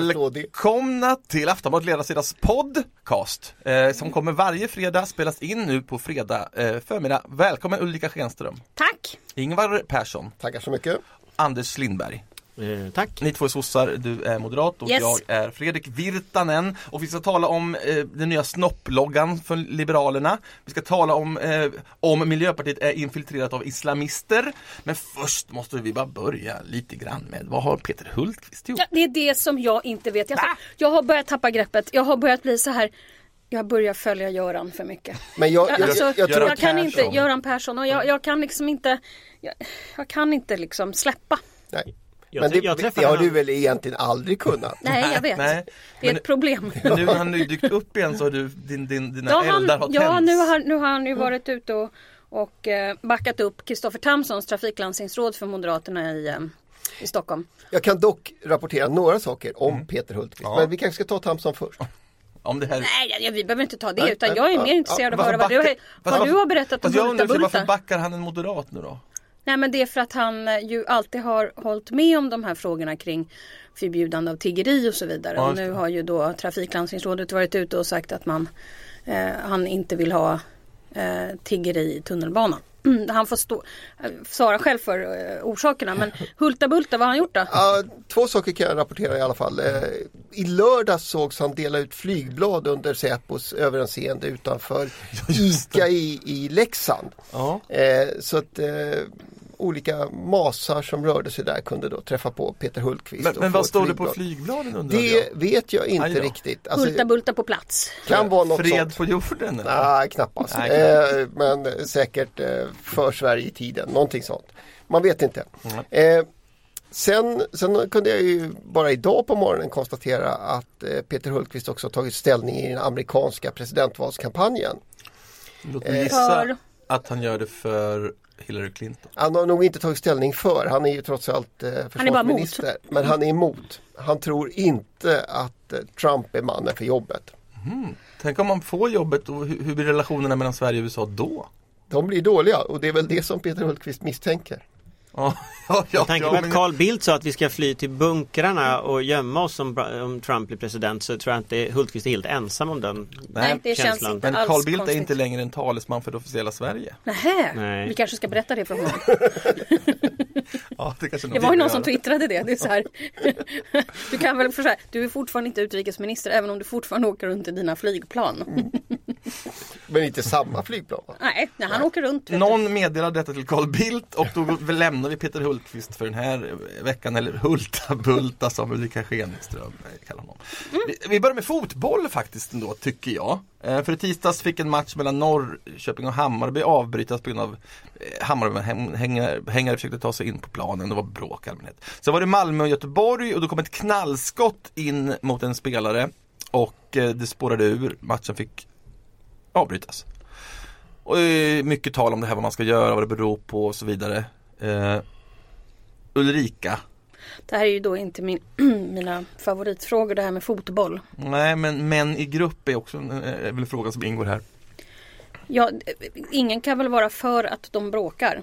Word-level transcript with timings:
Välkomna 0.00 1.16
till 1.16 1.48
Aftonbladet 1.48 1.86
Ledarsidas 1.86 2.34
podcast 2.40 3.54
eh, 3.64 3.92
som 3.92 4.10
kommer 4.10 4.32
varje 4.32 4.68
fredag 4.68 5.06
spelas 5.06 5.42
in 5.42 5.62
nu 5.62 5.82
på 5.82 5.98
fredag 5.98 6.48
eh, 6.52 6.78
förmiddag. 6.80 7.22
Välkommen 7.28 7.80
Ulrika 7.80 8.08
Schenström, 8.08 8.60
Tack! 8.74 9.18
Ingvar 9.34 9.82
Persson, 9.88 10.30
Tackar 10.38 10.60
så 10.60 10.70
mycket. 10.70 10.98
Anders 11.36 11.78
Lindberg. 11.78 12.24
Eh, 12.56 12.92
tack. 12.92 13.20
Ni 13.20 13.32
två 13.32 13.44
är 13.44 13.48
sossar, 13.48 13.96
du 13.98 14.22
är 14.22 14.38
moderat 14.38 14.82
och 14.82 14.90
Yes. 14.90 15.00
jag 15.00 15.20
är 15.26 15.50
Fredrik 15.50 15.88
Virtanen 15.88 16.76
och 16.90 17.02
vi 17.02 17.06
ska 17.06 17.20
tala 17.20 17.46
om 17.46 17.74
eh, 17.74 17.96
den 17.96 18.28
nya 18.28 18.44
snopploggan 18.44 19.38
för 19.38 19.56
Liberalerna. 19.56 20.38
Vi 20.64 20.70
ska 20.70 20.80
tala 20.80 21.14
om 21.14 21.38
eh, 21.38 21.66
om 22.00 22.28
Miljöpartiet 22.28 22.78
är 22.78 22.92
infiltrerat 22.92 23.52
av 23.52 23.66
islamister. 23.66 24.52
Men 24.84 24.94
först 24.94 25.50
måste 25.50 25.76
vi 25.76 25.92
bara 25.92 26.06
börja 26.06 26.56
lite 26.70 26.96
grann 26.96 27.26
med 27.30 27.46
vad 27.46 27.62
har 27.62 27.76
Peter 27.76 28.10
Hultqvist 28.14 28.68
gjort? 28.68 28.78
Ja, 28.78 28.86
det 28.90 29.04
är 29.04 29.08
det 29.08 29.38
som 29.38 29.58
jag 29.58 29.84
inte 29.84 30.10
vet. 30.10 30.30
Jag, 30.30 30.38
jag 30.76 30.90
har 30.90 31.02
börjat 31.02 31.26
tappa 31.26 31.50
greppet. 31.50 31.88
Jag 31.92 32.02
har 32.02 32.16
börjat 32.16 32.42
bli 32.42 32.58
så 32.58 32.70
här. 32.70 32.90
Jag 33.52 33.66
börjar 33.66 33.94
följa 33.94 34.30
Göran 34.30 34.72
för 34.72 34.84
mycket. 34.84 35.18
Men 35.36 35.52
jag, 35.52 35.70
jag, 35.70 35.82
Alltså, 35.82 36.04
jag, 36.04 36.18
jag, 36.18 36.32
tror 36.32 36.56
kan 36.56 36.78
inte. 36.78 37.00
Göran 37.00 37.42
Persson 37.42 37.78
och 37.78 37.86
jag, 37.86 38.06
jag 38.06 38.22
kan 38.22 38.40
liksom 38.40 38.68
inte 38.68 38.98
jag, 39.40 39.54
jag 39.96 40.08
kan 40.08 40.32
inte 40.32 40.56
liksom 40.56 40.94
släppa. 40.94 41.38
Nej. 41.72 41.94
Jag, 42.32 42.40
Men 42.42 42.50
det, 42.50 42.58
jag 42.58 42.76
det 42.78 42.96
har 43.04 43.16
du 43.16 43.24
han- 43.24 43.34
väl 43.34 43.48
egentligen 43.48 43.96
aldrig 43.96 44.38
kunnat? 44.40 44.74
Nej 44.82 45.12
jag 45.14 45.20
vet. 45.22 45.38
Nej, 45.38 45.64
det 46.00 46.06
är 46.06 46.12
men- 46.12 46.16
ett 46.16 46.22
problem. 46.22 46.72
Men 46.84 46.96
nu 46.96 47.04
när 47.04 47.14
han 47.14 47.30
nu 47.30 47.44
dykt 47.44 47.64
upp 47.64 47.96
igen 47.96 48.18
så 48.18 48.24
har 48.24 48.30
du, 48.30 48.48
din, 48.48 48.86
din, 48.86 49.12
dina 49.14 49.30
Ja, 49.30 49.44
eldar 49.56 49.78
har 49.78 49.86
han, 49.86 49.92
ja 49.92 50.00
tänts. 50.00 50.26
nu, 50.26 50.36
har, 50.36 50.58
nu 50.58 50.74
har 50.74 50.86
han 50.88 51.06
ju 51.06 51.14
varit 51.14 51.48
ute 51.48 51.74
och, 51.74 51.90
och 52.28 52.68
eh, 52.68 52.96
backat 53.02 53.40
upp 53.40 53.64
Kristoffer 53.64 53.98
Tamsons 53.98 54.46
trafiklandstingsråd 54.46 55.34
för 55.36 55.46
Moderaterna 55.46 56.12
i, 56.12 56.28
eh, 56.28 56.34
i 57.00 57.06
Stockholm. 57.06 57.46
Jag 57.70 57.82
kan 57.82 58.00
dock 58.00 58.32
rapportera 58.44 58.88
några 58.88 59.20
saker 59.20 59.62
om 59.62 59.74
Mm. 59.74 59.86
Peter 59.86 60.14
Hultqvist. 60.14 60.50
Men 60.56 60.70
vi 60.70 60.76
kanske 60.76 60.94
ska 60.94 61.04
ta 61.04 61.18
Tamson 61.18 61.54
först. 61.54 61.80
Om 62.42 62.60
det 62.60 62.66
här... 62.66 62.80
Nej 62.80 63.16
ja, 63.20 63.30
vi 63.32 63.44
behöver 63.44 63.62
inte 63.62 63.76
ta 63.76 63.92
det 63.92 64.12
utan 64.12 64.34
jag 64.36 64.50
är 64.50 64.54
ja, 64.54 64.62
mer 64.62 64.72
intresserad 64.74 65.14
av 65.14 65.20
att 65.20 65.26
Varför 65.26 65.38
höra 65.54 65.62
vad 65.62 65.66
du, 65.66 65.76
vad 66.18 66.28
du 66.28 66.32
har 66.32 66.46
berättat 66.46 66.84
om 66.84 66.92
Hulta 66.92 67.08
undrar 67.10 67.26
varför 67.26 67.38
Bulta. 67.58 67.64
backar 67.64 67.98
han 67.98 68.12
en 68.12 68.20
moderat 68.20 68.66
nu 68.70 68.80
då? 68.82 68.98
Nej 69.44 69.56
men 69.56 69.70
det 69.70 69.82
är 69.82 69.86
för 69.86 70.00
att 70.00 70.12
han 70.12 70.48
eh, 70.48 70.58
ju 70.58 70.86
alltid 70.86 71.20
har 71.20 71.52
hållit 71.56 71.90
med 71.90 72.18
om 72.18 72.30
de 72.30 72.44
här 72.44 72.54
frågorna 72.54 72.96
kring 72.96 73.32
förbjudande 73.74 74.30
av 74.30 74.36
tiggeri 74.36 74.90
och 74.90 74.94
så 74.94 75.06
vidare. 75.06 75.36
Ja, 75.36 75.48
och 75.48 75.56
nu 75.56 75.70
har 75.70 75.88
ju 75.88 76.02
då 76.02 76.32
trafiklandstingsrådet 76.32 77.32
varit 77.32 77.54
ute 77.54 77.78
och 77.78 77.86
sagt 77.86 78.12
att 78.12 78.26
man 78.26 78.48
eh, 79.04 79.28
han 79.42 79.66
inte 79.66 79.96
vill 79.96 80.12
ha 80.12 80.40
eh, 80.94 81.36
tiggeri 81.42 81.96
i 81.96 82.02
tunnelbanan. 82.02 82.60
Han 83.08 83.26
får 83.26 83.36
stå, 83.36 83.62
eh, 84.04 84.10
svara 84.28 84.58
själv 84.58 84.78
för 84.78 85.00
eh, 85.00 85.42
orsakerna 85.42 85.94
men 85.94 86.10
Hulta 86.36 86.68
Bulta, 86.68 86.98
vad 86.98 87.06
har 87.06 87.12
han 87.12 87.18
gjort 87.18 87.34
då? 87.34 87.46
Ja, 87.52 87.82
två 88.08 88.28
saker 88.28 88.52
kan 88.52 88.66
jag 88.66 88.76
rapportera 88.76 89.18
i 89.18 89.20
alla 89.20 89.34
fall. 89.34 89.58
Eh, 89.58 89.64
I 90.32 90.44
lördags 90.44 91.04
sågs 91.04 91.38
han 91.40 91.54
dela 91.54 91.78
ut 91.78 91.94
flygblad 91.94 92.66
under 92.66 92.94
Säpos 92.94 93.52
överinseende 93.52 94.26
utanför 94.26 94.88
ICA 95.28 95.88
i, 95.88 96.20
i 96.24 96.48
Leksand. 96.48 97.08
Ja. 97.32 97.60
Så 98.20 98.36
att 98.36 98.58
olika 99.60 100.08
masar 100.10 100.82
som 100.82 101.04
rörde 101.04 101.30
sig 101.30 101.44
där 101.44 101.60
kunde 101.60 101.88
då 101.88 102.00
träffa 102.00 102.30
på 102.30 102.52
Peter 102.52 102.80
Hultqvist. 102.80 103.24
Men, 103.24 103.34
och 103.36 103.40
men 103.42 103.52
vad 103.52 103.66
står 103.66 103.86
det 103.86 103.94
på 103.94 104.06
flygblad. 104.06 104.14
flygbladen 104.36 104.76
undrar 104.76 104.98
Det 104.98 105.06
jag? 105.10 105.24
vet 105.34 105.72
jag 105.72 105.82
Aj 105.82 105.90
inte 105.90 106.08
då. 106.08 106.20
riktigt. 106.20 106.68
Alltså, 106.68 106.86
Hulta 106.88 107.04
Bulta 107.04 107.32
på 107.32 107.42
plats. 107.42 107.90
kan 108.06 108.28
vara 108.28 108.44
något 108.44 108.60
Fred 108.60 108.80
sånt. 108.80 108.96
på 108.96 109.04
jorden? 109.04 109.60
eller? 109.60 109.82
Nej, 109.98 110.08
knappast. 110.08 110.54
Nej, 110.58 110.70
Eh, 110.70 111.28
men 111.36 111.86
säkert 111.88 112.40
eh, 112.40 112.64
för 112.82 113.12
Sverige 113.12 113.46
i 113.46 113.50
tiden, 113.50 113.88
någonting 113.88 114.22
sånt. 114.22 114.46
Man 114.86 115.02
vet 115.02 115.22
inte. 115.22 115.44
Eh, 115.90 116.24
sen, 116.90 117.42
sen 117.52 117.90
kunde 117.90 118.10
jag 118.10 118.22
ju 118.22 118.50
bara 118.64 118.92
idag 118.92 119.26
på 119.26 119.36
morgonen 119.36 119.70
konstatera 119.70 120.28
att 120.32 120.82
eh, 120.82 121.00
Peter 121.08 121.30
Hultqvist 121.30 121.68
också 121.68 121.90
tagit 121.90 122.14
ställning 122.14 122.56
i 122.56 122.68
den 122.68 122.78
amerikanska 122.78 123.50
presidentvalskampanjen. 123.50 124.76
Låt 125.72 125.84
mig 125.88 126.02
gissa 126.02 126.56
att 126.86 127.08
han 127.08 127.22
gör 127.22 127.38
det 127.38 127.46
för 127.46 128.12
Hillary 128.46 128.70
Clinton. 128.70 129.10
Han 129.14 129.34
har 129.34 129.46
nog 129.46 129.64
inte 129.64 129.78
tagit 129.78 129.98
ställning 129.98 130.32
för, 130.32 130.66
han 130.66 130.86
är 130.86 130.92
ju 130.92 131.02
trots 131.02 131.28
allt 131.28 131.62
eh, 131.62 131.70
Han 131.72 131.90
försvarsminister. 131.90 132.76
Men 132.88 133.04
han 133.04 133.22
är 133.22 133.26
emot. 133.26 133.80
Han 133.96 134.20
tror 134.20 134.50
inte 134.50 135.24
att 135.28 135.72
eh, 135.72 135.78
Trump 136.00 136.34
är 136.34 136.42
mannen 136.42 136.76
för 136.76 136.84
jobbet. 136.84 137.30
Tänk 138.22 138.38
om 138.38 138.46
man 138.46 138.60
får 138.60 138.90
jobbet 138.90 139.28
och 139.28 139.46
hur, 139.46 139.64
hur 139.64 139.74
blir 139.74 139.84
relationerna 139.84 140.36
mellan 140.36 140.52
Sverige 140.52 140.78
och 140.78 140.84
USA 140.84 141.06
då? 141.06 141.48
De 141.88 142.06
blir 142.06 142.22
dåliga 142.22 142.58
och 142.58 142.80
det 142.80 142.88
är 142.88 142.92
väl 142.92 143.08
det 143.08 143.22
som 143.22 143.40
Peter 143.40 143.64
Hultqvist 143.64 144.02
misstänker. 144.02 144.62
Ja, 145.68 145.84
ja, 145.90 145.98
Med 146.00 146.06
tanke 146.06 146.24
ja, 146.24 146.28
på 146.28 146.34
men- 146.34 146.44
att 146.44 146.52
Carl 146.52 146.72
Bildt 146.72 147.02
sa 147.04 147.14
att 147.14 147.24
vi 147.24 147.32
ska 147.32 147.48
fly 147.50 147.74
till 147.74 147.90
bunkrarna 147.90 148.80
och 148.80 149.02
gömma 149.02 149.42
oss 149.42 149.60
om, 149.60 149.78
om 149.78 150.20
Trump 150.20 150.48
blir 150.48 150.56
president 150.58 151.02
så 151.02 151.18
tror 151.18 151.34
jag 151.34 151.40
inte 151.40 151.70
Hultqvist 151.74 152.06
är 152.06 152.10
helt 152.10 152.26
ensam 152.26 152.70
om 152.70 152.80
den 152.80 153.08
Nej, 153.28 153.60
det 153.62 153.74
känns 153.74 154.02
inte 154.02 154.26
Men 154.26 154.36
alls 154.36 154.48
Carl 154.48 154.64
Bildt 154.64 154.74
är 154.74 154.78
konstigt. 154.78 154.96
inte 155.00 155.14
längre 155.14 155.42
en 155.42 155.50
talesman 155.50 156.02
för 156.02 156.10
det 156.10 156.16
officiella 156.16 156.52
Sverige. 156.52 156.94
Nähä, 157.04 157.52
Nej. 157.54 157.88
vi 157.88 157.94
kanske 157.94 158.16
ska 158.16 158.28
berätta 158.28 158.54
det 158.54 158.64
för 158.64 158.74
honom. 158.74 158.90
Ja, 160.78 160.94
det, 161.00 161.08
kanske 161.08 161.28
Det 161.28 161.38
var 161.38 161.52
ju 161.52 161.58
någon 161.58 161.70
som 161.70 161.82
twittrade 161.82 162.26
det. 162.26 162.42
det 162.42 162.52
är 162.52 162.56
så 162.56 162.68
här. 162.68 162.84
Du 164.10 164.18
kan 164.18 164.38
väl 164.38 164.52
försöka, 164.52 164.76
du 164.90 165.04
är 165.04 165.08
fortfarande 165.08 165.48
inte 165.48 165.60
utrikesminister 165.60 166.30
även 166.30 166.50
om 166.50 166.58
du 166.58 166.64
fortfarande 166.64 167.08
åker 167.08 167.26
runt 167.26 167.48
i 167.48 167.50
dina 167.50 167.76
flygplan. 167.76 168.42
Mm. 168.46 168.70
Men 169.92 170.04
inte 170.04 170.22
samma 170.22 170.62
flygplan. 170.62 171.00
va? 171.06 171.14
Nej, 171.20 171.50
när 171.56 171.66
han 171.66 171.82
åker 171.82 172.02
runt. 172.02 172.30
Någon 172.30 172.72
meddelade 172.72 173.20
detta 173.20 173.32
till 173.32 173.46
Carl 173.46 173.68
Bildt 173.70 174.14
och 174.14 174.26
då 174.34 174.72
lämnar 174.72 175.10
vi 175.10 175.16
Peter 175.16 175.40
Hultqvist 175.40 175.96
för 175.96 176.04
den 176.04 176.14
här 176.14 176.54
veckan, 176.82 177.16
eller 177.16 177.32
Hulta 177.32 177.94
Bulta 177.94 178.50
som 178.50 178.72
Ulrika 178.72 179.04
Schenström 179.04 179.62
eh, 179.84 180.06
kallar 180.06 180.20
honom. 180.20 180.36
Vi, 180.72 180.96
vi 181.08 181.20
börjar 181.20 181.34
med 181.34 181.44
fotboll 181.44 182.08
faktiskt 182.08 182.52
ändå, 182.52 182.74
tycker 182.74 183.10
jag. 183.10 183.38
Eh, 183.62 183.82
För 183.82 183.92
i 183.92 183.96
tisdags 183.96 184.42
fick 184.42 184.60
en 184.60 184.70
match 184.70 184.96
mellan 184.96 185.18
Norrköping 185.18 186.06
och 186.06 186.12
Hammarby 186.12 186.62
avbrytas 186.62 187.20
på 187.20 187.30
grund 187.30 187.40
av 187.40 187.56
eh, 187.94 188.26
Hammarby-hängare 188.26 189.40
hängare 189.50 189.76
försökte 189.76 189.98
ta 189.98 190.12
sig 190.12 190.28
in 190.28 190.38
på 190.38 190.48
planen, 190.48 190.88
det 190.88 190.94
var 190.94 191.02
bråk 191.02 191.46
i 191.46 191.50
allmänhet. 191.50 191.84
Så 192.00 192.12
var 192.12 192.20
det 192.20 192.26
Malmö 192.26 192.64
och 192.64 192.70
Göteborg 192.70 193.34
och 193.34 193.40
då 193.40 193.48
kom 193.48 193.58
ett 193.58 193.70
knallskott 193.70 194.72
in 194.74 195.14
mot 195.22 195.42
en 195.42 195.54
spelare 195.54 196.08
och 196.50 196.74
det 196.90 197.28
spårade 197.28 197.64
ur, 197.64 197.96
matchen 198.00 198.34
fick 198.34 198.66
avbrytas. 199.52 200.06
Och 201.02 201.18
eh, 201.18 201.62
mycket 201.64 201.94
tal 201.94 202.12
om 202.12 202.20
det 202.20 202.26
här 202.26 202.34
vad 202.34 202.42
man 202.42 202.52
ska 202.52 202.62
göra, 202.62 202.94
vad 202.94 203.02
det 203.02 203.16
beror 203.16 203.36
på 203.36 203.66
och 203.66 203.74
så 203.74 203.86
vidare. 203.86 204.24
Eh, 204.60 204.98
Ulrika, 206.14 206.80
Det 207.46 207.56
här 207.56 207.64
är 207.64 207.70
ju 207.70 207.80
då 207.80 207.96
inte 207.96 208.22
min, 208.22 208.38
mina 208.92 209.24
favoritfrågor 209.38 210.14
det 210.14 210.22
här 210.22 210.30
med 210.30 210.44
fotboll. 210.44 211.00
nej 211.16 211.56
men 211.56 211.88
män 211.88 212.16
i 212.16 212.26
grupp 212.26 212.68
är 212.68 212.76
också 212.76 212.98
en, 212.98 213.10
eh, 213.10 213.28
är 213.28 213.52
väl 213.52 213.58
en 213.58 213.66
fråga 213.66 213.92
som 213.92 214.04
ingår 214.04 214.24
här. 214.24 214.40
Ja, 215.46 215.70
ingen 216.30 216.60
kan 216.60 216.78
väl 216.78 216.88
vara 216.88 217.10
för 217.10 217.44
att 217.44 217.72
de 217.72 217.90
bråkar. 217.90 218.42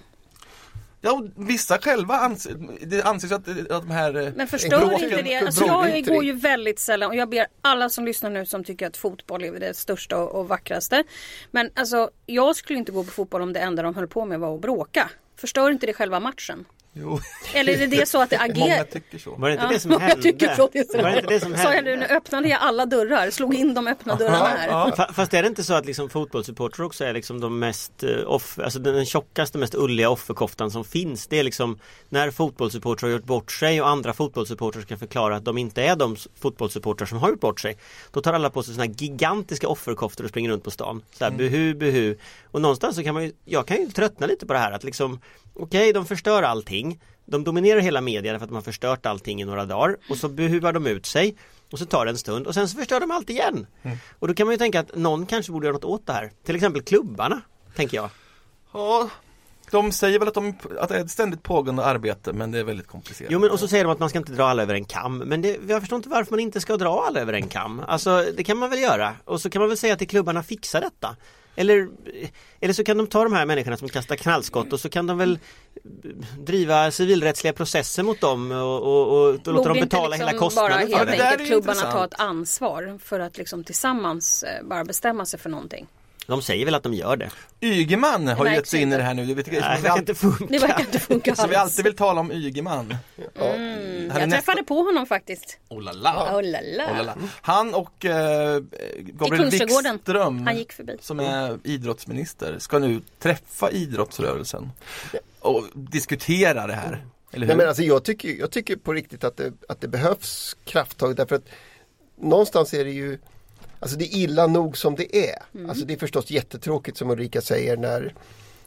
Ja, 1.07 1.23
vissa 1.35 1.77
själva 1.77 2.15
anser, 2.15 2.55
det 2.81 3.03
anses 3.03 3.31
att, 3.31 3.47
att 3.47 3.67
de 3.87 3.91
här 3.91 4.15
eh, 4.27 4.31
Men 4.35 4.47
förstör 4.47 4.79
bråken- 4.79 5.03
inte 5.03 5.21
det. 5.21 5.35
Alltså 5.37 5.65
jag 5.65 6.05
går 6.05 6.23
ju 6.23 6.33
väldigt 6.33 6.79
sällan 6.79 7.09
och 7.09 7.15
jag 7.15 7.29
ber 7.29 7.47
alla 7.61 7.89
som 7.89 8.05
lyssnar 8.05 8.29
nu 8.29 8.45
som 8.45 8.63
tycker 8.63 8.87
att 8.87 8.97
fotboll 8.97 9.43
är 9.43 9.51
det 9.59 9.73
största 9.77 10.17
och, 10.17 10.39
och 10.39 10.47
vackraste. 10.47 11.03
Men 11.51 11.69
alltså 11.75 12.09
jag 12.25 12.55
skulle 12.55 12.79
inte 12.79 12.91
gå 12.91 13.03
på 13.03 13.11
fotboll 13.11 13.41
om 13.41 13.53
det 13.53 13.59
enda 13.59 13.83
de 13.83 13.95
höll 13.95 14.07
på 14.07 14.25
med 14.25 14.39
var 14.39 14.55
att 14.55 14.61
bråka. 14.61 15.09
Förstör 15.39 15.69
inte 15.71 15.85
det 15.85 15.93
själva 15.93 16.19
matchen? 16.19 16.65
Jo, 17.01 17.19
Eller 17.53 17.73
är 17.73 17.77
det 17.77 17.87
det 17.87 18.05
så 18.05 18.21
att 18.21 18.29
det 18.29 18.37
många 18.55 18.63
agerar? 18.73 18.83
tycker 18.83 19.17
så. 19.17 19.35
Var 19.35 19.47
det 19.49 19.53
inte 19.53 19.65
Ja, 19.65 19.71
det 19.71 19.79
som 19.79 19.91
hände? 20.01 20.21
tycker 20.23 20.55
så. 20.55 20.69
Det. 20.73 20.93
Var 21.01 21.09
det 21.11 21.15
inte 21.19 21.33
det 21.33 21.39
som 21.39 21.51
Sa 21.55 21.61
jag 21.63 21.69
hände? 21.71 21.91
nu, 21.91 21.97
nu 21.97 22.05
öppnade 22.05 22.47
jag 22.49 22.59
alla 22.61 22.85
dörrar, 22.85 23.31
slog 23.31 23.55
in 23.55 23.73
de 23.73 23.87
öppna 23.87 24.15
dörrarna 24.15 24.37
här. 24.47 24.69
Fa- 24.91 25.13
Fast 25.13 25.33
är 25.33 25.41
det 25.41 25.47
inte 25.47 25.63
så 25.63 25.73
att 25.73 25.85
liksom 25.85 26.09
fotbollssupportrar 26.09 26.85
också 26.85 27.03
är 27.05 27.13
liksom 27.13 27.39
de 27.39 27.59
mest 27.59 28.03
eh, 28.03 28.09
off, 28.25 28.59
alltså 28.59 28.79
den, 28.79 29.05
tjockaste, 29.05 29.57
mest 29.57 29.75
ulliga 29.75 30.09
offerkoftan 30.09 30.71
som 30.71 30.83
finns. 30.85 31.27
Det 31.27 31.39
är 31.39 31.43
liksom 31.43 31.79
när 32.09 32.31
fotbollssupportrar 32.31 33.09
har 33.09 33.13
gjort 33.17 33.25
bort 33.25 33.51
sig 33.51 33.81
och 33.81 33.89
andra 33.89 34.13
fotbollssupportrar 34.13 34.81
ska 34.81 34.97
förklara 34.97 35.35
att 35.35 35.45
de 35.45 35.57
inte 35.57 35.83
är 35.83 35.95
de 35.95 36.15
fotbollssupportrar 36.41 37.05
som 37.07 37.17
har 37.17 37.29
gjort 37.29 37.39
bort 37.39 37.59
sig. 37.59 37.77
Då 38.11 38.21
tar 38.21 38.33
alla 38.33 38.49
på 38.49 38.63
sig 38.63 38.73
såna 38.73 38.85
här 38.85 38.93
gigantiska 38.97 39.67
offerkoftor 39.67 40.23
och 40.23 40.29
springer 40.29 40.49
runt 40.49 40.63
på 40.63 40.71
stan. 40.71 41.01
Så 41.17 41.23
här, 41.23 41.31
buhu, 41.31 41.73
buhu. 41.73 42.15
Och 42.51 42.61
någonstans 42.61 42.95
så 42.95 43.03
kan 43.03 43.13
man 43.13 43.23
ju, 43.23 43.31
jag 43.45 43.67
kan 43.67 43.77
ju 43.77 43.87
tröttna 43.91 44.27
lite 44.27 44.45
på 44.45 44.53
det 44.53 44.59
här 44.59 44.71
att 44.71 44.83
liksom 44.83 45.19
Okej, 45.59 45.93
de 45.93 46.05
förstör 46.05 46.43
allting. 46.43 46.86
De 47.25 47.43
dominerar 47.43 47.79
hela 47.79 48.01
media 48.01 48.39
för 48.39 48.43
att 48.43 48.49
de 48.49 48.55
har 48.55 48.61
förstört 48.61 49.05
allting 49.05 49.41
i 49.41 49.45
några 49.45 49.65
dagar 49.65 49.97
och 50.09 50.17
så 50.17 50.29
buhuvar 50.29 50.73
de 50.73 50.87
ut 50.87 51.05
sig 51.05 51.35
och 51.71 51.79
så 51.79 51.85
tar 51.85 52.05
det 52.05 52.11
en 52.11 52.17
stund 52.17 52.47
och 52.47 52.53
sen 52.53 52.69
så 52.69 52.77
förstör 52.77 52.99
de 52.99 53.11
allt 53.11 53.29
igen. 53.29 53.67
Och 54.19 54.27
då 54.27 54.33
kan 54.33 54.47
man 54.47 54.53
ju 54.53 54.57
tänka 54.57 54.79
att 54.79 54.95
någon 54.95 55.25
kanske 55.25 55.51
borde 55.51 55.65
göra 55.65 55.73
något 55.73 55.85
åt 55.85 56.07
det 56.07 56.13
här. 56.13 56.31
Till 56.45 56.55
exempel 56.55 56.81
klubbarna, 56.81 57.41
tänker 57.75 57.97
jag. 57.97 58.09
Ja, 58.73 59.09
de 59.71 59.91
säger 59.91 60.19
väl 60.19 60.27
att, 60.27 60.33
de, 60.33 60.53
att 60.79 60.89
det 60.89 60.95
är 60.95 61.01
ett 61.01 61.11
ständigt 61.11 61.43
pågående 61.43 61.85
arbete 61.85 62.33
men 62.33 62.51
det 62.51 62.59
är 62.59 62.63
väldigt 62.63 62.87
komplicerat. 62.87 63.31
Jo 63.31 63.39
men 63.39 63.51
och 63.51 63.59
så 63.59 63.67
säger 63.67 63.83
de 63.83 63.93
att 63.93 63.99
man 63.99 64.09
ska 64.09 64.17
inte 64.17 64.31
dra 64.31 64.43
alla 64.43 64.63
över 64.63 64.73
en 64.73 64.85
kam. 64.85 65.17
Men 65.17 65.41
det, 65.41 65.59
jag 65.67 65.81
förstår 65.81 65.97
inte 65.97 66.09
varför 66.09 66.31
man 66.31 66.39
inte 66.39 66.61
ska 66.61 66.77
dra 66.77 67.05
alla 67.07 67.19
över 67.19 67.33
en 67.33 67.47
kam. 67.47 67.81
Alltså 67.87 68.25
det 68.37 68.43
kan 68.43 68.57
man 68.57 68.69
väl 68.69 68.79
göra. 68.79 69.13
Och 69.25 69.41
så 69.41 69.49
kan 69.49 69.59
man 69.59 69.69
väl 69.69 69.77
säga 69.77 69.95
till 69.95 70.07
klubbarna 70.07 70.43
fixa 70.43 70.79
detta. 70.79 71.15
Eller, 71.59 71.87
eller 72.59 72.73
så 72.73 72.83
kan 72.83 72.97
de 72.97 73.07
ta 73.07 73.23
de 73.23 73.33
här 73.33 73.45
människorna 73.45 73.77
som 73.77 73.89
kastar 73.89 74.15
knallskott 74.15 74.73
och 74.73 74.79
så 74.79 74.89
kan 74.89 75.07
de 75.07 75.17
väl 75.17 75.39
driva 76.39 76.91
civilrättsliga 76.91 77.53
processer 77.53 78.03
mot 78.03 78.21
dem 78.21 78.51
och, 78.51 78.81
och, 78.81 79.27
och 79.27 79.33
låta 79.33 79.51
dem 79.51 79.55
Borde 79.55 79.79
inte 79.79 79.85
betala 79.85 80.15
hela 80.15 80.31
liksom 80.31 80.45
kostnaden 80.45 80.71
bara 80.71 80.87
för 80.87 80.97
helt 80.97 81.09
det 81.09 81.11
det. 81.11 81.17
där 81.17 81.25
är 81.25 81.31
enkelt 81.31 81.49
klubbarna 81.49 81.91
ta 81.91 82.05
ett 82.05 82.19
ansvar 82.19 82.99
för 83.03 83.19
att 83.19 83.37
liksom 83.37 83.63
tillsammans 83.63 84.43
eh, 84.43 84.63
bara 84.63 84.83
bestämma 84.83 85.25
sig 85.25 85.39
för 85.39 85.49
någonting? 85.49 85.87
De 86.27 86.41
säger 86.41 86.65
väl 86.65 86.75
att 86.75 86.83
de 86.83 86.93
gör 86.93 87.15
det. 87.17 87.29
Ygeman 87.61 88.27
har 88.27 88.43
Det 88.45 88.49
ju 88.49 88.55
gett 88.55 88.67
sig 88.67 88.81
in 88.81 88.93
i 88.93 88.97
det 88.97 89.03
här 89.03 89.13
nu. 89.13 89.25
Det 89.25 89.33
vet 89.33 89.51
Nej, 89.51 89.61
det 89.61 89.75
vi 89.77 89.81
verkar 89.81 89.97
inte 89.99 90.15
funka. 90.15 90.45
Det 90.49 90.59
verkar 90.59 90.79
inte 90.79 90.99
funka 90.99 91.35
som 91.35 91.49
vi 91.49 91.55
alls. 91.55 91.71
alltid 91.71 91.85
vill 91.85 91.95
tala 91.95 92.21
om 92.21 92.31
Ygeman. 92.31 92.95
Mm, 93.35 94.01
jag 94.01 94.07
nästan- 94.07 94.29
träffade 94.31 94.63
på 94.63 94.81
honom 94.81 95.05
faktiskt. 95.05 95.59
Oh 95.69 95.81
la 95.81 95.91
la. 95.91 96.37
Oh 96.37 96.43
la 96.43 96.59
la. 96.61 96.91
Oh 96.91 96.97
la 96.97 97.03
la. 97.03 97.15
Han 97.41 97.73
och 97.73 98.05
eh, 98.05 98.59
Gabriel. 98.99 99.49
Wikström 99.49 100.45
Han 100.47 100.57
gick 100.57 100.73
förbi. 100.73 100.97
som 101.01 101.19
är 101.19 101.59
idrottsminister 101.63 102.59
ska 102.59 102.79
nu 102.79 103.01
träffa 103.19 103.71
idrottsrörelsen 103.71 104.71
och 105.39 105.63
diskutera 105.73 106.67
det 106.67 106.73
här. 106.73 107.05
Eller 107.31 107.45
hur? 107.45 107.47
Nej, 107.47 107.57
men 107.57 107.67
alltså, 107.67 107.83
jag, 107.83 108.03
tycker, 108.03 108.29
jag 108.29 108.51
tycker 108.51 108.75
på 108.75 108.93
riktigt 108.93 109.23
att 109.23 109.37
det, 109.37 109.53
att 109.69 109.81
det 109.81 109.87
behövs 109.87 110.57
krafttag 110.65 111.15
därför 111.15 111.35
att 111.35 111.45
någonstans 112.21 112.73
är 112.73 112.85
det 112.85 112.91
ju 112.91 113.19
Alltså 113.79 113.97
det 113.97 114.05
är 114.05 114.17
illa 114.17 114.47
nog 114.47 114.77
som 114.77 114.95
det 114.95 115.29
är. 115.29 115.67
Alltså 115.69 115.85
det 115.85 115.93
är 115.93 115.97
förstås 115.97 116.29
jättetråkigt 116.31 116.97
som 116.97 117.09
Ulrika 117.11 117.41
säger 117.41 117.77
när, 117.77 118.13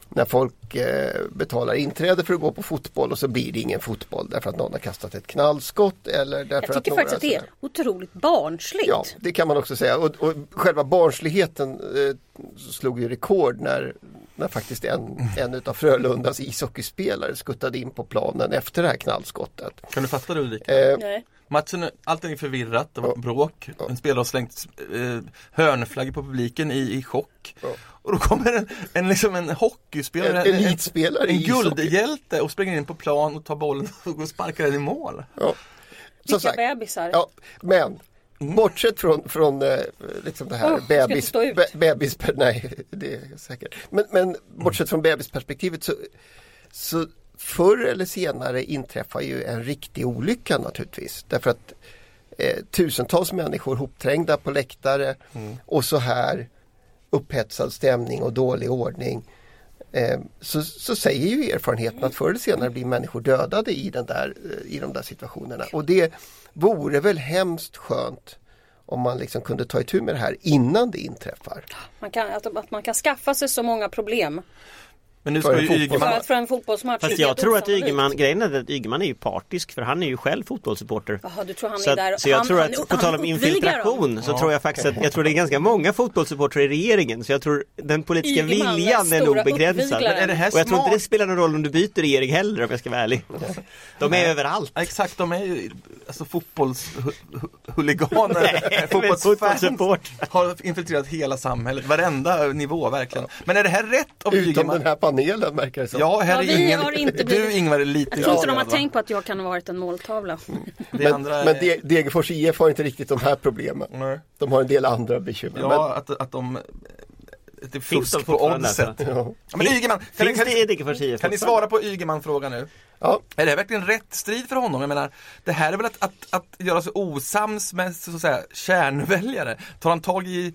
när 0.09 0.25
folk 0.25 0.75
eh, 0.75 1.21
betalar 1.31 1.73
inträde 1.73 2.23
för 2.23 2.33
att 2.33 2.39
gå 2.39 2.51
på 2.51 2.63
fotboll 2.63 3.11
och 3.11 3.19
så 3.19 3.27
blir 3.27 3.51
det 3.51 3.59
ingen 3.59 3.79
fotboll 3.79 4.29
därför 4.29 4.49
att 4.49 4.57
någon 4.57 4.71
har 4.71 4.79
kastat 4.79 5.15
ett 5.15 5.27
knallskott 5.27 6.07
eller 6.07 6.37
därför 6.45 6.55
Jag 6.67 6.77
att 6.77 6.83
tycker 6.83 6.91
några 6.91 7.01
faktiskt 7.03 7.15
att 7.15 7.21
det 7.21 7.35
är 7.35 7.39
sådär- 7.39 7.51
otroligt 7.59 8.13
barnsligt. 8.13 8.87
Ja, 8.87 9.03
det 9.19 9.31
kan 9.31 9.47
man 9.47 9.57
också 9.57 9.75
säga. 9.75 9.97
Och, 9.97 10.15
och 10.19 10.33
själva 10.51 10.83
barnsligheten 10.83 11.71
eh, 11.71 12.15
slog 12.57 12.99
ju 12.99 13.09
rekord 13.09 13.59
när, 13.61 13.93
när 14.35 14.47
faktiskt 14.47 14.85
en, 14.85 15.17
en 15.37 15.53
utav 15.53 15.73
Frölundas 15.73 16.39
ishockeyspelare 16.39 17.35
skuttade 17.35 17.77
in 17.77 17.89
på 17.89 18.03
planen 18.03 18.51
efter 18.51 18.81
det 18.81 18.87
här 18.87 18.95
knallskottet. 18.97 19.73
Kan 19.93 20.03
du 20.03 20.09
fatta 20.09 20.33
det 20.33 20.39
Ulrika? 20.39 20.91
Eh, 20.91 20.97
Nej. 20.99 21.25
Matchen, 21.51 21.89
allting 22.03 22.31
är 22.31 22.37
förvirrat, 22.37 22.95
det 22.95 23.01
var 23.01 23.15
bråk. 23.15 23.69
En 23.89 23.97
spelare 23.97 24.19
har 24.19 24.23
slängt 24.23 24.67
eh, 24.93 25.19
hörnflaggor 25.51 26.11
på 26.11 26.23
publiken 26.23 26.71
i, 26.71 26.79
i 26.79 27.03
chock. 27.03 27.55
Ja. 27.61 27.69
Och 27.81 28.11
då 28.11 28.17
kommer 28.17 28.53
en, 28.53 28.69
en, 28.93 29.07
liksom 29.09 29.35
en 29.35 29.49
hockeyspelare, 29.49 30.41
En 30.41 30.55
elitspelare 30.55 31.23
en, 31.23 31.29
i 31.29 31.33
en 31.35 31.41
ishockey. 31.41 31.69
guldhjälte 31.69 32.41
och 32.41 32.51
springer 32.51 32.77
in 32.77 32.85
på 32.85 32.95
plan 32.95 33.35
och 33.35 33.45
tar 33.45 33.55
bollen 33.55 33.89
och 34.03 34.15
går 34.15 34.23
och 34.23 34.29
sparkar 34.29 34.63
den 34.63 34.73
i 34.73 34.77
mål. 34.77 35.23
ja. 35.39 35.53
Vilka 36.23 36.39
sagt, 36.39 36.57
bebisar. 36.57 37.09
ja, 37.13 37.29
men 37.61 37.99
bortsett 38.39 38.99
från, 38.99 39.29
från 39.29 39.61
eh, 39.61 39.77
liksom 40.25 40.47
det 40.49 40.55
här 40.55 40.69
jag 40.69 40.87
bebis, 40.87 41.31
be, 41.31 41.65
bebis, 41.73 42.17
nej 42.35 42.73
det 42.89 43.13
är 43.15 43.37
säkert. 43.37 43.75
Men, 43.89 44.05
men 44.11 44.35
bortsett 44.57 44.89
från 44.89 45.01
bebisperspektivet 45.01 45.83
så, 45.83 45.93
så 46.71 47.07
förr 47.41 47.85
eller 47.85 48.05
senare 48.05 48.63
inträffar 48.63 49.21
ju 49.21 49.43
en 49.43 49.63
riktig 49.63 50.07
olycka 50.07 50.57
naturligtvis. 50.57 51.25
Därför 51.27 51.49
att 51.49 51.73
eh, 52.37 52.57
tusentals 52.71 53.33
människor 53.33 53.75
hopträngda 53.75 54.37
på 54.37 54.51
läktare 54.51 55.15
och 55.65 55.85
så 55.85 55.97
här 55.97 56.49
upphetsad 57.09 57.73
stämning 57.73 58.21
och 58.21 58.33
dålig 58.33 58.71
ordning. 58.71 59.23
Eh, 59.91 60.19
så, 60.41 60.61
så 60.61 60.95
säger 60.95 61.27
ju 61.27 61.51
erfarenheten 61.51 62.03
att 62.03 62.15
förr 62.15 62.29
eller 62.29 62.39
senare 62.39 62.69
blir 62.69 62.85
människor 62.85 63.21
dödade 63.21 63.71
i, 63.71 63.89
den 63.89 64.05
där, 64.05 64.33
eh, 64.45 64.75
i 64.75 64.79
de 64.79 64.93
där 64.93 65.01
situationerna. 65.01 65.65
Och 65.73 65.85
det 65.85 66.13
vore 66.53 66.99
väl 66.99 67.17
hemskt 67.17 67.77
skönt 67.77 68.37
om 68.85 68.99
man 68.99 69.17
liksom 69.17 69.41
kunde 69.41 69.65
ta 69.65 69.81
itu 69.81 70.01
med 70.01 70.15
det 70.15 70.19
här 70.19 70.37
innan 70.41 70.91
det 70.91 70.99
inträffar. 70.99 71.65
Man 71.99 72.11
kan, 72.11 72.31
att, 72.31 72.57
att 72.57 72.71
man 72.71 72.83
kan 72.83 72.93
skaffa 72.93 73.33
sig 73.33 73.49
så 73.49 73.63
många 73.63 73.89
problem 73.89 74.41
Men 75.23 75.33
nu 75.33 75.41
För 75.41 75.49
ska 75.49 75.61
ju 75.61 75.67
fotboll- 75.67 75.77
för 75.77 75.83
Ygeman 75.95 76.13
att 76.13 76.25
för 76.25 76.33
en 76.33 76.47
fotbollsmatch. 76.47 77.01
Fast 77.01 77.19
jag 77.19 77.37
tror 77.37 77.57
att. 77.57 77.69
Ygeman, 77.69 78.15
grejen 78.17 78.41
är 78.41 78.59
att 78.59 78.69
Ygeman 78.69 79.01
är 79.01 79.05
ju 79.05 79.13
partisk 79.13 79.71
för 79.73 79.81
han 79.81 80.03
är 80.03 80.07
ju 80.07 80.17
själv 80.17 80.43
fotbollssupporter. 80.43 81.19
Jaha, 81.23 81.43
du 81.43 81.53
tror 81.53 81.69
han 81.69 81.79
Så, 81.79 81.91
är 81.91 81.95
där. 81.95 82.13
att, 82.13 82.21
så 82.21 82.29
jag 82.29 82.37
han, 82.37 82.47
tror 82.47 82.59
han, 82.59 82.73
att, 82.73 82.87
på 82.89 82.97
tal 82.97 83.09
om 83.13 83.17
dem. 83.17 83.25
infiltration, 83.25 84.23
så 84.23 84.37
tror 84.37 84.51
jag 84.51 84.61
faktiskt 84.61 84.87
att 84.87 84.95
jag 85.03 85.11
tror 85.11 85.23
det 85.23 85.29
är 85.29 85.33
ganska 85.33 85.59
många 85.59 85.93
fotbollssupportrar 85.93 86.61
i 86.63 86.67
regeringen. 86.67 87.23
Så 87.23 87.31
jag 87.31 87.41
tror 87.41 87.63
den 87.75 88.03
politiska 88.03 88.43
Ygeman, 88.45 88.75
viljan 88.75 89.09
den 89.09 89.21
är 89.21 89.25
nog 89.25 89.35
begränsad. 89.45 90.01
Men 90.01 90.11
är 90.11 90.27
det 90.27 90.33
här 90.33 90.51
Och 90.53 90.59
jag 90.59 90.67
tror 90.67 90.79
inte 90.79 90.91
det 90.91 90.99
spelar 90.99 91.25
någon 91.25 91.37
roll 91.37 91.55
om 91.55 91.61
du 91.63 91.69
byter 91.69 92.01
regering 92.01 92.31
heller 92.33 92.63
om 92.63 92.67
jag 92.71 92.79
ska 92.79 92.89
vara 92.89 93.01
ärlig. 93.01 93.23
De 93.99 94.13
är 94.13 94.25
överallt. 94.29 94.71
Ja, 94.75 94.81
Exakt, 94.81 95.17
de 95.17 95.31
är 95.31 95.43
ju 95.43 95.69
alltså 96.07 96.25
fotbollshuliganer, 96.25 98.79
men 98.79 98.87
fotbollsfans 98.87 99.61
fotbollssupport. 99.61 100.11
har 100.29 100.55
infiltrerat 100.65 101.07
hela 101.07 101.37
samhället, 101.37 101.85
varenda 101.85 102.47
nivå 102.47 102.89
verkligen. 102.89 103.27
Men 103.45 103.57
är 103.57 103.63
det 103.63 103.69
här 103.69 103.83
rätt 103.83 104.07
av 104.23 104.35
Utom 104.35 104.49
Ygeman? 104.51 104.81
Panelen 105.11 105.55
verkar 105.55 105.81
det 105.81 105.87
som. 105.87 105.99
Ja, 105.99 106.19
här 106.19 106.33
Ja, 106.35 106.41
är 106.41 106.57
vi 106.57 106.63
ingen, 106.65 106.79
har 106.79 106.91
inte 106.91 107.17
du 107.17 107.23
blivit- 107.23 107.55
Ingvar 107.55 107.79
är 107.79 107.85
lite 107.85 108.11
Jag 108.15 108.23
tror 108.23 108.35
inte 108.35 108.47
de 108.47 108.57
har 108.57 108.65
tänkt 108.65 108.93
på 108.93 108.99
att 108.99 109.09
jag 109.09 109.23
kan 109.25 109.39
ha 109.39 109.49
varit 109.49 109.69
en 109.69 109.77
måltavla. 109.77 110.37
Det 110.77 110.85
men 110.91 111.13
andra 111.13 111.43
men 111.45 111.55
De- 111.59 111.79
Degerfors 111.83 112.31
IF 112.31 112.59
har 112.59 112.69
inte 112.69 112.83
riktigt 112.83 113.09
de 113.09 113.19
här 113.19 113.35
problemen. 113.35 113.87
Nej. 113.91 114.19
De 114.37 114.51
har 114.51 114.61
en 114.61 114.67
del 114.67 114.85
andra 114.85 115.19
bekymmer. 115.19 115.59
Ja, 115.59 115.93
att, 115.93 116.09
att 116.21 116.31
de 116.31 116.57
det 117.71 117.81
Finns 117.81 118.11
de 118.11 118.23
på 118.23 118.45
oddset. 118.45 118.87
alltså? 118.87 119.03
Men, 119.05 119.15
ja. 119.17 119.33
Men 119.57 119.67
Ygeman, 119.67 119.97
kan, 120.17 120.27
Finns 120.27 120.37
kan, 120.39 120.47
det 120.47 120.59
i 120.59 120.65
Degerfors 120.65 121.01
IF 121.01 121.21
kan 121.21 121.31
ni 121.31 121.37
svara 121.37 121.67
på 121.67 121.83
Ygeman-frågan 121.83 122.51
nu? 122.51 122.67
Ja, 122.99 123.19
Är 123.35 123.45
det 123.45 123.55
verkligen 123.55 123.85
rätt 123.85 124.13
strid 124.13 124.47
för 124.49 124.55
honom? 124.55 124.81
Jag 124.81 124.87
menar, 124.87 125.11
det 125.43 125.51
här 125.51 125.73
är 125.73 125.77
väl 125.77 125.85
att, 125.85 125.95
att, 126.03 126.13
att 126.29 126.45
göra 126.57 126.81
sig 126.81 126.91
osams 126.95 127.73
med 127.73 127.95
så 127.95 128.15
att 128.15 128.21
säga, 128.21 128.39
kärnväljare? 128.53 129.57
Tar 129.79 129.89
han 129.89 130.01
tag 130.01 130.27
i 130.27 130.53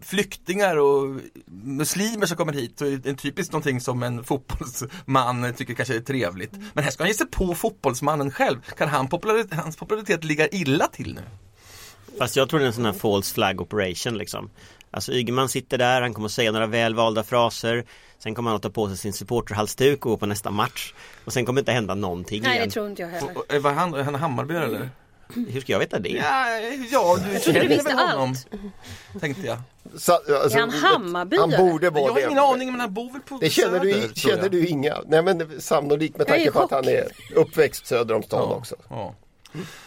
flyktingar 0.00 0.76
och 0.76 1.20
muslimer 1.62 2.26
som 2.26 2.36
kommer 2.36 2.52
hit 2.52 2.78
så 2.78 2.84
är 2.84 2.90
det 2.90 3.08
en 3.08 3.16
typiskt 3.16 3.52
någonting 3.52 3.80
som 3.80 4.02
en 4.02 4.24
fotbollsman 4.24 5.54
tycker 5.56 5.74
kanske 5.74 5.96
är 5.96 6.00
trevligt. 6.00 6.52
Men 6.74 6.84
här 6.84 6.90
ska 6.90 7.02
han 7.02 7.08
ge 7.08 7.14
sig 7.14 7.26
på 7.26 7.54
fotbollsmannen 7.54 8.30
själv. 8.30 8.60
Kan 8.60 8.88
han 8.88 9.08
popularitet, 9.08 9.54
hans 9.58 9.76
popularitet 9.76 10.24
ligga 10.24 10.48
illa 10.48 10.86
till 10.86 11.14
nu? 11.14 11.20
Fast 12.18 12.36
jag 12.36 12.48
tror 12.48 12.60
det 12.60 12.64
är 12.64 12.66
en 12.66 12.72
sån 12.72 12.84
här 12.84 12.92
false 12.92 13.34
flag 13.34 13.60
operation 13.60 14.18
liksom. 14.18 14.50
Alltså 14.90 15.12
Ygeman 15.12 15.48
sitter 15.48 15.78
där, 15.78 16.02
han 16.02 16.14
kommer 16.14 16.26
att 16.26 16.32
säga 16.32 16.52
några 16.52 16.66
välvalda 16.66 17.22
fraser 17.24 17.84
Sen 18.18 18.34
kommer 18.34 18.50
han 18.50 18.56
att 18.56 18.62
ta 18.62 18.70
på 18.70 18.88
sig 18.88 18.96
sin 18.96 19.12
supporterhalsduk 19.12 20.06
och 20.06 20.10
gå 20.10 20.16
på 20.16 20.26
nästa 20.26 20.50
match 20.50 20.94
Och 21.24 21.32
sen 21.32 21.46
kommer 21.46 21.56
det 21.56 21.60
inte 21.60 21.72
hända 21.72 21.94
någonting 21.94 22.42
Nej, 22.42 22.56
igen 22.56 22.68
det 22.68 22.72
tror 22.72 22.90
inte 22.90 23.02
jag 23.02 23.08
heller. 23.08 23.58
Var 23.58 23.72
han, 23.72 23.94
är 23.94 24.02
han 24.02 24.14
Hammarbyare 24.14 24.64
eller? 24.64 24.90
Hur 25.34 25.60
ska 25.60 25.72
jag 25.72 25.78
veta 25.78 25.98
det? 25.98 26.08
Ja, 26.08 26.48
ja 26.90 27.16
du 27.24 27.32
Jag 27.32 27.42
trodde 27.42 27.60
du 27.60 27.64
känner 27.64 27.68
visste 27.68 27.92
honom, 27.94 28.30
allt. 28.30 29.20
Tänkte 29.20 29.46
jag. 29.46 29.58
så, 29.96 30.12
alltså, 30.12 30.56
Är 30.56 30.60
han 30.60 30.70
Hammarbyare? 30.70 31.40
Han 31.40 31.50
borde 31.70 31.86
Jag 31.86 31.90
vara 31.92 32.12
har 32.12 32.14
det. 32.20 32.26
ingen 32.26 32.38
aning 32.38 32.70
men 32.72 32.80
han 32.80 32.94
bor 32.94 33.12
väl 33.12 33.20
på 33.22 33.38
Det 33.40 33.50
känner 33.50 33.80
du, 33.80 33.92
Söder, 33.92 34.14
känner 34.14 34.42
jag. 34.42 34.50
du 34.50 34.66
inga. 34.66 34.96
Nej 35.06 35.22
men 35.22 35.60
sannolikt 35.60 36.16
med 36.18 36.28
Jag 36.28 36.36
tanke 36.36 36.50
på 36.50 36.60
att 36.62 36.70
han 36.70 36.84
är 36.88 37.08
uppväxt 37.34 37.86
söder 37.86 38.14
om 38.14 38.22
stan 38.22 38.52
också. 38.52 38.76
Ja. 38.90 39.14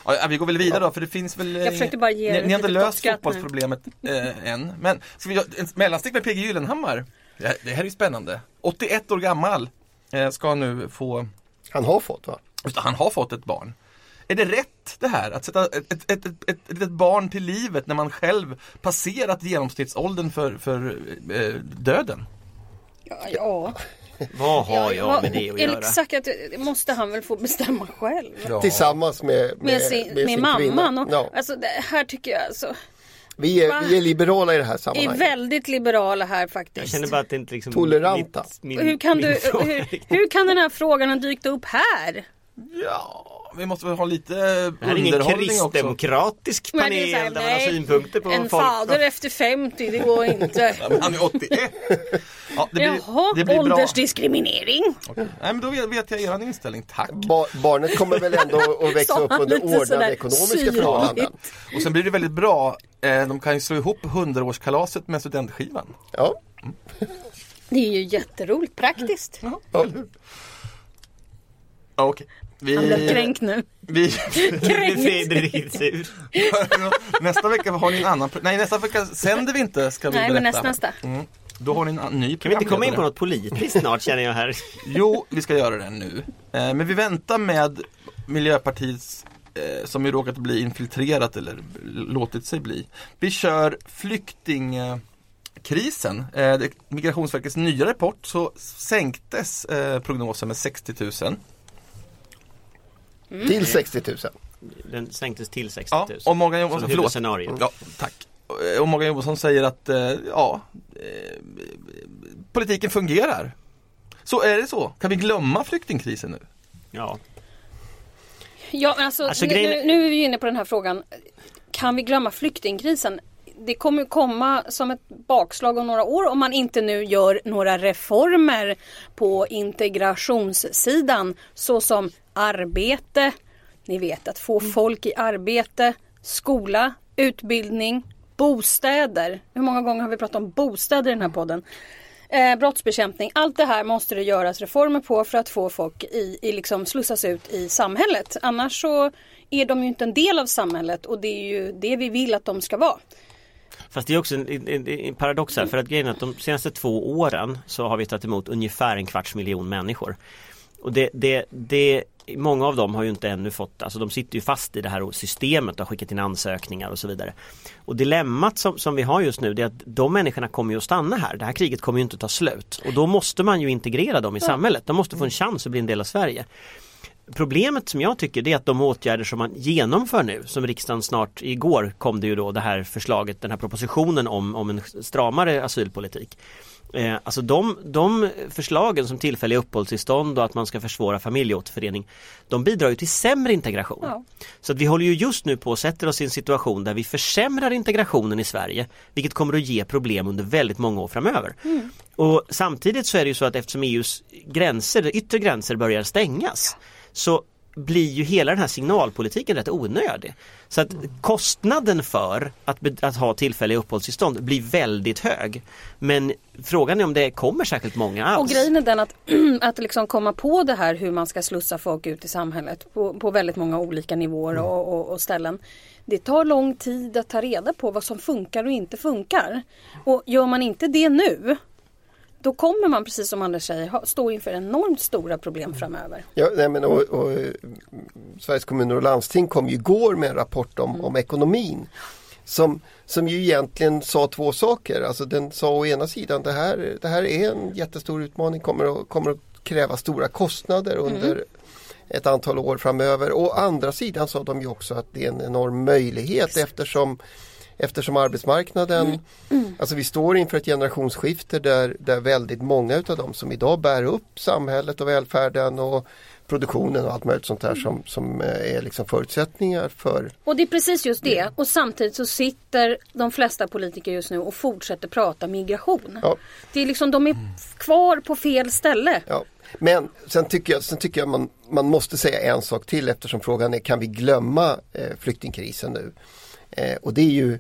Ja, 0.06 0.28
vi 0.30 0.38
går 0.38 0.46
väl 0.46 0.58
vidare 0.58 0.80
då 0.84 0.92
för 0.92 1.02
det 1.02 1.08
finns 1.08 1.38
väl 1.38 1.56
Jag 1.56 1.74
försökte 1.74 1.98
bara 1.98 2.12
ge 2.12 2.32
ni, 2.32 2.38
ett 2.38 2.46
ni 2.46 2.54
har 2.54 2.60
inte 2.60 2.72
löst 2.72 3.08
fotbollsproblemet 3.08 3.80
eh, 4.08 4.52
än. 4.52 4.74
Men 4.82 5.02
ska 5.18 5.30
vi 5.30 5.36
göra 5.36 5.46
en 5.58 5.68
mellanstick 5.76 6.14
med 6.14 6.24
PG 6.24 6.38
Gyllenhammar? 6.38 7.06
Det, 7.38 7.58
det 7.64 7.70
här 7.72 7.80
är 7.80 7.86
ju 7.86 7.92
spännande. 7.92 8.42
81 8.62 9.12
år 9.12 9.18
gammal 9.18 9.70
eh, 10.12 10.30
ska 10.30 10.50
han 10.50 10.60
nu 10.60 10.90
få, 10.90 11.28
Han 11.70 11.86
har 11.86 12.00
fått 12.00 12.28
va? 12.28 12.40
han 12.76 12.96
har 12.96 13.10
fått 13.10 13.34
ett 13.34 13.46
barn. 13.46 13.74
Är 14.32 14.36
det 14.36 14.46
rätt 14.46 14.96
det 15.00 15.08
här? 15.08 15.32
Att 15.32 15.46
sätta 15.46 15.66
ett, 15.66 15.94
ett, 15.94 16.12
ett, 16.12 16.26
ett, 16.50 16.82
ett 16.82 16.90
barn 16.90 17.30
till 17.30 17.44
livet 17.44 17.88
när 17.88 17.96
man 17.96 18.10
själv 18.10 18.60
passerat 18.82 19.44
genomsnittsåldern 19.44 20.32
för, 20.32 20.58
för 20.58 20.98
eh, 21.34 21.54
döden? 21.80 22.26
Ja, 23.04 23.18
ja. 23.34 23.74
Vad 24.40 24.66
har 24.66 24.92
jag 24.94 25.24
med 25.24 25.32
det 25.32 25.50
att 25.52 25.60
göra? 25.60 25.78
Exakt, 25.78 26.14
att 26.14 26.28
måste 26.58 26.94
han 26.94 27.12
väl 27.12 27.22
få 27.22 27.36
bestämma 27.36 27.88
själv. 27.88 28.30
Ja. 28.50 28.62
Tillsammans 28.62 29.24
med, 29.24 29.52
med, 29.58 29.66
Med 29.66 29.82
sin, 29.82 30.14
med 30.14 30.26
sin 30.28 30.42
mamman. 30.42 30.98
Och, 30.98 31.08
Ja. 31.12 31.30
Alltså 31.36 31.56
det 31.56 31.68
här 31.68 32.04
tycker 32.04 32.32
jag 32.32 32.42
alltså, 32.42 32.76
Vi, 33.38 33.64
är, 33.66 33.82
vi 33.90 33.98
är 33.98 34.02
liberala 34.02 34.54
i 34.56 34.58
det 34.58 34.64
här 34.64 34.74
är 34.74 34.78
sammanhanget. 34.78 35.22
väldigt 35.22 35.68
liberala 35.68 36.26
här 36.26 36.42
Jag 36.42 36.52
faktiskt. 36.52 36.92
känner 36.92 37.08
bara 37.08 37.22
att 37.22 37.30
det 37.30 37.36
inte 37.36 37.54
liksom 37.56 37.74
Toleranta. 37.74 38.44
mitt- 38.44 38.64
min- 38.64 38.80
hur, 38.80 38.98
kan 38.98 39.18
du, 39.18 39.28
hur, 39.28 40.00
hur 40.16 40.30
kan 40.30 40.48
den 40.48 40.58
här 40.58 40.70
frågan 40.70 41.10
ha 41.10 41.16
dykt 41.16 41.46
upp 41.46 41.66
här? 41.66 42.26
Ja, 42.86 43.31
vi 43.58 43.66
måste 43.66 43.86
väl 43.86 43.96
ha 43.98 44.06
lite 44.06 44.34
Det 44.34 44.42
här 44.82 44.94
är 44.94 44.98
ingen 44.98 45.14
underhållning 45.14 45.50
också. 45.52 45.70
kristdemokratisk 45.70 46.74
är 46.74 46.80
panel 46.80 47.14
här, 47.14 47.30
där 47.30 47.42
man 47.42 47.52
har 47.52 47.60
synpunkter 47.60 48.20
på 48.20 48.32
En 48.32 48.50
folk. 48.50 48.64
fader 48.64 49.00
efter 49.00 49.30
50, 49.30 49.90
det 49.92 50.00
går 50.00 50.26
inte. 50.26 50.76
Han 51.02 51.14
är 51.14 51.24
81. 51.24 51.60
Ja, 52.56 52.68
det 52.72 52.76
blir, 52.76 52.86
Jaha, 53.08 53.34
det 53.36 53.46
blir 53.46 53.60
åldersdiskriminering. 53.60 54.84
Okej. 55.08 55.28
Nej 55.42 55.54
men 55.54 55.60
då 55.62 55.70
vet, 55.70 55.90
vet 55.90 56.12
jag 56.12 56.22
er 56.22 56.44
inställning, 56.44 56.84
tack. 56.96 57.12
Ba, 57.12 57.46
barnet 57.64 57.98
kommer 57.98 58.20
väl 58.20 58.34
ändå 58.34 58.58
att 58.88 58.96
växa 58.96 59.20
upp 59.20 59.32
under 59.40 59.56
lite 59.56 59.68
ordnade 59.78 60.12
ekonomiska 60.12 60.48
syrligt? 60.58 60.76
förhållanden. 60.76 61.34
Och 61.76 61.82
sen 61.82 61.94
blir 61.94 62.04
det 62.04 62.10
väldigt 62.10 62.32
bra, 62.32 62.78
eh, 63.02 63.28
de 63.28 63.40
kan 63.40 63.54
ju 63.54 63.60
slå 63.60 63.76
ihop 63.76 63.98
100-årskalaset 64.04 65.04
med 65.06 65.20
studentskivan. 65.20 65.88
Ja. 66.12 66.34
Det 67.70 67.80
är 67.88 67.92
ju 67.92 68.04
jätteroligt, 68.04 68.76
praktiskt. 68.76 69.40
Ja, 69.42 69.60
Ja. 69.72 69.84
eller 69.84 69.94
hur? 69.94 70.08
Ja, 71.91 71.91
Okej. 72.04 72.28
Vi, 72.60 72.76
Han 72.76 72.86
blev 72.86 73.10
kränkt 73.10 73.42
nu. 73.42 73.64
vi, 73.82 74.10
Fredrik 74.12 75.54
riktigt 75.54 75.74
sur. 75.74 76.08
nästa 77.24 77.50
vecka 77.50 77.72
har 77.72 77.92
ni 77.92 77.98
en 77.98 78.06
annan, 78.06 78.30
nej 78.42 78.58
nästa 78.58 78.78
vecka 78.78 79.06
sänder 79.06 79.54
vi 79.54 79.60
inte 79.60 79.92
ska 79.92 80.10
vi 80.10 80.18
Nej, 80.18 80.30
berätta. 80.30 80.34
men 80.34 80.44
nästa, 80.44 80.62
nästa. 80.68 80.88
Mm. 81.08 81.26
Då 81.58 81.74
har 81.74 81.86
ni 81.86 81.92
en 81.92 81.98
ny 82.20 82.38
Kan 82.38 82.50
vi 82.50 82.54
inte 82.56 82.66
komma 82.66 82.86
in 82.86 82.94
på 82.94 83.02
något 83.02 83.16
politiskt 83.16 83.80
snart 83.80 84.02
känner 84.02 84.24
jag 84.24 84.34
här. 84.34 84.56
Jo, 84.86 85.26
vi 85.30 85.42
ska 85.42 85.58
göra 85.58 85.78
det 85.78 85.90
nu. 85.90 86.24
Eh, 86.54 86.74
men 86.74 86.88
vi 86.88 86.94
väntar 86.94 87.38
med 87.38 87.82
Miljöpartiets 88.28 89.26
eh, 89.54 89.86
som 89.86 90.06
ju 90.06 90.12
råkat 90.12 90.38
bli 90.38 90.62
infiltrerat 90.62 91.38
eller 91.38 91.58
låtit 91.94 92.46
sig 92.46 92.60
bli. 92.60 92.88
Vi 93.20 93.32
kör 93.32 93.78
flyktingkrisen. 93.86 96.26
Eh, 96.34 96.60
Migrationsverkets 96.90 97.56
nya 97.56 97.86
rapport 97.86 98.26
så 98.26 98.52
sänktes 98.56 99.66
eh, 99.66 100.00
prognosen 100.00 100.48
med 100.48 100.58
60 100.58 100.94
000. 101.24 101.36
Till 103.48 103.66
60 103.66 104.02
000. 104.08 104.18
Den 104.92 105.12
sänktes 105.12 105.50
till 105.50 105.70
60 105.72 105.90
Ja, 105.96 106.08
000. 106.10 106.20
och 106.26 106.38
Morgan 106.38 106.60
Som 106.62 106.70
Johansson, 106.70 106.80
förlåt. 106.90 107.00
huvudscenario. 107.04 107.58
Ja, 107.60 107.72
tack. 107.98 108.14
Och 108.80 108.88
Morgan 108.88 109.08
Johansson 109.08 109.38
säger 109.38 109.64
att 109.64 109.90
eh, 109.90 110.12
ja, 110.30 110.62
eh, 110.96 111.40
politiken 112.54 112.90
fungerar. 112.90 113.52
Så 114.24 114.42
är 114.42 114.58
det 114.58 114.68
så? 114.68 114.94
Kan 115.00 115.10
vi 115.10 115.16
glömma 115.16 115.64
flyktingkrisen 115.64 116.32
nu? 116.32 116.40
Ja. 116.92 117.18
Ja, 118.72 118.94
men 118.98 119.06
alltså, 119.06 119.24
Alltså, 119.28 119.46
nu, 119.46 119.54
grejen- 119.54 119.88
nu, 119.88 119.94
nu 119.98 120.06
är 120.06 120.10
vi 120.10 120.24
inne 120.24 120.38
på 120.38 120.46
den 120.46 120.56
här 120.56 120.66
frågan. 120.66 121.04
Kan 121.72 121.96
vi 121.96 122.02
glömma 122.04 122.32
flyktingkrisen? 122.32 123.20
Det 123.66 123.74
kommer 123.76 124.02
ju 124.02 124.06
komma 124.10 124.64
som 124.70 124.92
ett 124.92 125.02
bakslag 125.28 125.78
om 125.78 125.88
några 125.88 126.04
år 126.04 126.28
om 126.30 126.40
man 126.40 126.54
inte 126.54 126.82
nu 126.82 127.04
gör 127.04 127.42
några 127.46 127.78
reformer 127.78 128.76
på 129.16 129.48
integrationssidan 129.48 131.36
såsom 131.54 132.10
arbete, 132.34 133.32
ni 133.86 133.98
vet 133.98 134.28
att 134.28 134.40
få 134.40 134.60
folk 134.60 135.06
i 135.06 135.14
arbete, 135.16 135.94
skola, 136.22 136.94
utbildning, 137.16 138.04
bostäder. 138.38 139.42
Hur 139.54 139.62
många 139.62 139.82
gånger 139.82 140.02
har 140.02 140.10
vi 140.10 140.18
pratat 140.18 140.36
om 140.36 140.50
bostäder 140.50 141.12
i 141.12 141.14
den 141.14 141.22
här 141.22 141.30
podden? 141.30 141.64
Eh, 142.30 142.56
brottsbekämpning, 142.60 143.32
allt 143.36 143.58
det 143.58 143.66
här 143.66 143.84
måste 143.84 144.16
det 144.16 144.24
göras 144.24 144.60
reformer 144.60 145.00
på 145.00 145.24
för 145.24 145.38
att 145.38 145.50
få 145.50 145.70
folk 145.70 146.04
i, 146.04 146.38
i 146.42 146.52
liksom 146.52 146.86
slussas 146.86 147.26
ut 147.26 147.54
i 147.54 147.70
samhället. 147.70 148.38
Annars 148.42 148.82
så 148.82 149.12
är 149.50 149.66
de 149.66 149.82
ju 149.82 149.88
inte 149.88 150.04
en 150.04 150.14
del 150.14 150.40
av 150.40 150.46
samhället 150.46 151.06
och 151.06 151.22
det 151.22 151.28
är 151.28 151.44
ju 151.44 151.72
det 151.72 151.96
vi 151.96 152.10
vill 152.10 152.34
att 152.34 152.46
de 152.46 152.62
ska 152.62 152.78
vara. 152.78 153.00
Fast 153.90 154.08
det 154.08 154.14
är 154.14 154.18
också 154.18 154.36
en, 154.36 154.68
en, 154.68 154.88
en 154.88 155.16
paradox 155.16 155.56
här 155.56 155.66
för 155.66 155.78
att 155.78 155.88
grejen 155.88 156.08
är 156.08 156.12
att 156.12 156.20
de 156.20 156.34
senaste 156.34 156.72
två 156.72 157.20
åren 157.20 157.58
så 157.66 157.88
har 157.88 157.98
vi 157.98 158.06
tagit 158.06 158.26
emot 158.26 158.50
ungefär 158.50 158.98
en 158.98 159.06
kvarts 159.06 159.36
miljon 159.36 159.70
människor. 159.70 160.18
Och 160.82 160.94
det, 160.94 161.10
det, 161.14 161.46
det, 161.50 162.04
många 162.38 162.68
av 162.68 162.76
dem 162.76 162.96
har 162.96 163.04
ju 163.04 163.10
inte 163.10 163.30
ännu 163.30 163.52
fått, 163.52 163.82
alltså 163.82 164.00
de 164.00 164.10
sitter 164.10 164.36
ju 164.36 164.42
fast 164.42 164.76
i 164.76 164.82
det 164.82 164.90
här 164.90 165.12
systemet 165.12 165.76
och 165.76 165.80
har 165.80 165.86
skickat 165.86 166.12
in 166.12 166.20
ansökningar 166.20 166.90
och 166.90 167.00
så 167.00 167.08
vidare. 167.08 167.34
Och 167.86 167.96
dilemmat 167.96 168.58
som, 168.58 168.78
som 168.78 168.96
vi 168.96 169.02
har 169.02 169.22
just 169.22 169.42
nu 169.42 169.52
är 169.52 169.66
att 169.66 169.82
de 169.86 170.14
människorna 170.14 170.48
kommer 170.48 170.74
ju 170.74 170.78
att 170.78 170.84
stanna 170.84 171.16
här. 171.16 171.38
Det 171.38 171.46
här 171.46 171.54
kriget 171.54 171.82
kommer 171.82 172.00
ju 172.00 172.04
inte 172.04 172.16
att 172.16 172.20
ta 172.20 172.28
slut. 172.28 172.82
Och 172.86 172.94
då 172.94 173.08
måste 173.08 173.44
man 173.44 173.62
ju 173.62 173.70
integrera 173.70 174.22
dem 174.22 174.36
i 174.36 174.40
samhället. 174.40 174.84
De 174.86 174.96
måste 174.96 175.18
få 175.18 175.24
en 175.24 175.30
chans 175.30 175.66
att 175.66 175.72
bli 175.72 175.80
en 175.80 175.86
del 175.86 176.00
av 176.00 176.04
Sverige. 176.04 176.46
Problemet 177.36 177.90
som 177.90 178.02
jag 178.02 178.18
tycker 178.18 178.42
det 178.42 178.52
är 178.52 178.56
att 178.56 178.66
de 178.66 178.82
åtgärder 178.82 179.24
som 179.24 179.40
man 179.40 179.54
genomför 179.56 180.24
nu, 180.24 180.44
som 180.46 180.68
riksdagen 180.68 181.02
snart, 181.02 181.42
igår 181.42 181.94
kom 181.98 182.20
det 182.20 182.28
ju 182.28 182.36
då 182.36 182.52
det 182.52 182.60
här 182.60 182.84
förslaget, 182.84 183.42
den 183.42 183.52
här 183.52 183.58
propositionen 183.58 184.28
om, 184.28 184.56
om 184.56 184.70
en 184.70 184.82
stramare 185.02 185.64
asylpolitik. 185.64 186.38
Eh, 186.94 187.16
alltså 187.24 187.42
de, 187.42 187.78
de 187.84 188.30
förslagen 188.50 189.08
som 189.08 189.18
tillfälliga 189.18 189.60
uppehållstillstånd 189.60 190.40
och 190.40 190.46
att 190.46 190.54
man 190.54 190.66
ska 190.66 190.82
försvåra 190.82 191.20
familjeåterförening, 191.20 192.08
de 192.48 192.64
bidrar 192.64 192.90
ju 192.90 192.96
till 192.96 193.08
sämre 193.08 193.54
integration. 193.54 194.00
Ja. 194.02 194.24
Så 194.62 194.72
att 194.72 194.78
vi 194.78 194.86
håller 194.86 195.06
ju 195.06 195.14
just 195.14 195.46
nu 195.46 195.58
på 195.58 195.74
att 195.74 195.80
sätta 195.80 196.10
oss 196.10 196.22
i 196.22 196.24
en 196.24 196.30
situation 196.30 196.84
där 196.84 196.94
vi 196.94 197.04
försämrar 197.04 197.72
integrationen 197.72 198.40
i 198.40 198.44
Sverige, 198.44 198.88
vilket 199.14 199.34
kommer 199.34 199.54
att 199.54 199.62
ge 199.62 199.86
problem 199.86 200.28
under 200.28 200.44
väldigt 200.44 200.78
många 200.78 201.02
år 201.02 201.08
framöver. 201.08 201.56
Och 202.16 202.44
samtidigt 202.50 203.08
så 203.08 203.18
är 203.18 203.24
det 203.24 203.28
ju 203.28 203.34
så 203.34 203.46
att 203.46 203.56
eftersom 203.56 203.84
EUs 203.84 204.24
gränser, 204.46 205.16
yttre 205.16 205.40
gränser 205.40 205.76
börjar 205.76 206.04
stängas 206.04 206.76
så 207.14 207.44
blir 207.76 208.10
ju 208.10 208.24
hela 208.24 208.52
den 208.52 208.60
här 208.60 208.68
signalpolitiken 208.68 209.56
rätt 209.56 209.70
onödig. 209.70 210.34
Så 210.68 210.82
att 210.82 210.96
kostnaden 211.22 212.04
för 212.04 212.52
att, 212.66 213.04
att 213.04 213.16
ha 213.16 213.34
tillfälliga 213.34 213.80
uppehållstillstånd 213.80 214.44
blir 214.44 214.62
väldigt 214.62 215.20
hög. 215.20 215.62
Men 216.00 216.34
frågan 216.64 217.00
är 217.00 217.04
om 217.04 217.14
det 217.14 217.32
kommer 217.32 217.66
särskilt 217.66 217.96
många 217.96 218.26
alls. 218.26 218.42
Och 218.42 218.56
grejen 218.56 218.76
är 218.76 218.82
den 218.82 219.00
att, 219.00 219.16
att 219.62 219.80
liksom 219.80 220.08
komma 220.08 220.34
på 220.34 220.64
det 220.64 220.74
här 220.74 220.96
hur 220.96 221.12
man 221.12 221.28
ska 221.28 221.42
slussa 221.42 221.78
folk 221.78 222.08
ut 222.08 222.26
i 222.26 222.28
samhället 222.28 222.94
på, 222.94 223.14
på 223.14 223.32
väldigt 223.32 223.56
många 223.56 223.80
olika 223.80 224.16
nivåer 224.16 224.58
och, 224.58 224.94
och, 224.94 225.10
och 225.10 225.22
ställen. 225.22 225.60
Det 226.06 226.18
tar 226.18 226.46
lång 226.46 226.76
tid 226.76 227.18
att 227.18 227.28
ta 227.28 227.42
reda 227.42 227.74
på 227.74 227.92
vad 227.92 228.04
som 228.04 228.20
funkar 228.20 228.64
och 228.64 228.72
inte 228.72 228.98
funkar. 228.98 229.62
Och 230.06 230.24
gör 230.26 230.46
man 230.46 230.62
inte 230.62 230.88
det 230.88 231.10
nu 231.10 231.58
då 232.42 232.54
kommer 232.54 232.88
man 232.88 233.04
precis 233.04 233.30
som 233.30 233.42
Anders 233.42 233.68
säger 233.68 234.06
stå 234.06 234.32
inför 234.32 234.52
enormt 234.52 235.00
stora 235.00 235.38
problem 235.38 235.74
framöver. 235.74 236.26
Ja, 236.34 236.50
nej, 236.56 236.70
men, 236.70 236.84
och, 236.84 237.02
och, 237.02 237.32
eh, 237.32 237.52
Sveriges 238.40 238.66
kommuner 238.66 238.96
och 238.96 239.04
landsting 239.04 239.48
kom 239.48 239.68
ju 239.68 239.74
igår 239.74 240.16
med 240.16 240.30
en 240.30 240.36
rapport 240.36 240.80
om, 240.80 241.02
om 241.02 241.16
ekonomin. 241.16 241.90
Som, 242.46 242.82
som 243.06 243.28
ju 243.28 243.44
egentligen 243.44 244.02
sa 244.02 244.28
två 244.28 244.52
saker. 244.52 245.02
Alltså 245.02 245.26
den 245.26 245.52
sa 245.52 245.78
å 245.78 245.86
ena 245.86 246.08
sidan 246.08 246.44
det 246.44 246.52
här, 246.52 246.98
det 247.02 247.08
här 247.08 247.24
är 247.24 247.52
en 247.52 247.76
jättestor 247.76 248.24
utmaning, 248.24 248.62
kommer 248.62 249.02
att, 249.02 249.10
kommer 249.10 249.32
att 249.32 249.64
kräva 249.64 249.98
stora 249.98 250.28
kostnader 250.28 250.96
under 250.96 251.46
ett 252.10 252.28
antal 252.28 252.60
år 252.60 252.78
framöver. 252.78 253.34
Å 253.34 253.50
andra 253.50 253.92
sidan 253.92 254.28
sa 254.28 254.44
de 254.44 254.62
ju 254.62 254.68
också 254.68 254.94
att 254.94 255.06
det 255.12 255.26
är 255.26 255.30
en 255.30 255.42
enorm 255.42 255.84
möjlighet 255.84 256.58
eftersom 256.58 257.20
Eftersom 257.84 258.18
arbetsmarknaden, 258.18 259.20
alltså 259.80 259.96
vi 259.96 260.04
står 260.04 260.38
inför 260.38 260.58
ett 260.58 260.66
generationsskifte 260.66 261.60
där, 261.60 261.96
där 262.00 262.20
väldigt 262.20 262.62
många 262.62 262.96
utav 262.96 263.18
dem 263.18 263.34
som 263.34 263.52
idag 263.52 263.80
bär 263.80 264.04
upp 264.04 264.40
samhället 264.40 265.02
och 265.02 265.08
välfärden 265.08 265.80
och 265.80 266.08
produktionen 266.48 267.06
och 267.06 267.14
allt 267.14 267.24
möjligt 267.24 267.46
sånt 267.46 267.64
här 267.64 267.76
som, 267.76 268.04
som 268.06 268.42
eh, 268.42 268.76
är 268.76 268.82
liksom 268.82 269.06
förutsättningar 269.06 269.90
för 269.90 270.32
Och 270.44 270.56
det 270.56 270.64
är 270.64 270.68
precis 270.68 271.06
just 271.06 271.24
det. 271.24 271.50
Och 271.56 271.68
samtidigt 271.68 272.16
så 272.16 272.26
sitter 272.26 272.98
de 273.14 273.32
flesta 273.32 273.68
politiker 273.68 274.12
just 274.12 274.32
nu 274.32 274.40
och 274.40 274.54
fortsätter 274.54 275.08
prata 275.08 275.48
migration. 275.48 276.20
Ja. 276.22 276.36
Det 276.74 276.82
är 276.82 276.86
liksom, 276.86 277.12
de 277.12 277.28
är 277.28 277.36
kvar 277.78 278.18
på 278.18 278.36
fel 278.36 278.72
ställe. 278.72 279.22
Ja. 279.28 279.44
Men 279.80 280.10
sen 280.28 280.46
tycker 280.46 280.74
jag, 280.74 280.84
sen 280.84 280.98
tycker 280.98 281.22
jag 281.22 281.28
man, 281.28 281.50
man 281.70 281.86
måste 281.86 282.18
säga 282.18 282.54
en 282.54 282.62
sak 282.62 282.86
till 282.86 283.10
eftersom 283.10 283.40
frågan 283.40 283.74
är 283.74 283.80
kan 283.80 284.00
vi 284.00 284.08
glömma 284.08 284.80
eh, 284.94 285.18
flyktingkrisen 285.20 285.92
nu? 285.92 286.14
Eh, 286.72 286.96
och 287.02 287.14
det 287.14 287.22
är 287.22 287.26
ju 287.32 287.60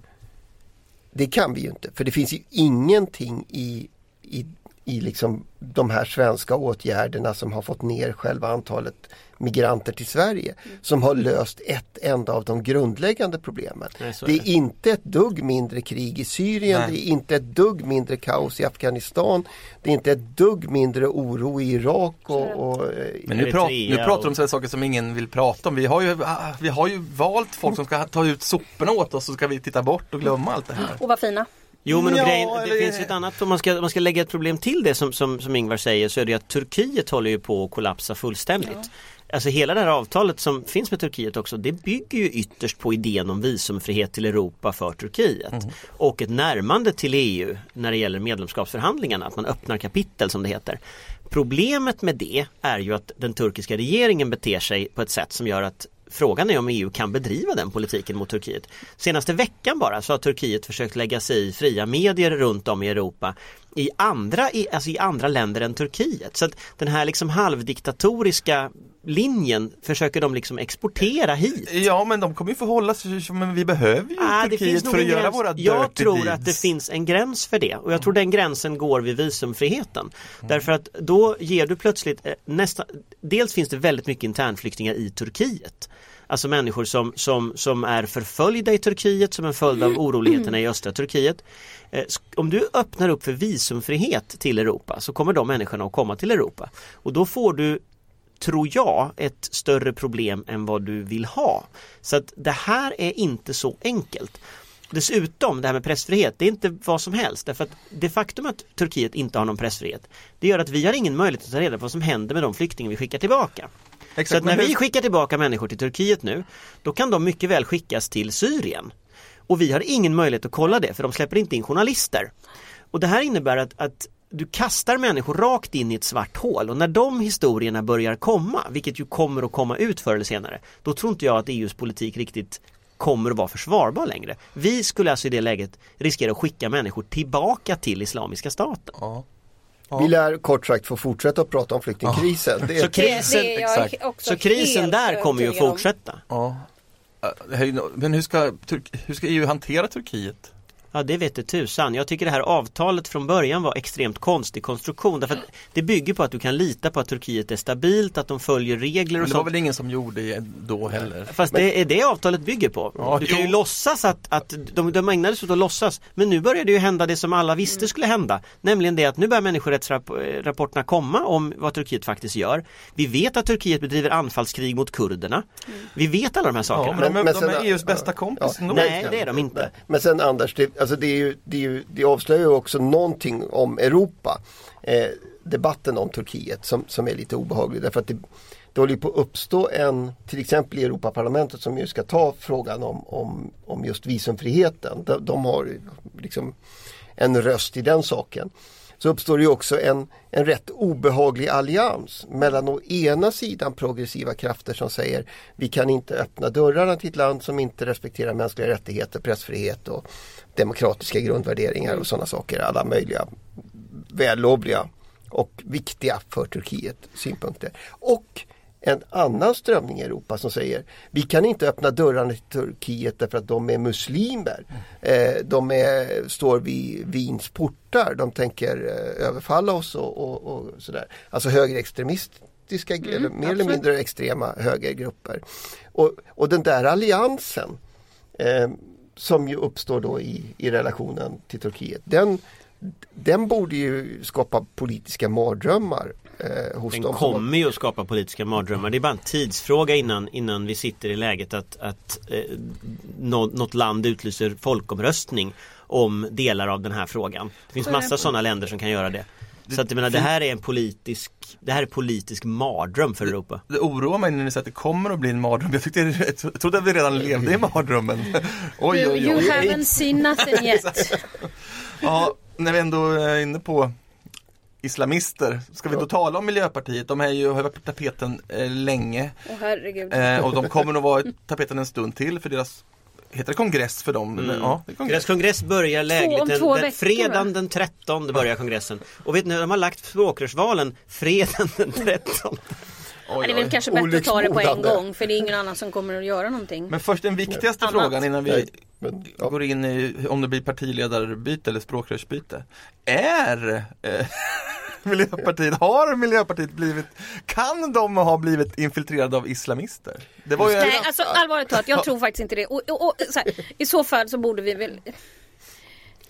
det 1.11 1.27
kan 1.27 1.53
vi 1.53 1.61
ju 1.61 1.69
inte 1.69 1.91
för 1.93 2.03
det 2.03 2.11
finns 2.11 2.33
ju 2.33 2.39
ingenting 2.49 3.45
i, 3.49 3.87
i, 4.21 4.45
i 4.85 5.01
liksom 5.01 5.45
de 5.59 5.89
här 5.89 6.05
svenska 6.05 6.55
åtgärderna 6.55 7.33
som 7.33 7.53
har 7.53 7.61
fått 7.61 7.81
ner 7.81 8.11
själva 8.11 8.47
antalet 8.47 9.07
migranter 9.41 9.91
till 9.91 10.05
Sverige 10.05 10.55
som 10.81 11.03
har 11.03 11.15
löst 11.15 11.61
ett 11.65 11.97
enda 12.01 12.33
av 12.33 12.45
de 12.45 12.63
grundläggande 12.63 13.39
problemen. 13.39 13.89
Nej, 13.99 14.09
är 14.09 14.25
det 14.25 14.33
är 14.33 14.39
det. 14.39 14.49
inte 14.49 14.91
ett 14.91 15.03
dugg 15.03 15.43
mindre 15.43 15.81
krig 15.81 16.19
i 16.19 16.25
Syrien, 16.25 16.79
Nej. 16.79 16.91
det 16.91 17.07
är 17.07 17.11
inte 17.11 17.35
ett 17.35 17.43
dugg 17.43 17.85
mindre 17.85 18.17
kaos 18.17 18.59
i 18.59 18.65
Afghanistan, 18.65 19.47
det 19.81 19.89
är 19.89 19.93
inte 19.93 20.11
ett 20.11 20.37
dugg 20.37 20.69
mindre 20.69 21.07
oro 21.07 21.61
i 21.61 21.71
Irak 21.71 22.15
och, 22.23 22.51
och 22.51 22.93
eh, 22.93 23.05
Men 23.27 23.37
nu, 23.37 23.51
pra, 23.51 23.67
nu 23.67 23.95
pratar 23.95 24.23
de 24.23 24.27
om 24.27 24.35
sådana 24.35 24.47
saker 24.47 24.67
som 24.67 24.83
ingen 24.83 25.15
vill 25.15 25.27
prata 25.27 25.69
om. 25.69 25.75
Vi 25.75 25.85
har, 25.85 26.01
ju, 26.01 26.17
ah, 26.23 26.53
vi 26.61 26.69
har 26.69 26.87
ju 26.87 26.97
valt 27.15 27.55
folk 27.55 27.75
som 27.75 27.85
ska 27.85 28.03
ta 28.03 28.25
ut 28.25 28.43
soporna 28.43 28.91
åt 28.91 29.13
oss 29.13 29.25
så 29.25 29.33
ska 29.33 29.47
vi 29.47 29.59
titta 29.59 29.83
bort 29.83 30.13
och 30.13 30.21
glömma 30.21 30.53
allt 30.53 30.67
det 30.67 30.73
här. 30.73 30.95
Och 30.99 31.09
vad 31.09 31.19
fina. 31.19 31.45
Jo 31.83 32.01
men 32.01 32.15
Ja, 32.15 32.25
grejen, 32.25 32.49
det 32.49 32.61
eller- 32.61 32.79
finns 32.79 32.99
ju 32.99 33.03
ett 33.03 33.11
annat, 33.11 33.41
om 33.41 33.49
man 33.49 33.59
ska, 33.59 33.75
om 33.75 33.81
man 33.81 33.89
ska 33.89 33.99
lägga 33.99 34.21
ett 34.21 34.29
problem 34.29 34.57
till 34.57 34.83
det 34.83 34.95
som, 34.95 35.13
som, 35.13 35.39
som 35.39 35.55
Ingvar 35.55 35.77
säger 35.77 36.09
så 36.09 36.19
är 36.19 36.25
det 36.25 36.33
att 36.33 36.47
Turkiet 36.47 37.09
håller 37.09 37.29
ju 37.29 37.39
på 37.39 37.63
att 37.65 37.71
kollapsa 37.71 38.15
fullständigt. 38.15 38.91
Alltså 39.33 39.49
hela 39.49 39.73
det 39.73 39.79
här 39.79 39.87
avtalet 39.87 40.39
som 40.39 40.63
finns 40.63 40.91
med 40.91 40.99
Turkiet 40.99 41.37
också 41.37 41.57
det 41.57 41.71
bygger 41.71 42.17
ju 42.17 42.29
ytterst 42.29 42.79
på 42.79 42.93
idén 42.93 43.29
om 43.29 43.41
visumfrihet 43.41 44.13
till 44.13 44.25
Europa 44.25 44.73
för 44.73 44.91
Turkiet. 44.91 45.53
Och 45.87 46.21
ett 46.21 46.29
närmande 46.29 46.93
till 46.93 47.13
EU 47.13 47.57
när 47.73 47.91
det 47.91 47.97
gäller 47.97 48.19
medlemskapsförhandlingarna, 48.19 49.25
att 49.25 49.35
man 49.35 49.45
öppnar 49.45 49.77
kapitel 49.77 50.29
som 50.29 50.43
det 50.43 50.49
heter. 50.49 50.79
Problemet 51.29 52.01
med 52.01 52.15
det 52.15 52.45
är 52.61 52.79
ju 52.79 52.93
att 52.93 53.11
den 53.17 53.33
turkiska 53.33 53.77
regeringen 53.77 54.29
beter 54.29 54.59
sig 54.59 54.87
på 54.95 55.01
ett 55.01 55.09
sätt 55.09 55.33
som 55.33 55.47
gör 55.47 55.61
att 55.61 55.87
Frågan 56.11 56.49
är 56.49 56.59
om 56.59 56.69
EU 56.69 56.89
kan 56.89 57.11
bedriva 57.11 57.55
den 57.55 57.71
politiken 57.71 58.17
mot 58.17 58.29
Turkiet. 58.29 58.67
Senaste 58.97 59.33
veckan 59.33 59.79
bara 59.79 60.01
så 60.01 60.13
har 60.13 60.17
Turkiet 60.17 60.65
försökt 60.65 60.95
lägga 60.95 61.19
sig 61.19 61.47
i 61.47 61.51
fria 61.51 61.85
medier 61.85 62.31
runt 62.31 62.67
om 62.67 62.83
i 62.83 62.89
Europa 62.89 63.35
i 63.75 63.89
andra, 63.95 64.51
i, 64.51 64.67
alltså 64.71 64.89
i 64.89 64.97
andra 64.97 65.27
länder 65.27 65.61
än 65.61 65.73
Turkiet. 65.73 66.37
Så 66.37 66.45
att 66.45 66.55
den 66.77 66.87
här 66.87 67.05
liksom 67.05 67.29
halvdiktatoriska 67.29 68.71
linjen 69.03 69.71
försöker 69.81 70.21
de 70.21 70.35
liksom 70.35 70.57
exportera 70.57 71.35
hit. 71.35 71.69
Ja 71.73 72.05
men 72.05 72.19
de 72.19 72.35
kommer 72.35 72.51
ju 72.51 72.55
förhålla 72.55 72.93
sig 72.93 73.21
som 73.21 73.39
men 73.39 73.55
vi 73.55 73.65
behöver 73.65 74.09
ju 74.09 74.15
Ah, 74.19 74.43
det 74.43 74.57
Turkiet 74.57 74.87
för 74.91 74.97
att 74.99 75.05
göra 75.05 75.21
gräns. 75.21 75.35
våra 75.35 75.53
Jag 75.57 75.93
tror 75.93 76.15
deeds. 76.15 76.27
att 76.29 76.45
det 76.45 76.53
finns 76.57 76.89
en 76.89 77.05
gräns 77.05 77.47
för 77.47 77.59
det 77.59 77.75
och 77.75 77.93
jag 77.93 78.01
tror 78.01 78.13
den 78.13 78.29
gränsen 78.31 78.77
går 78.77 79.01
vid 79.01 79.17
visumfriheten. 79.17 80.09
Därför 80.41 80.71
att 80.71 80.89
då 80.99 81.35
ger 81.39 81.67
du 81.67 81.75
plötsligt 81.75 82.25
eh, 82.25 82.33
nästa, 82.45 82.85
dels 83.21 83.53
finns 83.53 83.69
det 83.69 83.77
väldigt 83.77 84.07
mycket 84.07 84.23
internflyktingar 84.23 84.93
i 84.93 85.09
Turkiet. 85.09 85.89
Alltså 86.27 86.47
människor 86.47 86.85
som, 86.85 87.13
som, 87.15 87.53
som 87.55 87.83
är 87.83 88.05
förföljda 88.05 88.73
i 88.73 88.77
Turkiet 88.77 89.33
som 89.33 89.45
en 89.45 89.53
följd 89.53 89.83
av 89.83 89.91
oroligheterna 89.99 90.59
i 90.59 90.67
östra 90.67 90.91
Turkiet. 90.91 91.43
Eh, 91.91 92.03
Om 92.35 92.49
du 92.49 92.69
öppnar 92.73 93.09
upp 93.09 93.23
för 93.23 93.31
visumfrihet 93.31 94.29
till 94.39 94.59
Europa 94.59 94.99
så 94.99 95.13
kommer 95.13 95.33
de 95.33 95.47
människorna 95.47 95.85
att 95.85 95.91
komma 95.91 96.15
till 96.15 96.31
Europa. 96.31 96.69
Och 96.93 97.13
då 97.13 97.25
får 97.25 97.53
du 97.53 97.79
tror 98.41 98.69
jag, 98.71 99.11
ett 99.17 99.49
större 99.51 99.93
problem 99.93 100.45
än 100.47 100.65
vad 100.65 100.85
du 100.85 101.03
vill 101.03 101.25
ha. 101.25 101.63
Så 102.01 102.15
att 102.15 102.33
det 102.35 102.51
här 102.51 102.93
är 102.97 103.19
inte 103.19 103.53
så 103.53 103.77
enkelt. 103.83 104.37
Dessutom, 104.91 105.61
det 105.61 105.67
här 105.67 105.73
med 105.73 105.83
pressfrihet, 105.83 106.35
det 106.37 106.45
är 106.45 106.49
inte 106.49 106.77
vad 106.85 107.01
som 107.01 107.13
helst. 107.13 107.45
Därför 107.45 107.63
att 107.63 107.69
det 107.89 108.09
faktum 108.09 108.45
att 108.45 108.63
Turkiet 108.75 109.15
inte 109.15 109.39
har 109.39 109.45
någon 109.45 109.57
pressfrihet, 109.57 110.09
det 110.39 110.47
gör 110.47 110.59
att 110.59 110.69
vi 110.69 110.85
har 110.85 110.93
ingen 110.93 111.15
möjlighet 111.15 111.45
att 111.45 111.51
ta 111.51 111.59
reda 111.59 111.77
på 111.77 111.81
vad 111.81 111.91
som 111.91 112.01
händer 112.01 112.33
med 112.35 112.43
de 112.43 112.53
flyktingar 112.53 112.89
vi 112.89 112.97
skickar 112.97 113.19
tillbaka. 113.19 113.69
Exakt, 114.15 114.29
så 114.29 114.37
att 114.37 114.43
när 114.43 114.57
hur- 114.61 114.67
vi 114.67 114.75
skickar 114.75 115.01
tillbaka 115.01 115.37
människor 115.37 115.67
till 115.67 115.77
Turkiet 115.77 116.23
nu, 116.23 116.43
då 116.83 116.93
kan 116.93 117.09
de 117.09 117.23
mycket 117.23 117.49
väl 117.49 117.65
skickas 117.65 118.09
till 118.09 118.31
Syrien. 118.31 118.93
Och 119.47 119.61
vi 119.61 119.71
har 119.71 119.83
ingen 119.85 120.15
möjlighet 120.15 120.45
att 120.45 120.51
kolla 120.51 120.79
det, 120.79 120.93
för 120.93 121.03
de 121.03 121.11
släpper 121.11 121.37
inte 121.37 121.55
in 121.55 121.63
journalister. 121.63 122.31
Och 122.91 122.99
det 122.99 123.07
här 123.07 123.21
innebär 123.21 123.57
att, 123.57 123.73
att 123.77 124.07
du 124.31 124.45
kastar 124.45 124.97
människor 124.97 125.33
rakt 125.33 125.75
in 125.75 125.91
i 125.91 125.95
ett 125.95 126.03
svart 126.03 126.37
hål 126.37 126.69
och 126.69 126.77
när 126.77 126.87
de 126.87 127.19
historierna 127.19 127.83
börjar 127.83 128.15
komma, 128.15 128.63
vilket 128.69 128.99
ju 128.99 129.05
kommer 129.05 129.43
att 129.43 129.51
komma 129.51 129.77
ut 129.77 129.99
förr 129.99 130.15
eller 130.15 130.25
senare, 130.25 130.59
då 130.83 130.93
tror 130.93 131.11
inte 131.11 131.25
jag 131.25 131.37
att 131.37 131.49
EUs 131.49 131.73
politik 131.73 132.17
riktigt 132.17 132.61
kommer 132.97 133.31
att 133.31 133.37
vara 133.37 133.47
försvarbar 133.47 134.07
längre. 134.07 134.35
Vi 134.53 134.83
skulle 134.83 135.11
alltså 135.11 135.27
i 135.27 135.29
det 135.29 135.41
läget 135.41 135.79
riskera 135.97 136.31
att 136.31 136.37
skicka 136.37 136.69
människor 136.69 137.03
tillbaka 137.03 137.75
till 137.75 138.01
Islamiska 138.01 138.49
staten. 138.49 138.95
Ja. 138.99 139.23
Vi 140.01 140.07
lär 140.07 140.37
kort 140.37 140.67
sagt 140.67 140.87
få 140.87 140.97
fortsätta 140.97 141.41
att 141.41 141.49
prata 141.49 141.75
om 141.75 141.81
flyktingkrisen. 141.81 142.61
Det 142.67 142.79
Så 142.79 142.89
krisen, 142.89 143.45
så 144.17 144.37
krisen 144.37 144.91
där 144.91 145.21
kommer 145.21 145.41
ju 145.41 145.49
att 145.49 145.57
fortsätta. 145.57 146.19
Ja. 146.27 146.55
Äh, 147.21 147.73
Men 147.95 148.13
hur 148.13 148.21
ska, 148.21 148.51
hur 149.05 149.13
ska 149.13 149.27
EU 149.27 149.45
hantera 149.45 149.87
Turkiet? 149.87 150.51
Ja 150.91 151.03
det 151.03 151.17
vet 151.17 151.35
du 151.35 151.43
tusan. 151.43 151.93
Jag 151.95 152.07
tycker 152.07 152.25
det 152.25 152.31
här 152.31 152.39
avtalet 152.39 153.07
från 153.07 153.27
början 153.27 153.63
var 153.63 153.77
extremt 153.77 154.19
konstig 154.19 154.63
konstruktion 154.63 155.19
därför 155.19 155.35
att 155.35 155.41
det 155.73 155.81
bygger 155.81 156.13
på 156.13 156.23
att 156.23 156.31
du 156.31 156.39
kan 156.39 156.57
lita 156.57 156.91
på 156.91 156.99
att 156.99 157.07
Turkiet 157.07 157.51
är 157.51 157.55
stabilt, 157.55 158.17
att 158.17 158.27
de 158.27 158.39
följer 158.39 158.77
regler 158.77 159.19
Men 159.19 159.21
och 159.21 159.27
det 159.27 159.33
var 159.33 159.39
sånt. 159.39 159.47
väl 159.47 159.55
ingen 159.55 159.73
som 159.73 159.89
gjorde 159.89 160.21
det 160.21 160.43
då 160.67 160.87
heller? 160.87 161.25
Fast 161.25 161.53
det 161.53 161.81
är 161.81 161.85
det 161.85 162.03
avtalet 162.03 162.41
bygger 162.41 162.69
på. 162.69 162.91
Ja, 162.97 163.17
du 163.19 163.25
kan 163.25 163.37
ju 163.39 163.45
jo. 163.45 163.51
låtsas 163.51 164.05
att, 164.05 164.17
att 164.29 164.53
de, 164.73 164.91
de 164.91 165.09
ägnade 165.09 165.35
sig 165.35 165.45
åt 165.47 165.51
att 165.51 165.57
låtsas. 165.57 166.01
Men 166.13 166.29
nu 166.29 166.39
börjar 166.41 166.65
det 166.65 166.71
ju 166.71 166.77
hända 166.77 167.05
det 167.05 167.15
som 167.17 167.33
alla 167.33 167.55
visste 167.55 167.87
skulle 167.87 168.05
hända. 168.05 168.41
Nämligen 168.61 168.95
det 168.95 169.05
att 169.05 169.17
nu 169.17 169.27
börjar 169.27 169.41
människorättsrapporterna 169.41 170.83
komma 170.83 171.25
om 171.25 171.53
vad 171.57 171.73
Turkiet 171.73 172.05
faktiskt 172.05 172.35
gör. 172.35 172.65
Vi 172.95 173.07
vet 173.07 173.37
att 173.37 173.45
Turkiet 173.45 173.81
bedriver 173.81 174.09
anfallskrig 174.09 174.75
mot 174.75 174.91
kurderna. 174.91 175.43
Vi 175.93 176.07
vet 176.07 176.37
alla 176.37 176.47
de 176.47 176.55
här 176.55 176.59
Ja, 176.59 176.63
sakerna. 176.63 176.97
men, 176.99 177.13
Men- 177.13 177.25
de, 177.25 177.33
men 177.39 177.41
de 177.41 177.49
är 177.49 177.53
sen- 177.59 177.65
EUs 177.65 177.85
bästa 177.85 178.13
kompis 178.13 178.57
ja. 178.59 178.73
Nej 178.73 179.07
det 179.11 179.21
är 179.21 179.25
de 179.25 179.37
inte. 179.37 179.71
Men 179.87 180.01
sen 180.01 180.21
Anders, 180.21 180.53
det, 180.53 180.80
alltså 180.81 180.95
det, 180.95 181.07
är 181.07 181.15
ju, 181.15 181.37
det, 181.43 181.57
är 181.57 181.61
ju, 181.61 181.83
det 181.93 182.03
avslöjar 182.03 182.41
ju 182.41 182.47
också 182.47 182.79
någonting 182.79 183.43
om 183.49 183.77
Europa. 183.77 184.41
Eh, 184.83 185.07
debatten 185.43 185.97
om 185.97 186.09
Turkiet 186.09 186.65
som, 186.65 186.85
som 186.87 187.07
är 187.07 187.15
lite 187.15 187.35
obehaglig 187.35 187.81
därför 187.81 187.99
att 187.99 188.07
det, 188.07 188.17
det 188.73 188.81
håller 188.81 188.93
ju 188.93 188.99
på 188.99 189.09
att 189.09 189.17
uppstå 189.17 189.69
en, 189.69 190.11
till 190.27 190.39
exempel 190.39 190.79
i 190.79 190.83
Europaparlamentet 190.83 191.61
som 191.61 191.77
ju 191.77 191.87
ska 191.87 192.03
ta 192.03 192.33
frågan 192.39 192.83
om, 192.83 193.07
om, 193.07 193.51
om 193.65 193.85
just 193.85 194.05
visumfriheten. 194.05 195.03
De, 195.03 195.25
de 195.25 195.45
har 195.45 195.67
liksom 196.21 196.53
en 197.15 197.41
röst 197.41 197.77
i 197.77 197.81
den 197.81 198.03
saken. 198.03 198.49
Så 199.01 199.09
uppstår 199.09 199.37
det 199.37 199.43
ju 199.43 199.49
också 199.49 199.81
en, 199.81 200.07
en 200.31 200.45
rätt 200.45 200.69
obehaglig 200.69 201.47
allians 201.47 202.25
mellan 202.29 202.69
å 202.69 202.81
ena 202.81 203.31
sidan 203.31 203.73
progressiva 203.73 204.33
krafter 204.33 204.73
som 204.73 204.89
säger 204.89 205.25
vi 205.55 205.67
kan 205.67 205.89
inte 205.89 206.15
öppna 206.15 206.49
dörrarna 206.49 206.95
till 206.95 207.09
ett 207.09 207.15
land 207.15 207.43
som 207.43 207.59
inte 207.59 207.85
respekterar 207.85 208.33
mänskliga 208.33 208.67
rättigheter, 208.67 209.19
pressfrihet 209.19 209.87
och 209.87 210.07
demokratiska 210.55 211.19
grundvärderingar 211.19 211.95
och 211.95 212.07
sådana 212.07 212.25
saker. 212.25 212.59
Alla 212.59 212.85
möjliga 212.85 213.27
vällovliga 214.09 214.89
och 215.29 215.51
viktiga 215.65 216.21
för 216.29 216.45
Turkiet 216.45 216.97
synpunkter. 217.15 217.71
Och 217.89 218.45
en 218.81 219.03
annan 219.09 219.55
strömning 219.55 219.99
i 219.99 220.03
Europa 220.03 220.37
som 220.37 220.51
säger 220.51 220.83
vi 221.11 221.21
kan 221.21 221.45
inte 221.45 221.69
öppna 221.69 221.91
dörrarna 221.91 222.33
till 222.33 222.41
Turkiet 222.41 223.19
därför 223.19 223.37
att 223.37 223.47
de 223.47 223.69
är 223.69 223.77
muslimer. 223.77 224.65
Eh, 225.01 225.33
de 225.43 225.71
är, 225.71 226.27
står 226.27 226.59
vid 226.59 227.07
Wiens 227.07 227.49
portar, 227.49 228.15
de 228.15 228.31
tänker 228.31 228.77
eh, 228.77 229.27
överfalla 229.27 229.73
oss 229.73 229.95
och, 229.95 230.17
och, 230.17 230.43
och 230.43 230.69
sådär. 230.77 231.05
Alltså 231.29 231.49
högerextremistiska, 231.49 232.95
eller 232.95 233.29
mer 233.29 233.51
eller 233.51 233.65
mindre 233.65 233.97
extrema 233.97 234.55
högergrupper. 234.57 235.41
Och, 235.91 236.11
och 236.29 236.49
den 236.49 236.63
där 236.63 236.83
alliansen 236.83 237.77
eh, 238.39 238.69
som 239.15 239.47
ju 239.47 239.55
uppstår 239.55 240.01
då 240.01 240.21
i, 240.21 240.43
i 240.57 240.71
relationen 240.71 241.41
till 241.47 241.59
Turkiet. 241.59 242.01
Den, 242.03 242.37
den 243.13 243.47
borde 243.47 243.75
ju 243.75 244.23
skapa 244.23 244.65
politiska 244.75 245.29
mardrömmar 245.29 246.13
eh, 246.43 246.79
hos 246.81 246.93
Den 246.93 247.01
dem. 247.01 247.13
som- 247.13 247.33
kommer 247.33 247.57
ju 247.57 247.67
att 247.69 247.75
skapa 247.75 248.05
politiska 248.05 248.45
mardrömmar. 248.45 248.89
Det 248.89 248.97
är 248.97 248.99
bara 248.99 249.11
en 249.11 249.17
tidsfråga 249.17 249.95
innan, 249.95 250.27
innan 250.27 250.65
vi 250.65 250.75
sitter 250.75 251.09
i 251.09 251.15
läget 251.15 251.53
att, 251.53 251.77
att 251.79 252.19
eh, 252.31 252.39
nå, 253.19 253.45
något 253.45 253.73
land 253.73 254.05
utlyser 254.05 254.55
folkomröstning 254.61 255.53
om 255.77 256.27
delar 256.31 256.67
av 256.67 256.81
den 256.81 256.91
här 256.91 257.05
frågan. 257.05 257.51
Det 257.67 257.73
finns 257.73 257.89
massa 257.89 258.17
sådana 258.17 258.41
länder 258.41 258.67
som 258.67 258.79
kan 258.79 258.89
göra 258.89 259.09
det. 259.09 259.25
Så 259.75 259.81
att 259.81 259.91
jag 259.91 259.95
menar, 259.95 260.09
det 260.09 260.19
här 260.19 260.41
är 260.41 260.51
en 260.51 260.57
politisk 260.57 261.31
Det 261.59 261.71
här 261.71 261.81
är 261.81 261.85
politisk 261.85 262.43
mardröm 262.43 263.15
för 263.15 263.27
Europa. 263.27 263.61
Det 263.67 263.79
oroar 263.79 264.17
mig 264.17 264.31
när 264.31 264.43
ni 264.43 264.51
säger 264.51 264.61
att 264.61 264.65
det 264.65 264.71
kommer 264.71 265.09
att 265.09 265.19
bli 265.19 265.29
en 265.29 265.41
mardröm. 265.41 265.73
Jag, 265.73 265.83
tyckte, 265.83 265.99
jag 266.43 266.59
trodde 266.61 266.77
att 266.77 266.87
vi 266.87 266.93
redan 266.93 267.19
levde 267.19 267.53
i 267.53 267.57
mardrömmen. 267.57 268.19
Oj, 268.79 268.97
You, 268.99 269.11
oj, 269.13 269.19
you 269.23 269.37
oj. 269.37 269.49
haven't 269.49 269.83
seen 269.83 270.17
nothing 270.17 270.65
yet. 270.67 271.13
Ja, 272.01 272.33
när 272.57 272.73
vi 272.73 272.79
ändå 272.79 273.11
är 273.11 273.39
inne 273.39 273.59
på 273.59 273.91
islamister. 274.81 275.59
Ska 275.73 275.89
vi 275.89 275.95
då 275.95 276.05
tala 276.05 276.39
om 276.39 276.45
Miljöpartiet? 276.45 277.07
De 277.07 277.21
är 277.21 277.29
ju, 277.29 277.49
har 277.49 277.63
varit 277.63 277.73
på 277.73 277.79
tapeten 277.79 278.41
eh, 278.47 278.69
länge. 278.69 279.31
Herregud. 279.59 280.13
Eh, 280.13 280.45
och 280.45 280.55
de 280.55 280.69
kommer 280.69 280.93
nog 280.93 281.03
vara 281.03 281.21
i 281.21 281.33
tapeten 281.47 281.79
en 281.79 281.85
stund 281.85 282.15
till 282.15 282.39
för 282.39 282.49
deras 282.49 282.83
Heter 283.33 283.51
det 283.51 283.57
kongress 283.57 284.03
för 284.03 284.13
dem? 284.13 284.39
Mm. 284.39 284.59
Ja, 284.61 284.83
det 284.85 284.91
är 284.91 284.95
Deras 284.95 284.97
kongress. 284.97 285.25
kongress 285.25 285.63
börjar 285.63 286.03
lägligt 286.03 286.47
den, 286.47 286.59
två 286.59 286.73
den, 286.73 286.81
veckor, 286.81 286.97
fredagen 286.97 287.47
va? 287.47 287.53
den 287.53 287.69
13 287.69 288.33
börjar 288.33 288.55
kongressen. 288.55 288.99
Och 289.25 289.35
vet 289.35 289.45
ni, 289.45 289.55
de 289.55 289.69
har 289.69 289.77
lagt 289.77 290.05
språkrörsvalen 290.05 290.95
fredagen 291.07 291.69
den 291.77 291.91
13. 291.91 292.57
Oj, 293.29 293.47
det 293.47 293.53
är 293.53 293.55
väl 293.55 293.69
kanske 293.69 293.91
bättre 293.91 294.17
att 294.17 294.23
ta 294.23 294.41
det 294.41 294.49
på 294.49 294.59
en 294.59 294.81
gång 294.81 295.13
för 295.13 295.27
det 295.27 295.33
är 295.33 295.37
ingen 295.37 295.55
annan 295.55 295.75
som 295.75 295.91
kommer 295.91 296.17
att 296.17 296.25
göra 296.25 296.49
någonting. 296.49 296.87
Men 296.89 296.99
först 296.99 297.23
den 297.23 297.35
viktigaste 297.35 297.85
Annat. 297.85 298.01
frågan 298.01 298.23
innan 298.23 298.43
vi 298.43 298.69
men, 299.01 299.25
ja. 299.37 299.49
går 299.49 299.63
in 299.63 299.85
i 299.85 300.15
om 300.29 300.41
det 300.41 300.47
blir 300.47 300.61
partiledarbyte 300.61 301.69
eller 301.69 301.79
språkrörsbyte. 301.79 302.63
Är 303.05 303.85
eh, 304.01 304.27
Miljöpartiet, 305.03 305.73
har 305.73 306.15
Miljöpartiet 306.15 306.71
blivit, 306.71 307.05
kan 307.45 307.91
de 307.91 308.17
ha 308.17 308.37
blivit 308.37 308.79
infiltrerade 308.79 309.37
av 309.37 309.47
islamister? 309.47 310.23
Det 310.43 310.55
var 310.55 310.69
ju 310.69 310.75
Nej, 310.75 311.01
alltså 311.05 311.23
allvarligt 311.23 311.69
talat, 311.69 311.87
jag 311.87 312.03
tror 312.03 312.19
faktiskt 312.19 312.39
inte 312.39 312.55
det. 312.55 312.65
Och, 312.65 312.81
och, 312.89 313.05
och, 313.05 313.13
så 313.29 313.39
här, 313.39 313.73
I 313.77 313.85
så 313.85 314.03
fall 314.03 314.29
så 314.29 314.37
borde 314.37 314.61
vi 314.61 314.73
väl 314.73 315.01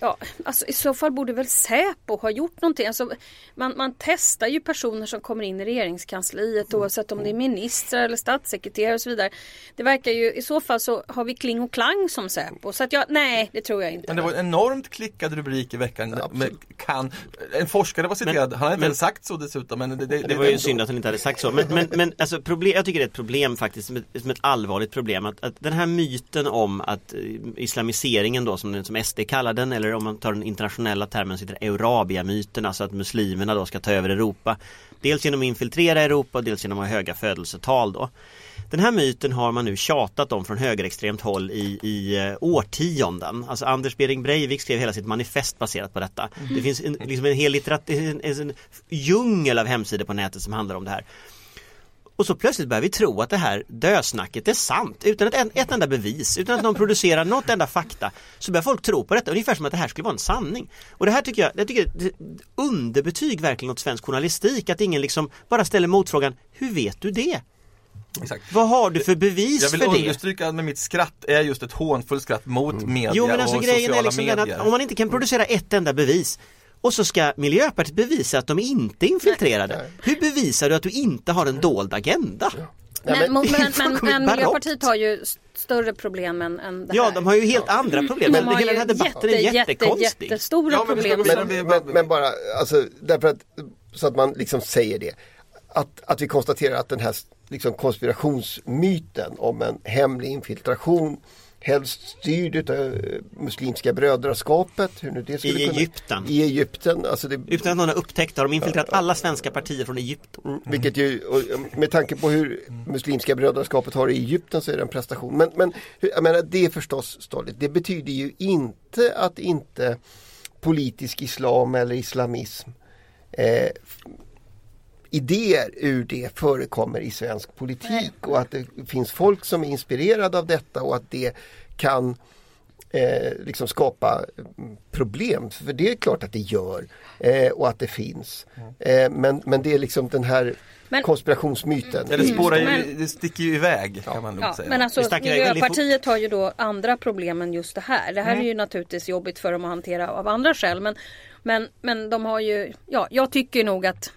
Ja, 0.04 0.18
alltså 0.46 0.66
i 0.66 0.74
så 0.74 0.94
fall 0.94 1.12
borde 1.12 1.34
väl 1.34 1.48
Säpo 1.48 2.16
ha 2.18 2.30
gjort 2.32 2.62
någonting. 2.62 2.88
Alltså, 2.88 3.10
man, 3.56 3.74
man 3.78 3.94
testar 3.98 4.48
ju 4.48 4.60
personer 4.60 5.06
som 5.06 5.22
kommer 5.22 5.44
in 5.44 5.60
i 5.60 5.66
regeringskansliet 5.66 6.74
oavsett 6.74 7.12
om 7.12 7.24
det 7.24 7.30
är 7.30 7.34
ministrar 7.34 8.02
eller 8.04 8.18
statssekreterare 8.18 8.94
och 8.94 9.02
så 9.02 9.10
vidare. 9.10 9.30
Det 9.76 9.84
verkar 9.84 10.12
ju, 10.12 10.34
i 10.34 10.42
så 10.42 10.62
fall 10.62 10.80
så 10.80 11.04
har 11.08 11.24
vi 11.24 11.36
Kling 11.36 11.62
och 11.62 11.72
Klang 11.72 12.08
som 12.10 12.30
Säpo. 12.30 12.74
Så 12.74 12.84
att 12.84 12.94
jag, 12.94 13.06
nej 13.10 13.50
det 13.54 13.62
tror 13.62 13.84
jag 13.84 13.92
inte. 13.94 14.06
Men 14.08 14.16
det 14.16 14.22
var 14.22 14.32
en 14.34 14.40
enormt 14.48 14.90
klickad 14.90 15.34
rubrik 15.34 15.74
i 15.74 15.78
veckan. 15.78 16.20
Med, 16.32 16.50
kan, 16.78 17.12
en 17.60 17.68
forskare 17.68 18.08
var 18.08 18.16
citerad, 18.16 18.50
Men- 18.50 18.60
han 18.60 18.64
hade 18.70 18.76
inte 18.76 18.88
men- 18.88 18.96
sagt 18.96 19.26
så 19.26 19.38
dessutom. 19.38 19.80
Men 19.80 19.98
det, 19.98 20.06
det, 20.06 20.18
Det 20.18 20.36
var 20.36 20.46
ju 20.46 20.58
synd 20.58 20.82
att 20.82 20.88
han 20.88 20.96
inte 20.98 21.08
hade 21.08 21.18
sagt 21.18 21.40
så. 21.40 21.52
Men, 21.52 21.66
men, 21.70 21.88
men 21.92 22.14
alltså 22.18 22.42
problem, 22.42 22.74
jag 22.76 22.86
tycker 22.86 23.00
det 23.00 23.04
är 23.06 23.08
ett 23.08 23.14
problem 23.14 23.58
faktiskt, 23.58 23.88
som 23.88 23.96
ett, 23.98 24.06
som 24.22 24.32
ett 24.32 24.38
allvarligt 24.42 24.92
problem. 24.92 25.26
Att, 25.26 25.44
att 25.44 25.54
den 25.60 25.74
här 25.74 25.86
myten 25.86 26.48
om 26.48 26.82
att 26.82 27.14
eh, 27.14 27.20
islamiseringen 27.58 28.46
då, 28.46 28.58
som, 28.58 28.72
den- 28.72 28.86
som 28.86 29.04
SD 29.04 29.20
kallar 29.28 29.54
den, 29.54 29.72
eller 29.72 29.91
om 29.94 30.04
man 30.04 30.18
tar 30.18 30.34
den 30.34 30.44
internationella 30.44 31.06
termen 31.06 31.38
så 31.38 31.46
heter 31.46 31.58
det 31.60 31.66
Eurabia-myten, 31.66 32.66
alltså 32.66 32.84
att 32.84 32.92
muslimerna 32.92 33.56
då 33.56 33.66
ska 33.66 33.80
ta 33.80 33.92
över 33.92 34.10
Europa. 34.10 34.58
Dels 35.02 35.26
genom 35.26 35.40
att 35.40 35.46
infiltrera 35.46 36.02
Europa 36.02 36.38
och 36.38 36.44
dels 36.44 36.64
genom 36.64 36.80
att 36.80 36.88
ha 36.88 36.96
höga 36.96 37.14
födelsetal 37.14 37.94
då. 37.94 38.10
Den 38.72 38.80
här 38.80 38.92
myten 38.92 39.32
har 39.32 39.52
man 39.52 39.66
nu 39.66 39.78
tjatat 39.78 40.32
om 40.32 40.46
från 40.46 40.58
högerextremt 40.58 41.22
håll 41.22 41.52
i, 41.52 41.80
i 41.82 42.18
eh, 42.18 42.36
årtionden. 42.42 43.46
Alltså 43.48 43.66
Anders 43.66 43.98
Behring 43.98 44.24
Breivik 44.24 44.62
skrev 44.62 44.80
hela 44.80 44.94
sitt 44.94 45.06
manifest 45.06 45.60
baserat 45.60 45.94
på 45.94 46.00
detta. 46.00 46.30
Det 46.56 46.62
finns 46.62 46.82
en, 46.82 46.94
liksom 46.94 47.26
en 47.26 47.34
hel 47.34 47.52
litteratur, 47.52 48.10
en, 48.10 48.22
en, 48.24 48.50
en 48.50 48.54
djungel 48.90 49.60
av 49.60 49.66
hemsidor 49.66 50.06
på 50.06 50.14
nätet 50.14 50.42
som 50.42 50.54
handlar 50.54 50.76
om 50.76 50.84
det 50.84 50.92
här. 50.92 51.06
Och 52.22 52.28
så 52.28 52.36
plötsligt 52.36 52.68
börjar 52.68 52.82
vi 52.82 52.90
tro 52.90 53.22
att 53.22 53.30
det 53.30 53.38
här 53.38 53.64
dösnacket 53.68 54.48
är 54.48 54.54
sant 54.54 55.04
utan 55.06 55.28
ett, 55.28 55.52
ett 55.54 55.72
enda 55.72 55.88
bevis, 55.88 56.38
utan 56.38 56.56
att 56.56 56.64
någon 56.64 56.76
producerar 56.76 57.26
något 57.26 57.50
enda 57.50 57.68
fakta. 57.68 58.12
Så 58.40 58.52
börjar 58.52 58.64
folk 58.64 58.82
tro 58.82 59.04
på 59.04 59.16
detta, 59.16 59.32
ungefär 59.32 59.56
som 59.56 59.66
att 59.66 59.72
det 59.72 59.78
här 59.78 59.88
skulle 59.88 60.04
vara 60.04 60.14
en 60.14 60.20
sanning. 60.20 60.72
Och 60.92 61.06
det 61.06 61.12
här 61.12 61.22
tycker 61.22 61.42
jag, 61.42 61.52
jag 61.56 61.68
tycker 61.68 61.92
det 61.96 62.06
är 62.06 62.12
underbetyg 62.56 63.42
verkligen 63.42 63.72
åt 63.72 63.80
svensk 63.80 64.06
journalistik, 64.06 64.70
att 64.70 64.82
ingen 64.82 65.02
liksom 65.02 65.30
bara 65.50 65.66
ställer 65.66 65.88
motfrågan, 65.88 66.34
hur 66.52 66.74
vet 66.74 67.02
du 67.02 67.12
det? 67.12 67.42
Exakt. 68.22 68.44
Vad 68.54 68.70
har 68.70 68.90
du 68.90 69.00
för 69.00 69.16
bevis 69.16 69.64
Jag 69.64 69.70
vill 69.70 69.82
för 69.82 69.92
det? 69.92 70.00
understryka 70.00 70.52
med 70.52 70.66
mitt 70.66 70.78
skratt 70.78 71.26
är 71.28 71.42
just 71.42 71.64
ett 71.64 71.72
hånfullt 71.72 72.24
skratt 72.24 72.46
mot 72.46 72.82
media 72.82 73.12
Jo 73.14 73.28
men 73.28 73.40
alltså 73.40 73.58
och 73.58 73.64
grejen 73.64 73.78
är 73.80 73.84
sociala 73.86 74.02
liksom 74.02 74.26
den 74.26 74.38
medier. 74.38 74.56
att 74.60 74.66
om 74.66 74.72
man 74.72 74.82
inte 74.82 74.96
kan 74.96 75.10
producera 75.10 75.44
ett 75.46 75.74
enda 75.74 75.94
bevis 75.94 76.40
och 76.82 76.94
så 76.94 77.04
ska 77.06 77.34
Miljöpartiet 77.38 77.96
bevisa 77.96 78.38
att 78.40 78.48
de 78.48 78.60
inte 78.60 79.06
är 79.06 79.10
infiltrerade. 79.10 79.86
Hur 80.04 80.16
bevisar 80.16 80.70
du 80.70 80.76
att 80.76 80.84
du 80.84 80.90
inte 80.90 81.32
har 81.32 81.46
en 81.46 81.60
dold 81.62 81.94
agenda? 81.94 82.52
Nej, 83.04 83.16
Men, 83.20 83.34
men- 83.34 83.52
men, 83.52 83.62
är 83.62 83.90
men, 83.90 84.00
men. 84.02 84.26
Miljöpartiet 84.32 84.84
har 84.84 84.96
ju 84.96 85.22
st- 85.22 85.42
större 85.56 85.94
problem 85.94 86.42
än, 86.42 86.60
än 86.60 86.88
det 86.88 86.96
Ja, 86.96 87.04
här. 87.04 87.12
de 87.12 87.26
har 87.28 87.36
ju 87.36 87.42
helt 87.46 87.70
andra 87.70 88.04
problem. 88.08 88.32
De 88.32 88.46
Men 88.46 88.58
hela 88.58 88.72
den 88.72 88.80
här 88.80 88.86
debatten 88.88 89.30
är 89.30 89.34
jätte, 89.34 89.58
jätte, 89.58 89.72
jättekonstig. 89.72 90.26
jättestora 90.32 90.74
Ja, 90.74 90.86
problem. 90.86 91.24
men, 91.68 91.82
men 91.86 92.08
bara, 92.08 92.28
alltså, 92.60 92.86
därför 93.02 93.28
att, 93.28 93.38
så 93.94 94.08
att 94.08 94.16
man 94.16 94.34
liksom 94.34 94.62
säger 94.62 95.00
det. 95.00 95.12
Att, 95.68 96.02
att 96.06 96.22
vi 96.22 96.28
konstaterar 96.28 96.76
att 96.76 96.90
den 96.90 97.00
här 97.00 97.16
liksom, 97.50 97.74
konspirationsmyten 97.74 99.32
om 99.38 99.62
en 99.62 99.78
hemlig 99.84 100.30
infiltration 100.30 101.18
helst 101.62 102.02
styrd 102.08 102.70
av 102.70 103.02
Muslimska 103.32 103.94
brödraskapet. 103.94 104.92
Hur 105.02 105.12
nu 105.12 105.22
det 105.22 105.38
skulle 105.38 105.60
I 105.60 105.66
kunna, 105.66 105.78
Egypten. 105.78 106.26
I 106.28 106.42
Egypten. 106.42 107.06
Alltså 107.06 107.28
det, 107.28 107.42
Utan 107.48 107.72
att 107.72 107.78
någon 107.78 107.90
har 107.90 107.96
upptäckt 107.96 108.36
det 108.36 108.42
har 108.42 108.48
de 108.48 108.56
infiltrerat 108.56 108.94
alla 108.94 109.16
svenska 109.16 109.52
partier 109.52 109.86
från 109.86 109.98
Egypten. 109.98 110.44
Mm, 110.46 110.62
Vilket 110.66 110.98
ju, 110.98 111.22
med 111.76 111.92
tanke 111.92 112.16
på 112.16 112.30
hur 112.30 112.60
Muslimska 112.88 113.36
brödraskapet 113.36 113.94
har 113.94 114.10
i 114.10 114.18
Egypten 114.18 114.62
så 114.62 114.72
är 114.72 114.76
det 114.76 114.82
en 114.82 114.88
prestation. 114.88 115.38
Men, 115.38 115.52
men 115.56 115.74
jag 116.00 116.24
menar, 116.24 116.42
det 116.42 116.66
är 116.66 116.70
förstås 116.70 117.22
stolligt. 117.22 117.60
Det 117.60 117.70
betyder 117.70 118.14
ju 118.14 118.32
inte 118.38 119.14
att 119.16 119.40
inte 119.40 119.98
politisk 120.62 121.22
islam 121.22 121.76
eller 121.76 121.96
islamism 121.96 122.70
eh, 123.32 123.70
idéer 125.12 125.70
ur 125.78 126.04
det 126.04 126.40
förekommer 126.40 127.00
i 127.00 127.12
svensk 127.12 127.56
politik 127.56 128.12
och 128.28 128.40
att 128.40 128.52
det 128.52 128.66
finns 128.88 129.12
folk 129.12 129.46
som 129.46 129.64
är 129.64 129.68
inspirerade 129.68 130.38
av 130.38 130.46
detta 130.46 130.82
och 130.84 130.96
att 130.96 131.12
det 131.12 131.36
kan 131.78 132.16
eh, 132.90 133.34
liksom 133.46 133.68
skapa 133.68 134.26
mm, 134.58 134.78
problem. 134.92 135.50
För 135.50 135.74
det 135.74 135.92
är 135.92 135.96
klart 135.96 136.24
att 136.24 136.34
det 136.34 136.40
gör 136.40 136.88
eh, 137.20 137.52
och 137.52 137.70
att 137.70 137.80
det 137.80 137.88
finns. 137.88 138.46
Eh, 138.80 139.10
men, 139.10 139.42
men 139.46 139.62
det 139.62 139.74
är 139.74 139.80
liksom 139.80 140.08
den 140.10 140.24
här 140.24 140.54
Men- 140.90 141.04
konspirationsmyten. 141.04 142.08
Ja, 142.10 142.18
det 142.18 142.28
spårar 142.28 142.58
ju, 142.58 142.66
Men- 142.66 142.98
det 142.98 143.08
sticker 143.08 143.44
ju 143.44 143.56
iväg 143.56 144.04
kan 144.04 144.24
man 144.24 144.36
nog 144.36 144.44
Ja, 144.44 144.54
säga. 144.54 144.70
men 144.70 144.82
alltså 144.82 145.02
Miljöpartiet 145.22 146.06
har 146.06 146.18
ju 146.18 146.28
då 146.28 146.54
andra 146.56 146.98
problem 146.98 147.42
än 147.42 147.54
just 147.54 147.76
det 147.76 147.82
här. 147.82 148.14
Det 148.14 148.22
här 148.22 148.32
Mm. 148.32 148.44
är 148.44 148.48
ju 148.48 148.54
naturligtvis 148.54 149.10
jobbigt 149.10 149.40
för 149.40 149.52
dem 149.52 149.64
att 149.66 149.70
hantera 149.70 150.10
av 150.12 150.28
andra 150.28 150.54
skäl. 150.54 150.82
Men, 150.82 150.96
men, 151.44 151.68
men 151.82 152.10
de 152.10 152.26
har 152.26 152.40
ju, 152.40 152.74
ja, 152.86 153.08
jag 153.12 153.32
tycker 153.32 153.64
nog 153.64 153.86
att 153.86 154.12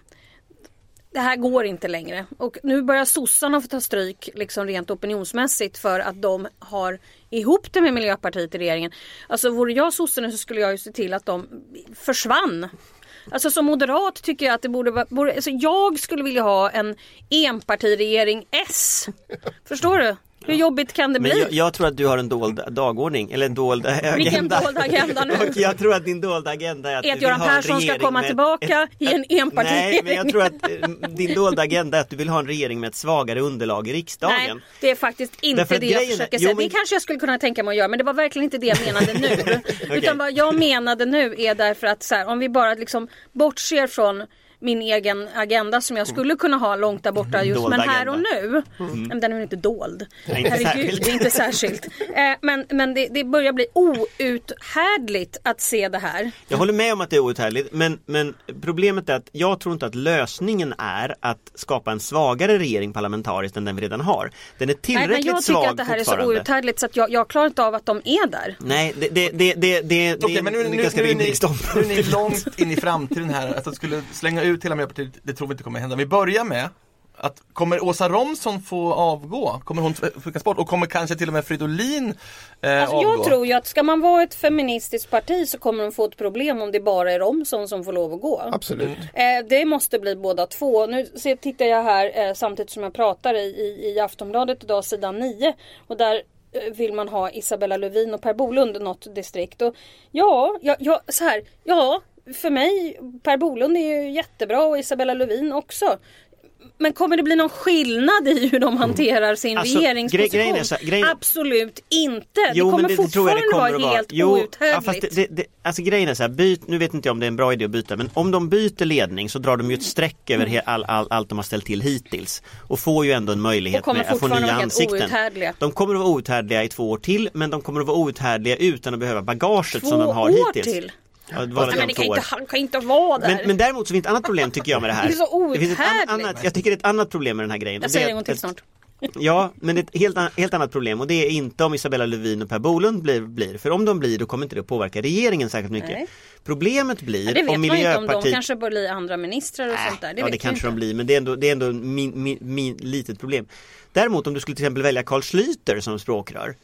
det 1.15 1.21
här 1.21 1.35
går 1.35 1.65
inte 1.65 1.87
längre. 1.87 2.25
Och 2.37 2.57
nu 2.63 2.81
börjar 2.81 3.05
sossarna 3.05 3.61
få 3.61 3.67
ta 3.67 3.81
stryk 3.81 4.29
liksom 4.33 4.65
rent 4.65 4.91
opinionsmässigt 4.91 5.77
för 5.77 5.99
att 5.99 6.21
de 6.21 6.47
har 6.59 6.99
ihop 7.29 7.73
det 7.73 7.81
med 7.81 7.93
Miljöpartiet 7.93 8.55
i 8.55 8.57
regeringen. 8.57 8.91
Alltså 9.27 9.49
vore 9.49 9.73
jag 9.73 9.93
sosse 9.93 10.31
så 10.31 10.37
skulle 10.37 10.61
jag 10.61 10.71
ju 10.71 10.77
se 10.77 10.91
till 10.91 11.13
att 11.13 11.25
de 11.25 11.47
försvann. 11.95 12.69
Alltså 13.31 13.51
som 13.51 13.65
moderat 13.65 14.15
tycker 14.23 14.45
jag 14.45 14.55
att 14.55 14.61
det 14.61 14.69
borde 14.69 14.91
vara, 14.91 15.05
borde, 15.09 15.33
alltså 15.33 15.49
jag 15.49 15.99
skulle 15.99 16.23
vilja 16.23 16.41
ha 16.41 16.69
en 16.69 16.95
enpartiregering 17.29 18.45
S. 18.69 19.05
Förstår 19.65 19.97
du? 19.97 20.15
Hur 20.47 20.53
jobbigt 20.55 20.93
kan 20.93 21.13
det 21.13 21.19
Men 21.19 21.31
bli? 21.31 21.39
jag, 21.41 21.51
jag 21.51 21.73
tror 21.73 21.87
att 21.87 21.97
du 21.97 22.07
har 22.07 22.17
en 22.17 22.29
dold 22.29 22.61
dagordning, 22.71 23.31
eller 23.31 23.45
en 23.45 23.53
dold 23.53 23.85
agenda. 23.85 24.15
Vilken 24.15 24.47
dold 24.47 24.77
agenda 24.77 25.25
nu? 25.25 25.33
Och 25.49 25.57
jag 25.57 25.77
tror 25.77 25.93
att 25.93 26.05
din 26.05 26.21
dolda 26.21 26.51
agenda 26.51 26.91
är 26.91 26.95
att 26.97 27.05
Är 27.05 27.13
att 27.13 27.21
Göran 27.21 27.39
Persson 27.39 27.81
ska 27.81 27.99
komma 27.99 28.19
med- 28.19 28.27
tillbaka 28.27 28.87
i 28.99 29.13
en 29.13 29.25
enpartiregering? 29.29 29.91
Nej, 29.91 30.01
men 30.03 30.13
jag 30.15 30.29
tror 30.29 30.41
att 30.43 30.53
eh, 30.53 31.09
din 31.09 31.33
dolda 31.35 31.61
agenda 31.61 31.97
är 31.97 32.01
att 32.01 32.09
du 32.09 32.15
vill 32.15 32.29
ha 32.29 32.39
en 32.39 32.47
regering 32.47 32.79
med 32.79 32.87
ett 32.87 32.95
svagare 32.95 33.39
underlag 33.39 33.87
i 33.87 33.93
riksdagen. 33.93 34.35
Nej, 34.37 34.55
det 34.81 34.91
är 34.91 34.95
faktiskt 34.95 35.33
inte 35.41 35.61
Därför 35.61 35.79
det 35.79 35.85
jag 35.87 36.01
försöker 36.07 36.37
jo, 36.37 36.39
säga. 36.39 36.55
men- 36.55 36.63
Det 36.63 36.69
kanske 36.69 36.95
jag 36.95 37.01
skulle 37.01 37.19
kunna 37.19 37.37
tänka 37.37 37.63
mig 37.63 37.71
att 37.71 37.77
göra 37.77 37.87
men 37.87 37.97
det 37.97 38.03
var 38.05 38.13
verkligen 38.13 38.43
inte 38.43 38.57
det 38.57 38.67
jag 38.67 38.85
menade 38.85 39.13
nu. 39.13 39.27
Okej. 39.83 39.97
Utan 39.97 40.17
vad 40.17 40.33
jag 40.33 40.55
menade 40.55 41.05
nu 41.05 41.35
är 41.37 41.55
därför 41.55 41.87
att 41.87 42.03
så 42.03 42.15
här, 42.15 42.27
om 42.27 42.39
vi 42.39 42.49
bara 42.49 42.73
liksom 42.73 43.07
bortser 43.31 43.87
från 43.87 44.23
min 44.59 44.81
egen 44.81 45.27
agenda 45.35 45.81
som 45.81 45.97
jag 45.97 46.07
skulle 46.07 46.35
kunna 46.35 46.57
ha 46.57 46.75
långt 46.75 47.03
där 47.03 47.11
borta 47.11 47.43
just 47.43 47.61
Dold 47.61 47.69
men 47.69 47.79
här 47.79 48.01
agenda. 48.07 48.11
och 48.11 48.19
nu. 48.43 48.63
Men 49.07 49.19
den 49.19 49.31
är 49.31 49.35
väl 49.35 49.43
inte 49.43 49.55
dold. 49.55 50.05
Nej, 50.27 50.37
inte 50.37 50.49
Herregud, 50.49 50.67
särskilt. 50.67 51.03
det 51.05 51.09
är 51.11 51.13
inte 51.13 51.31
särskilt. 51.31 51.87
Eh, 52.15 52.35
men 52.41 52.65
men 52.69 52.93
det, 52.93 53.07
det 53.11 53.23
börjar 53.23 53.53
bli 53.53 53.65
outhärdligt 53.73 55.37
att 55.43 55.61
se 55.61 55.89
det 55.89 55.97
här. 55.97 56.31
Jag 56.47 56.57
håller 56.57 56.73
med 56.73 56.93
om 56.93 57.01
att 57.01 57.09
det 57.09 57.15
är 57.15 57.19
outhärdligt 57.19 57.73
men, 57.73 57.99
men 58.05 58.33
problemet 58.61 59.09
är 59.09 59.15
att 59.15 59.29
jag 59.31 59.59
tror 59.59 59.73
inte 59.73 59.85
att 59.85 59.95
lösningen 59.95 60.73
är 60.77 61.15
att 61.19 61.51
skapa 61.55 61.91
en 61.91 61.99
svagare 61.99 62.59
regering 62.59 62.93
parlamentariskt 62.93 63.57
än 63.57 63.65
den 63.65 63.75
vi 63.75 63.81
redan 63.81 64.01
har. 64.01 64.31
Den 64.57 64.69
är 64.69 64.73
Nej, 64.73 64.81
tillräckligt 64.81 65.25
men 65.25 65.25
jag 65.25 65.43
tycker 65.43 65.53
svag 65.53 65.65
att 65.65 65.77
det 65.77 65.83
här 65.83 65.97
är 65.97 66.03
så 66.03 66.25
outhärdligt 66.25 66.79
så 66.79 66.85
att 66.85 66.95
jag, 66.95 67.11
jag 67.11 67.27
klarar 67.27 67.47
inte 67.47 67.63
av 67.63 67.75
att 67.75 67.85
de 67.85 67.97
är 68.05 68.27
där. 68.27 68.55
Nej, 68.59 68.93
det, 68.99 69.07
det, 69.09 69.29
det, 69.29 69.53
det, 69.53 69.81
det, 69.81 69.81
det 70.15 70.25
Okej, 70.25 70.37
är 70.37 70.41
men 70.41 70.53
nu, 70.53 70.65
en 70.65 70.71
nu, 70.71 70.77
ganska 70.83 71.01
nu, 71.01 71.07
är 71.07 71.09
rimlig 71.09 71.23
ni, 71.25 71.29
nu 71.29 71.31
är 71.31 71.35
ståndpunkt. 71.35 71.87
ni 71.89 72.03
långt 72.03 72.59
in 72.59 72.71
i 72.71 72.75
framtiden 72.75 73.29
här. 73.29 73.53
Att 73.57 73.63
de 73.63 73.75
skulle 73.75 74.01
slänga 74.11 74.43
ut 74.43 74.54
hela 74.63 74.75
Miljöpartiet, 74.75 75.13
det 75.23 75.33
tror 75.33 75.47
vi 75.47 75.51
inte 75.51 75.63
kommer 75.63 75.79
hända. 75.79 75.95
Vi 75.95 76.05
börjar 76.05 76.43
med 76.43 76.69
att 77.17 77.43
kommer 77.53 77.83
Åsa 77.83 78.09
Romson 78.09 78.61
få 78.61 78.93
avgå? 78.93 79.61
Kommer 79.63 79.81
hon 79.81 79.93
skickas 79.93 80.43
bort? 80.43 80.57
Och 80.57 80.67
kommer 80.67 80.85
kanske 80.85 81.15
till 81.15 81.27
och 81.27 81.33
med 81.33 81.45
Fridolin 81.45 82.13
eh, 82.61 82.81
Alltså 82.81 82.95
avgå? 82.95 83.09
jag 83.09 83.23
tror 83.23 83.47
ju 83.47 83.53
att 83.53 83.67
ska 83.67 83.83
man 83.83 84.01
vara 84.01 84.23
ett 84.23 84.33
feministiskt 84.33 85.11
parti 85.11 85.47
så 85.47 85.57
kommer 85.57 85.83
de 85.83 85.91
få 85.91 86.05
ett 86.05 86.17
problem 86.17 86.61
om 86.61 86.71
det 86.71 86.79
bara 86.79 87.11
är 87.11 87.19
Romson 87.19 87.67
som 87.67 87.83
får 87.83 87.93
lov 87.93 88.13
att 88.13 88.21
gå. 88.21 88.41
Absolut. 88.51 88.97
Eh, 89.13 89.47
det 89.49 89.65
måste 89.65 89.99
bli 89.99 90.15
båda 90.15 90.47
två. 90.47 90.85
Nu 90.85 91.05
ser, 91.05 91.35
tittar 91.35 91.65
jag 91.65 91.83
här 91.83 92.27
eh, 92.27 92.33
samtidigt 92.33 92.71
som 92.71 92.83
jag 92.83 92.93
pratar 92.93 93.33
i, 93.33 93.45
i, 93.45 93.93
i 93.95 93.99
Aftonbladet 93.99 94.63
idag 94.63 94.85
sidan 94.85 95.19
9 95.19 95.53
och 95.87 95.97
där 95.97 96.21
eh, 96.51 96.73
vill 96.73 96.93
man 96.93 97.09
ha 97.09 97.31
Isabella 97.31 97.77
Lövin 97.77 98.13
och 98.13 98.21
Per 98.21 98.33
Bolund 98.33 98.81
något 98.81 99.15
distrikt. 99.15 99.61
Och 99.61 99.75
ja, 100.11 100.59
ja, 100.61 100.75
ja, 100.79 101.01
så 101.07 101.23
här, 101.23 101.41
ja, 101.63 102.01
för 102.33 102.49
mig 102.49 102.99
Per 103.23 103.37
Bolund 103.37 103.77
är 103.77 104.01
ju 104.03 104.11
jättebra 104.11 104.63
och 104.63 104.79
Isabella 104.79 105.13
Lövin 105.13 105.53
också. 105.53 105.97
Men 106.77 106.93
kommer 106.93 107.17
det 107.17 107.23
bli 107.23 107.35
någon 107.35 107.49
skillnad 107.49 108.27
i 108.27 108.47
hur 108.47 108.59
de 108.59 108.77
hanterar 108.77 109.35
sin 109.35 109.57
Alltså, 109.57 109.77
regeringsposition? 109.79 110.41
gre- 110.55 110.63
så 110.63 110.75
grejen- 110.81 111.07
Absolut 111.11 111.83
inte. 111.89 112.51
Jo, 112.53 112.65
det 112.65 112.71
kommer 112.71 112.83
men 112.83 112.87
det, 112.87 112.93
jag 112.93 113.05
det 113.05 113.11
fortfarande 113.13 113.41
kommer 113.51 113.79
vara 113.79 113.93
helt 113.95 114.07
Jo, 114.11 114.37
ja, 114.37 114.43
outhärdligt. 114.43 114.85
fast 114.85 115.15
det, 115.15 115.27
det, 115.29 115.43
alltså 115.63 115.81
grejen 115.81 116.09
är 116.09 116.13
så 116.13 116.23
här, 116.23 116.29
byt, 116.29 116.67
nu 116.67 116.77
vet 116.77 116.93
inte 116.93 117.07
jag 117.07 117.11
om 117.13 117.19
det 117.19 117.25
är 117.25 117.27
en 117.27 117.35
bra 117.35 117.53
idé 117.53 117.65
att 117.65 117.71
byta 117.71 117.95
men 117.97 118.09
om 118.13 118.31
de 118.31 118.49
byter 118.49 118.85
ledning 118.85 119.29
så 119.29 119.39
drar 119.39 119.57
de 119.57 119.69
ju 119.71 119.73
ett 119.73 119.83
streck 119.83 120.29
över 120.29 120.45
he, 120.45 120.59
all, 120.65 120.83
all, 120.83 121.07
allt 121.09 121.29
de 121.29 121.37
har 121.37 121.43
ställt 121.43 121.65
till 121.65 121.81
hittills 121.81 122.43
och 122.67 122.79
får 122.79 123.05
ju 123.05 123.11
ändå 123.11 123.33
en 123.33 123.41
möjlighet 123.41 123.85
med 123.85 123.97
att 124.01 124.07
få 124.07 124.17
fortfarande 124.17 124.47
nya 124.47 124.55
ansikten. 124.63 125.01
outhärdliga. 125.01 125.53
De 125.59 125.71
kommer 125.71 125.93
att 125.95 125.99
vara 126.01 126.09
outhärdliga 126.09 126.63
i 126.63 126.67
två 126.67 126.89
år 126.91 126.97
till 126.97 127.29
men 127.33 127.49
de 127.49 127.61
kommer 127.61 127.81
att 127.81 127.87
vara 127.87 127.97
outhärdliga 127.97 128.55
utan 128.55 128.93
att 128.93 128.99
behöva 128.99 129.21
bagaget 129.21 129.71
Två 129.81 129.87
som 129.87 129.99
de 129.99 130.15
har 130.15 130.23
år 130.29 130.47
hittills. 130.53 130.73
till? 130.75 130.91
Ja, 131.31 131.45
det 131.45 131.53
var 131.53 131.75
men 131.75 131.87
det 131.87 131.93
kan 131.93 132.05
inte, 132.05 132.21
han 132.21 132.45
kan 132.45 132.59
inte 132.59 132.79
vara 132.79 133.17
där. 133.17 133.27
Men, 133.27 133.47
men 133.47 133.57
däremot 133.57 133.87
så 133.87 133.93
finns 133.93 134.03
det 134.03 134.07
ett 134.09 134.11
annat 134.11 134.23
problem 134.23 134.51
tycker 134.51 134.71
jag 134.71 134.81
med 134.81 134.89
det 134.89 134.93
här. 134.93 135.03
Det 135.07 135.13
är 135.13 135.15
så 135.15 135.55
finns 135.59 135.71
ett 135.71 135.79
an- 135.79 136.19
annat, 136.21 136.43
jag 136.43 136.53
tycker 136.53 136.69
det 136.69 136.73
är 136.73 136.77
ett 136.77 136.85
annat 136.85 137.09
problem 137.09 137.37
med 137.37 137.43
den 137.43 137.51
här 137.51 137.57
grejen. 137.57 137.81
jag 137.81 137.89
det 137.89 137.93
säger 137.93 138.05
det 138.05 138.11
en 138.11 138.15
gång 138.15 138.23
till 138.23 138.37
snart. 138.37 138.63
Ja, 139.19 139.51
men 139.55 139.75
det 139.75 139.81
är 139.81 139.83
ett 139.83 139.99
helt, 140.01 140.17
an- 140.17 140.29
helt 140.37 140.53
annat 140.53 140.71
problem 140.71 141.01
och 141.01 141.07
det 141.07 141.25
är 141.25 141.29
inte 141.29 141.63
om 141.63 141.73
Isabella 141.73 142.05
Lövin 142.05 142.41
och 142.41 142.49
Per 142.49 142.59
Bolund 142.59 143.01
blir, 143.01 143.21
blir. 143.21 143.57
För 143.57 143.69
om 143.71 143.85
de 143.85 143.99
blir 143.99 144.17
då 144.19 144.25
kommer 144.25 144.45
inte 144.45 144.55
det 144.55 144.59
att 144.59 144.67
påverka 144.67 145.01
regeringen 145.01 145.49
särskilt 145.49 145.71
mycket. 145.71 145.89
Nej. 145.89 146.07
Problemet 146.43 147.01
blir 147.01 147.25
Ja, 147.27 147.33
det 147.33 147.41
vet 147.41 147.49
om 147.55 147.61
man 147.61 147.77
ju 147.77 147.77
inte 147.77 147.87
om 147.89 147.93
de 147.95 148.01
Miljöpartiet 148.01 148.33
kanske 148.33 148.55
blir 148.55 148.89
andra 148.89 149.17
ministrar 149.17 149.67
och 149.67 149.73
Äh, 149.73 149.87
sånt 149.89 150.01
där. 150.01 150.13
Det 150.13 150.21
ja 150.21 150.27
det 150.29 150.37
kanske 150.37 150.67
inte. 150.67 150.67
de 150.67 150.75
blir 150.75 150.93
men 150.93 151.07
det 151.07 151.13
är 151.13 151.17
ändå, 151.17 151.35
det 151.35 151.47
är 151.47 151.51
ändå 151.51 151.71
min, 151.71 152.23
min, 152.23 152.37
min, 152.41 152.77
litet 152.77 153.19
problem. 153.19 153.45
Däremot 153.93 154.27
om 154.27 154.33
du 154.33 154.39
skulle 154.39 154.55
till 154.55 154.65
exempel 154.65 154.83
välja 154.83 155.03
Carl 155.03 155.21
Schlüter 155.21 155.79
som 155.79 155.99
språkrör 155.99 156.55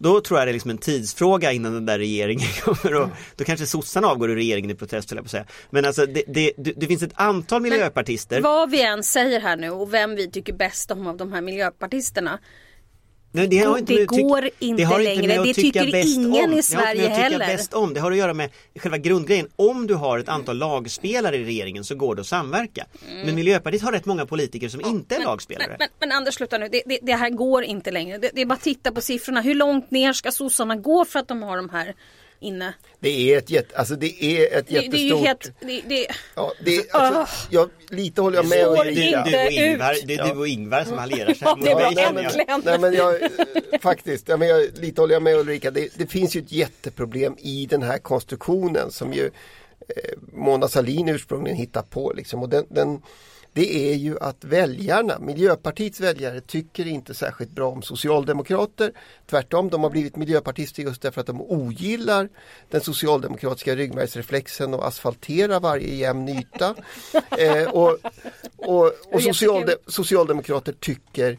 då 0.00 0.20
tror 0.20 0.38
jag 0.38 0.46
det 0.46 0.50
är 0.50 0.52
liksom 0.52 0.70
en 0.70 0.78
tidsfråga 0.78 1.52
innan 1.52 1.72
den 1.72 1.86
där 1.86 1.98
regeringen 1.98 2.48
kommer 2.62 2.94
och 2.94 3.08
då 3.36 3.44
kanske 3.44 3.66
sossarna 3.66 4.08
avgår 4.08 4.30
ur 4.30 4.34
regeringen 4.34 4.70
i 4.70 4.74
protest 4.74 5.08
jag 5.18 5.24
på 5.24 5.30
säga. 5.30 5.44
Men 5.70 5.84
alltså 5.84 6.06
det, 6.06 6.22
det, 6.26 6.52
det, 6.56 6.86
finns 6.86 7.02
ett 7.02 7.12
antal 7.14 7.62
miljöpartister 7.62 8.40
Vad 8.40 8.70
vi 8.70 8.82
än 8.82 9.04
säger 9.04 9.40
här 9.40 9.56
nu 9.56 9.70
och 9.70 9.94
vem 9.94 10.14
vi 10.14 10.30
tycker 10.30 10.52
bäst 10.52 10.90
om 10.90 11.06
av 11.06 11.16
de 11.16 11.32
här 11.32 11.40
miljöpartisterna. 11.40 12.38
Nej, 13.32 13.48
det, 13.48 13.58
har 13.58 13.78
inte 13.78 13.92
det 13.92 13.98
med 13.98 14.08
går 14.08 14.50
inte 14.58 14.84
har 14.84 14.98
längre. 15.00 15.26
med 15.26 15.40
att 15.40 15.46
Det 15.46 15.54
tycker 15.54 15.94
ingen 16.06 16.26
om. 16.26 16.34
i 16.34 16.38
Det 16.38 16.38
har 16.40 16.48
inte 16.48 16.62
Sverige 16.62 17.02
med 17.02 17.06
att 17.06 17.16
tycka 17.16 17.22
heller. 17.22 17.38
bäst 17.38 17.74
om. 17.74 17.94
Det 17.94 18.00
har 18.00 18.10
att 18.10 18.16
göra 18.18 18.34
med 18.34 18.50
själva 18.78 18.98
grundgrejen. 18.98 19.48
Om 19.56 19.86
du 19.86 19.94
har 19.94 20.18
ett 20.18 20.28
antal 20.28 20.58
lagspelare 20.58 21.36
i 21.36 21.44
regeringen 21.44 21.84
så 21.84 21.94
går 21.94 22.14
det 22.14 22.20
att 22.20 22.26
samverka. 22.26 22.86
Men 23.24 23.34
Miljöpartiet 23.34 23.82
har 23.82 23.92
rätt 23.92 24.06
många 24.06 24.26
politiker 24.26 24.68
som 24.68 24.80
inte 24.80 25.16
är 25.16 25.24
lagspelare. 25.24 25.64
Mm. 25.64 25.76
Men, 25.78 25.88
men, 26.00 26.08
men 26.08 26.16
Anders 26.16 26.34
sluta 26.34 26.58
nu, 26.58 26.68
det, 26.68 26.82
det, 26.86 26.98
det 27.02 27.14
här 27.14 27.30
går 27.30 27.64
inte 27.64 27.90
längre. 27.90 28.18
Det, 28.18 28.30
det 28.34 28.40
är 28.42 28.46
bara 28.46 28.54
att 28.54 28.62
titta 28.62 28.92
på 28.92 29.00
siffrorna. 29.00 29.40
Hur 29.40 29.54
långt 29.54 29.90
ner 29.90 30.12
ska 30.12 30.30
sossarna 30.32 30.76
gå 30.76 31.04
för 31.04 31.18
att 31.18 31.28
de 31.28 31.42
har 31.42 31.56
de 31.56 31.68
här 31.70 31.94
inne? 32.40 32.74
Det 33.00 33.32
är 33.32 33.38
ett, 33.38 33.50
jätte, 33.50 33.76
alltså 33.76 33.94
det 33.96 34.24
är 34.24 34.58
ett 34.58 34.66
Det, 34.68 34.74
det 34.74 34.78
är 34.78 34.98
ju 34.98 35.22
jättestort... 35.22 35.26
helt... 35.26 35.52
Det, 35.60 35.82
det, 35.88 36.06
Ja, 36.34 36.52
det 36.64 36.76
är, 36.76 36.96
alltså, 36.96 37.46
jag, 37.50 37.70
lite 37.90 38.20
håller 38.22 38.36
jag 38.36 38.46
med 38.48 38.58
det, 38.58 38.66
Ulrika. 38.66 39.00
är 39.02 39.18
inte 39.18 39.30
du 39.30 39.46
och 39.46 39.52
Ingvar, 39.52 39.92
ut. 39.94 40.06
det 40.06 40.14
är 40.14 40.24
du 40.34 40.38
och 40.40 40.48
Ingvar 40.48 40.84
som 40.84 40.98
allierar 40.98 41.26
sig 41.34 41.38
Ja, 41.40 41.58
det 41.62 41.74
var 41.74 41.98
äntligen. 41.98 42.62
nej 42.64 42.78
men 42.78 42.92
jag, 42.94 43.22
eh, 43.22 43.28
faktiskt, 43.80 44.28
ja, 44.28 44.36
men 44.36 44.48
jag, 44.48 44.66
lite 44.80 45.00
håller 45.00 45.14
jag 45.14 45.22
med 45.22 45.36
Ulrika. 45.36 45.70
Det, 45.70 45.88
det 45.94 46.06
finns 46.06 46.36
ju 46.36 46.40
ett 46.40 46.52
jätteproblem 46.52 47.36
i 47.38 47.66
den 47.66 47.82
här 47.82 47.98
konstruktionen 47.98 48.90
som 48.90 49.12
ju 49.12 49.24
eh, 49.88 50.18
Mona 50.32 50.68
Sahlin 50.68 51.08
ursprungligen 51.08 51.56
hittat 51.58 51.90
på. 51.90 52.12
Liksom. 52.16 52.42
Och 52.42 52.48
den, 52.48 52.64
den, 52.68 53.02
det 53.58 53.92
är 53.92 53.94
ju 53.94 54.18
att 54.18 54.44
väljarna, 54.44 55.18
Miljöpartiets 55.18 56.00
väljare 56.00 56.40
tycker 56.40 56.86
inte 56.86 57.14
särskilt 57.14 57.50
bra 57.50 57.68
om 57.68 57.82
socialdemokrater. 57.82 58.92
Tvärtom, 59.26 59.68
de 59.68 59.82
har 59.82 59.90
blivit 59.90 60.16
miljöpartister 60.16 60.82
just 60.82 61.02
därför 61.02 61.20
att 61.20 61.26
de 61.26 61.40
ogillar 61.42 62.28
den 62.70 62.80
socialdemokratiska 62.80 63.76
ryggmärgsreflexen 63.76 64.74
och 64.74 64.86
asfaltera 64.86 65.60
varje 65.60 65.94
jämn 65.94 66.28
yta. 66.28 66.74
eh, 67.38 67.70
och 67.70 67.98
och, 68.56 68.92
och 69.12 69.22
socialde, 69.22 69.76
socialdemokrater 69.86 70.72
tycker 70.72 71.38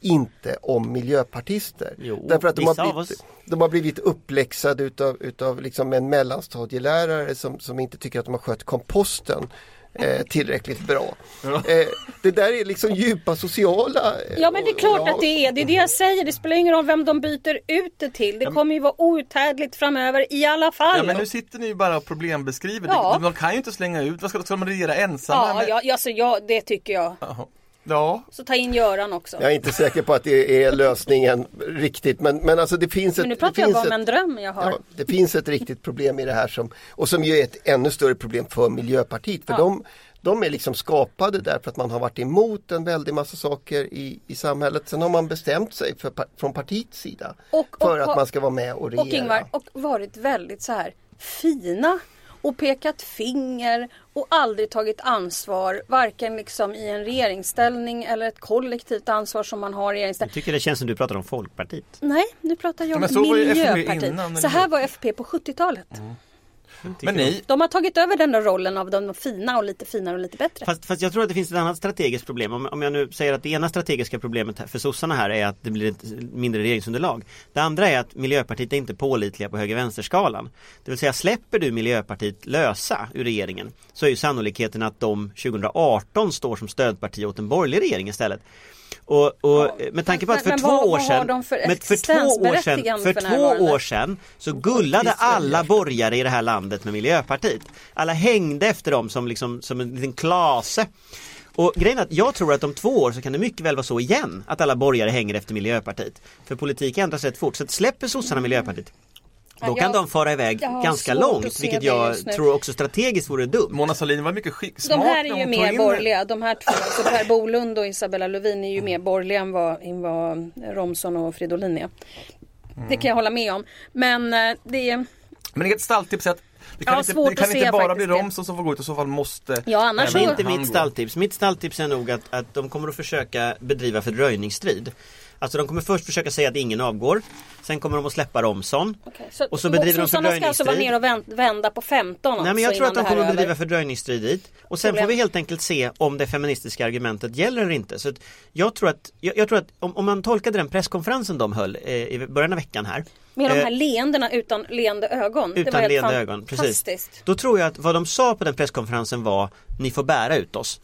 inte 0.00 0.56
om 0.62 0.92
miljöpartister. 0.92 1.94
Jo, 1.98 2.24
Därför 2.28 2.48
att 2.48 2.56
de 2.56 2.66
har, 2.66 2.92
blivit, 2.92 3.24
de 3.46 3.60
har 3.60 3.68
blivit 3.68 3.98
uppläxade 3.98 4.84
utav, 4.84 5.16
utav 5.20 5.60
liksom 5.60 5.92
en 5.92 6.08
mellanstadielärare 6.08 7.34
som, 7.34 7.60
som 7.60 7.80
inte 7.80 7.98
tycker 7.98 8.18
att 8.18 8.24
de 8.24 8.34
har 8.34 8.40
skött 8.40 8.64
komposten 8.64 9.48
eh, 9.94 10.22
tillräckligt 10.22 10.80
bra. 10.80 11.14
Eh, 11.44 11.86
det 12.22 12.30
där 12.30 12.60
är 12.60 12.64
liksom 12.64 12.90
djupa 12.94 13.36
sociala... 13.36 14.00
eh, 14.14 14.38
Ja 14.38 14.50
men 14.50 14.64
det 14.64 14.70
är 14.70 14.74
klart 14.74 15.00
och- 15.00 15.08
att 15.08 15.20
det 15.20 15.46
är. 15.46 15.52
Det 15.52 15.60
är 15.60 15.64
det 15.64 15.72
jag 15.72 15.90
säger. 15.90 16.24
Det 16.24 16.32
spelar 16.32 16.56
ingen 16.56 16.74
roll 16.74 16.86
vem 16.86 17.04
de 17.04 17.20
byter 17.20 17.58
ut 17.68 17.94
det 17.96 18.10
till. 18.10 18.38
Det 18.38 18.46
kommer 18.46 18.74
ju 18.74 18.80
vara 18.80 19.02
outhärdligt 19.02 19.76
framöver 19.76 20.26
i 20.32 20.44
alla 20.46 20.72
fall. 20.72 20.96
Ja 20.98 21.02
men 21.02 21.16
nu 21.16 21.26
sitter 21.26 21.58
ni 21.58 21.66
ju 21.66 21.74
bara 21.74 21.96
och 21.96 22.04
problembeskriver. 22.04 22.88
Ja. 22.88 23.12
De, 23.14 23.22
de 23.22 23.32
kan 23.32 23.50
ju 23.50 23.56
inte 23.56 23.72
slänga 23.72 24.02
ut, 24.02 24.22
vad 24.22 24.30
ska, 24.30 24.42
ska 24.42 24.56
de 24.56 24.64
regera 24.64 24.94
ensamma? 24.94 25.62
ja, 25.62 25.64
ja, 25.68 25.80
ja, 25.84 25.92
alltså, 25.94 26.10
ja, 26.10 26.38
det 26.48 26.60
tycker 26.60 26.92
jag. 26.92 27.16
Jaha. 27.20 27.46
Ja. 27.84 28.22
Så 28.30 28.44
ta 28.44 28.54
in 28.54 28.74
Göran 28.74 29.12
också. 29.12 29.36
Jag 29.40 29.50
är 29.50 29.54
inte 29.54 29.72
säker 29.72 30.02
på 30.02 30.14
att 30.14 30.24
det 30.24 30.64
är 30.64 30.72
lösningen 30.72 31.46
riktigt 31.66 32.20
men, 32.20 32.36
men 32.36 32.58
alltså 32.58 32.76
det 32.76 32.88
finns 32.88 33.18
ett... 33.18 33.22
Men 33.22 33.28
nu 33.28 33.36
pratar 33.36 33.62
jag 33.62 33.72
bara 33.72 33.82
om 33.86 33.92
en 33.92 34.04
dröm 34.04 34.38
jag 34.38 34.52
har. 34.52 34.70
Ja, 34.70 34.78
det 34.96 35.06
finns 35.06 35.34
ett 35.34 35.48
riktigt 35.48 35.82
problem 35.82 36.18
i 36.18 36.24
det 36.24 36.32
här 36.32 36.48
som, 36.48 36.70
och 36.90 37.08
som 37.08 37.24
ju 37.24 37.38
är 37.38 37.44
ett 37.44 37.56
ännu 37.68 37.90
större 37.90 38.14
problem 38.14 38.46
för 38.50 38.68
Miljöpartiet. 38.68 39.40
För 39.46 39.52
Ja. 39.52 39.58
de, 39.58 39.84
de 40.20 40.42
är 40.42 40.50
liksom 40.50 40.74
skapade 40.74 41.40
därför 41.40 41.70
att 41.70 41.76
man 41.76 41.90
har 41.90 42.00
varit 42.00 42.18
emot 42.18 42.72
en 42.72 42.84
väldig 42.84 43.14
massa 43.14 43.36
saker 43.36 43.84
i, 43.94 44.20
i 44.26 44.34
samhället. 44.34 44.82
Sen 44.88 45.02
har 45.02 45.08
man 45.08 45.28
bestämt 45.28 45.74
sig 45.74 45.98
för, 45.98 46.12
från 46.36 46.52
partiets 46.52 47.00
sida 47.00 47.34
Och- 47.50 47.76
för 47.80 47.98
och- 48.00 48.10
att 48.10 48.16
man 48.16 48.26
ska 48.26 48.40
vara 48.40 48.50
med 48.50 48.74
och 48.74 48.90
regera. 48.90 49.02
Och 49.02 49.08
Ingvar, 49.08 49.44
och 49.50 49.62
varit 49.72 50.16
väldigt 50.16 50.62
så 50.62 50.72
här 50.72 50.94
fina 51.18 51.98
och 52.42 52.56
pekat 52.56 53.02
finger 53.02 53.88
och 54.12 54.26
aldrig 54.30 54.70
tagit 54.70 55.00
ansvar 55.00 55.82
varken 55.88 56.36
liksom 56.36 56.74
i 56.74 56.88
en 56.88 57.04
regeringsställning 57.04 58.04
eller 58.04 58.28
ett 58.28 58.40
kollektivt 58.40 59.08
ansvar 59.08 59.42
som 59.42 59.60
man 59.60 59.74
har 59.74 59.82
i 59.82 59.86
Jag 59.86 59.94
regeringsställning. 59.94 60.34
tycker 60.34 60.52
det 60.52 60.60
känns 60.60 60.78
som 60.78 60.88
du 60.88 60.96
pratar 60.96 61.14
om 61.16 61.24
Folkpartiet. 61.24 61.84
Nej, 62.00 62.24
nu 62.40 62.56
pratar 62.56 62.84
jag 62.84 62.96
om 63.16 63.22
Miljöpartiet. 63.22 64.40
så 64.40 64.48
här 64.48 64.68
var 64.68 64.80
FP 64.80 65.12
på 65.12 65.24
70-talet. 65.24 65.86
Men 67.00 67.14
ni, 67.14 67.42
De 67.46 67.60
har 67.60 67.68
tagit 67.68 67.96
över 67.96 68.16
den 68.16 68.32
där 68.32 68.42
rollen 68.42 68.78
av 68.78 68.90
de 68.90 69.14
fina 69.14 69.58
och 69.58 69.64
lite 69.64 69.84
finare 69.84 70.14
och 70.14 70.20
lite 70.20 70.36
bättre. 70.36 70.66
Fast, 70.66 70.84
fast 70.84 71.02
jag 71.02 71.12
tror 71.12 71.22
att 71.22 71.28
det 71.28 71.34
finns 71.34 71.50
ett 71.50 71.58
annat 71.58 71.76
strategiskt 71.76 72.26
problem. 72.26 72.52
Om, 72.52 72.66
om 72.66 72.82
jag 72.82 72.92
nu 72.92 73.08
säger 73.12 73.32
att 73.32 73.42
det 73.42 73.50
ena 73.50 73.68
strategiska 73.68 74.18
problemet 74.18 74.70
för 74.70 74.78
sossarna 74.78 75.14
här 75.14 75.30
är 75.30 75.46
att 75.46 75.56
det 75.62 75.70
blir 75.70 75.90
ett 75.90 76.04
mindre 76.32 76.62
regeringsunderlag. 76.62 77.24
Det 77.52 77.60
andra 77.60 77.88
är 77.88 77.98
att 77.98 78.14
Miljöpartiet 78.14 78.72
är 78.72 78.76
inte 78.76 78.94
pålitliga 78.94 79.48
på 79.48 79.56
höger-vänster-skalan. 79.56 80.50
Det 80.84 80.90
vill 80.90 80.98
säga 80.98 81.12
släpper 81.12 81.58
du 81.58 81.70
Miljöpartiet 81.70 82.46
lösa 82.46 83.08
ur 83.14 83.24
regeringen 83.24 83.72
så 83.92 84.06
är 84.06 84.10
ju 84.10 84.16
sannolikheten 84.16 84.82
att 84.82 85.00
de 85.00 85.28
2018 85.28 86.32
står 86.32 86.56
som 86.56 86.68
stödparti 86.68 87.24
åt 87.24 87.38
en 87.38 87.48
borgerlig 87.48 87.80
regering 87.80 88.08
istället. 88.08 88.40
Och, 89.12 89.32
och 89.40 89.70
med 89.92 90.06
tanke 90.06 90.26
på 90.26 90.32
att 90.32 90.42
för 90.42 90.50
Men- 90.50 90.58
två 90.58 90.68
vad- 90.68 90.86
år 90.86 90.98
sedan, 90.98 91.42
för 91.42 91.56
för 91.86 91.96
två 91.96 92.48
år 92.48 92.56
sedan, 92.62 92.98
för 93.02 93.12
för 93.12 93.20
två 93.20 93.64
år 93.64 93.78
sedan 93.78 94.16
så 94.38 94.52
gullade 94.52 95.12
alla 95.12 95.64
borgare 95.64 96.16
i 96.16 96.22
det 96.22 96.28
här 96.28 96.42
landet 96.42 96.84
med 96.84 96.92
Miljöpartiet. 96.92 97.62
Alla 97.94 98.12
hängde 98.12 98.66
efter 98.66 98.90
dem 98.90 99.08
som, 99.08 99.28
liksom, 99.28 99.62
som 99.62 99.80
en 99.80 99.94
liten 99.94 100.12
klase. 100.12 100.86
Och 101.54 101.72
grejen 101.76 101.98
är 101.98 102.02
att 102.02 102.12
jag 102.12 102.34
tror 102.34 102.52
att 102.52 102.64
om 102.64 102.74
två 102.74 103.02
år 103.02 103.12
så 103.12 103.22
kan 103.22 103.32
det 103.32 103.38
mycket 103.38 103.60
väl 103.60 103.76
vara 103.76 103.84
så 103.84 104.00
igen 104.00 104.44
att 104.46 104.60
alla 104.60 104.76
borgare 104.76 105.10
hänger 105.10 105.34
efter 105.34 105.54
Miljöpartiet. 105.54 106.22
För 106.46 106.54
politik 106.54 106.98
ändras 106.98 107.24
rätt 107.24 107.38
fort. 107.38 107.56
Så 107.56 107.66
släpper 107.66 108.08
sossarna 108.08 108.40
Miljöpartiet 108.40 108.92
då 109.66 109.68
Ja, 109.72 109.74
kan 109.74 109.82
jag- 109.84 109.92
de 109.92 110.08
fara 110.08 110.32
iväg 110.32 110.58
jag 110.62 110.82
ganska 110.82 111.14
långt 111.14 111.60
vilket 111.60 111.82
jag 111.82 112.32
tror 112.32 112.54
också 112.54 112.72
strategiskt 112.72 113.30
vore 113.30 113.46
dumt. 113.46 113.68
Mona 113.70 113.94
Sahlin 113.94 114.24
var 114.24 114.32
mycket 114.32 114.52
skick, 114.52 114.76
De 114.76 114.82
smart 114.82 115.04
här 115.04 115.24
är 115.24 115.38
ju 115.38 115.46
mer 115.46 115.78
borgerliga. 115.78 116.24
De 116.24 116.42
här 116.42 116.54
två, 116.54 116.70
alltså 116.72 117.02
Per 117.02 117.24
Bolund 117.24 117.78
och 117.78 117.86
Isabella 117.86 118.26
Lövin 118.26 118.64
är 118.64 118.70
ju 118.72 118.82
mer 118.82 118.98
borgerliga 118.98 119.40
än 119.40 119.52
vad, 119.52 119.82
än 119.82 120.00
vad 120.02 120.50
Romson 120.74 121.16
och 121.16 121.34
Fridolin 121.34 121.78
är. 121.78 121.88
Det 122.88 122.96
kan 122.96 123.08
jag 123.08 123.14
hålla 123.14 123.30
med 123.30 123.52
om. 123.54 123.64
Men 123.92 124.32
eh, 124.34 124.56
det 124.64 124.90
är... 124.90 125.04
Men 125.54 125.72
ett 125.72 125.80
stalltips 125.80 126.26
är 126.26 126.30
att 126.30 126.38
det 126.78 126.84
kan 126.84 126.94
Ja, 126.94 127.00
inte, 127.00 127.12
det 127.12 127.36
kan 127.36 127.56
inte 127.56 127.72
bara 127.72 127.94
bli. 127.94 128.06
Romson 128.06 128.44
som 128.44 128.56
får 128.56 128.64
gå 128.64 128.72
ut, 128.72 128.80
i 128.80 128.84
så 128.84 128.94
fall 128.94 129.06
måste 129.06 129.62
Ja, 129.66 129.88
annars 129.88 130.12
Det 130.12 130.18
är 130.18 130.24
så- 130.24 130.30
inte 130.30 130.44
mitt 130.44 130.68
stalltips. 130.68 131.16
Mitt 131.16 131.32
stalltips 131.32 131.80
är 131.80 131.88
nog 131.88 132.10
att, 132.10 132.20
att 132.30 132.54
de 132.54 132.68
kommer 132.68 132.88
att 132.88 132.96
försöka 132.96 133.54
bedriva 133.60 134.02
fördröjningsstrid. 134.02 134.90
Alltså 135.42 135.58
de 135.58 135.66
kommer 135.66 135.80
först 135.80 136.06
försöka 136.06 136.30
säga 136.30 136.48
att 136.48 136.56
ingen 136.56 136.80
avgår. 136.80 137.22
Sen 137.62 137.80
kommer 137.80 137.96
de 137.96 138.06
att 138.06 138.12
släppa 138.12 138.42
Romson. 138.42 138.96
Okej, 139.04 139.28
så 139.30 139.44
Och 139.50 139.60
så 139.60 139.70
bedriver 139.70 139.98
de 139.98 140.08
sossarna 140.08 140.36
ska 140.36 140.46
alltså 140.46 140.64
vara 140.64 140.76
ner 140.76 140.92
fördröjningsstrid. 140.92 141.24
och 141.26 141.36
vän- 141.36 141.36
vända 141.36 141.70
på 141.70 141.80
15 141.80 142.44
Nej 142.44 142.54
men 142.54 142.62
jag 142.62 142.68
alltså 142.68 142.78
tror 142.78 142.88
att 142.88 142.94
de 142.94 143.04
kommer 143.04 143.22
att 143.22 143.36
bedriva 143.36 143.54
fördröjningsstrid 143.54 144.22
dit. 144.22 144.52
Och 144.62 144.78
sen 144.78 144.88
Problem. 144.88 145.04
får 145.04 145.08
vi 145.08 145.16
helt 145.16 145.36
enkelt 145.36 145.60
se 145.60 145.90
om 145.98 146.18
det 146.18 146.26
feministiska 146.26 146.86
argumentet 146.86 147.36
gäller 147.36 147.62
eller 147.62 147.70
inte. 147.70 147.98
Så 147.98 148.12
jag 148.52 148.74
tror 148.74 148.88
att, 148.88 149.12
jag, 149.20 149.36
jag 149.36 149.48
tror 149.48 149.58
att 149.58 149.68
om, 149.78 149.96
om 149.96 150.04
man 150.04 150.22
tolkade 150.22 150.58
den 150.58 150.68
presskonferensen 150.68 151.38
de 151.38 151.52
höll 151.52 151.78
eh, 151.84 151.92
i 151.92 152.26
början 152.28 152.52
av 152.52 152.58
veckan 152.58 152.86
här. 152.86 153.04
Med 153.34 153.50
de 153.50 153.58
eh, 153.58 153.64
här 153.64 153.70
leendena 153.70 154.30
utan 154.30 154.66
leende 154.68 155.08
ögon. 155.08 155.50
det 155.54 155.62
var 155.62 155.68
utan 155.70 155.88
leende 155.88 156.16
ögon, 156.16 156.44
precis. 156.46 157.10
Då 157.24 157.34
tror 157.34 157.58
jag 157.58 157.66
att 157.68 157.78
vad 157.78 157.94
de 157.94 158.06
sa 158.06 158.34
på 158.34 158.44
den 158.44 158.54
presskonferensen 158.54 159.22
var 159.22 159.48
Ni 159.78 159.90
får 159.90 160.02
bära 160.02 160.36
ut 160.36 160.56
oss. 160.56 160.80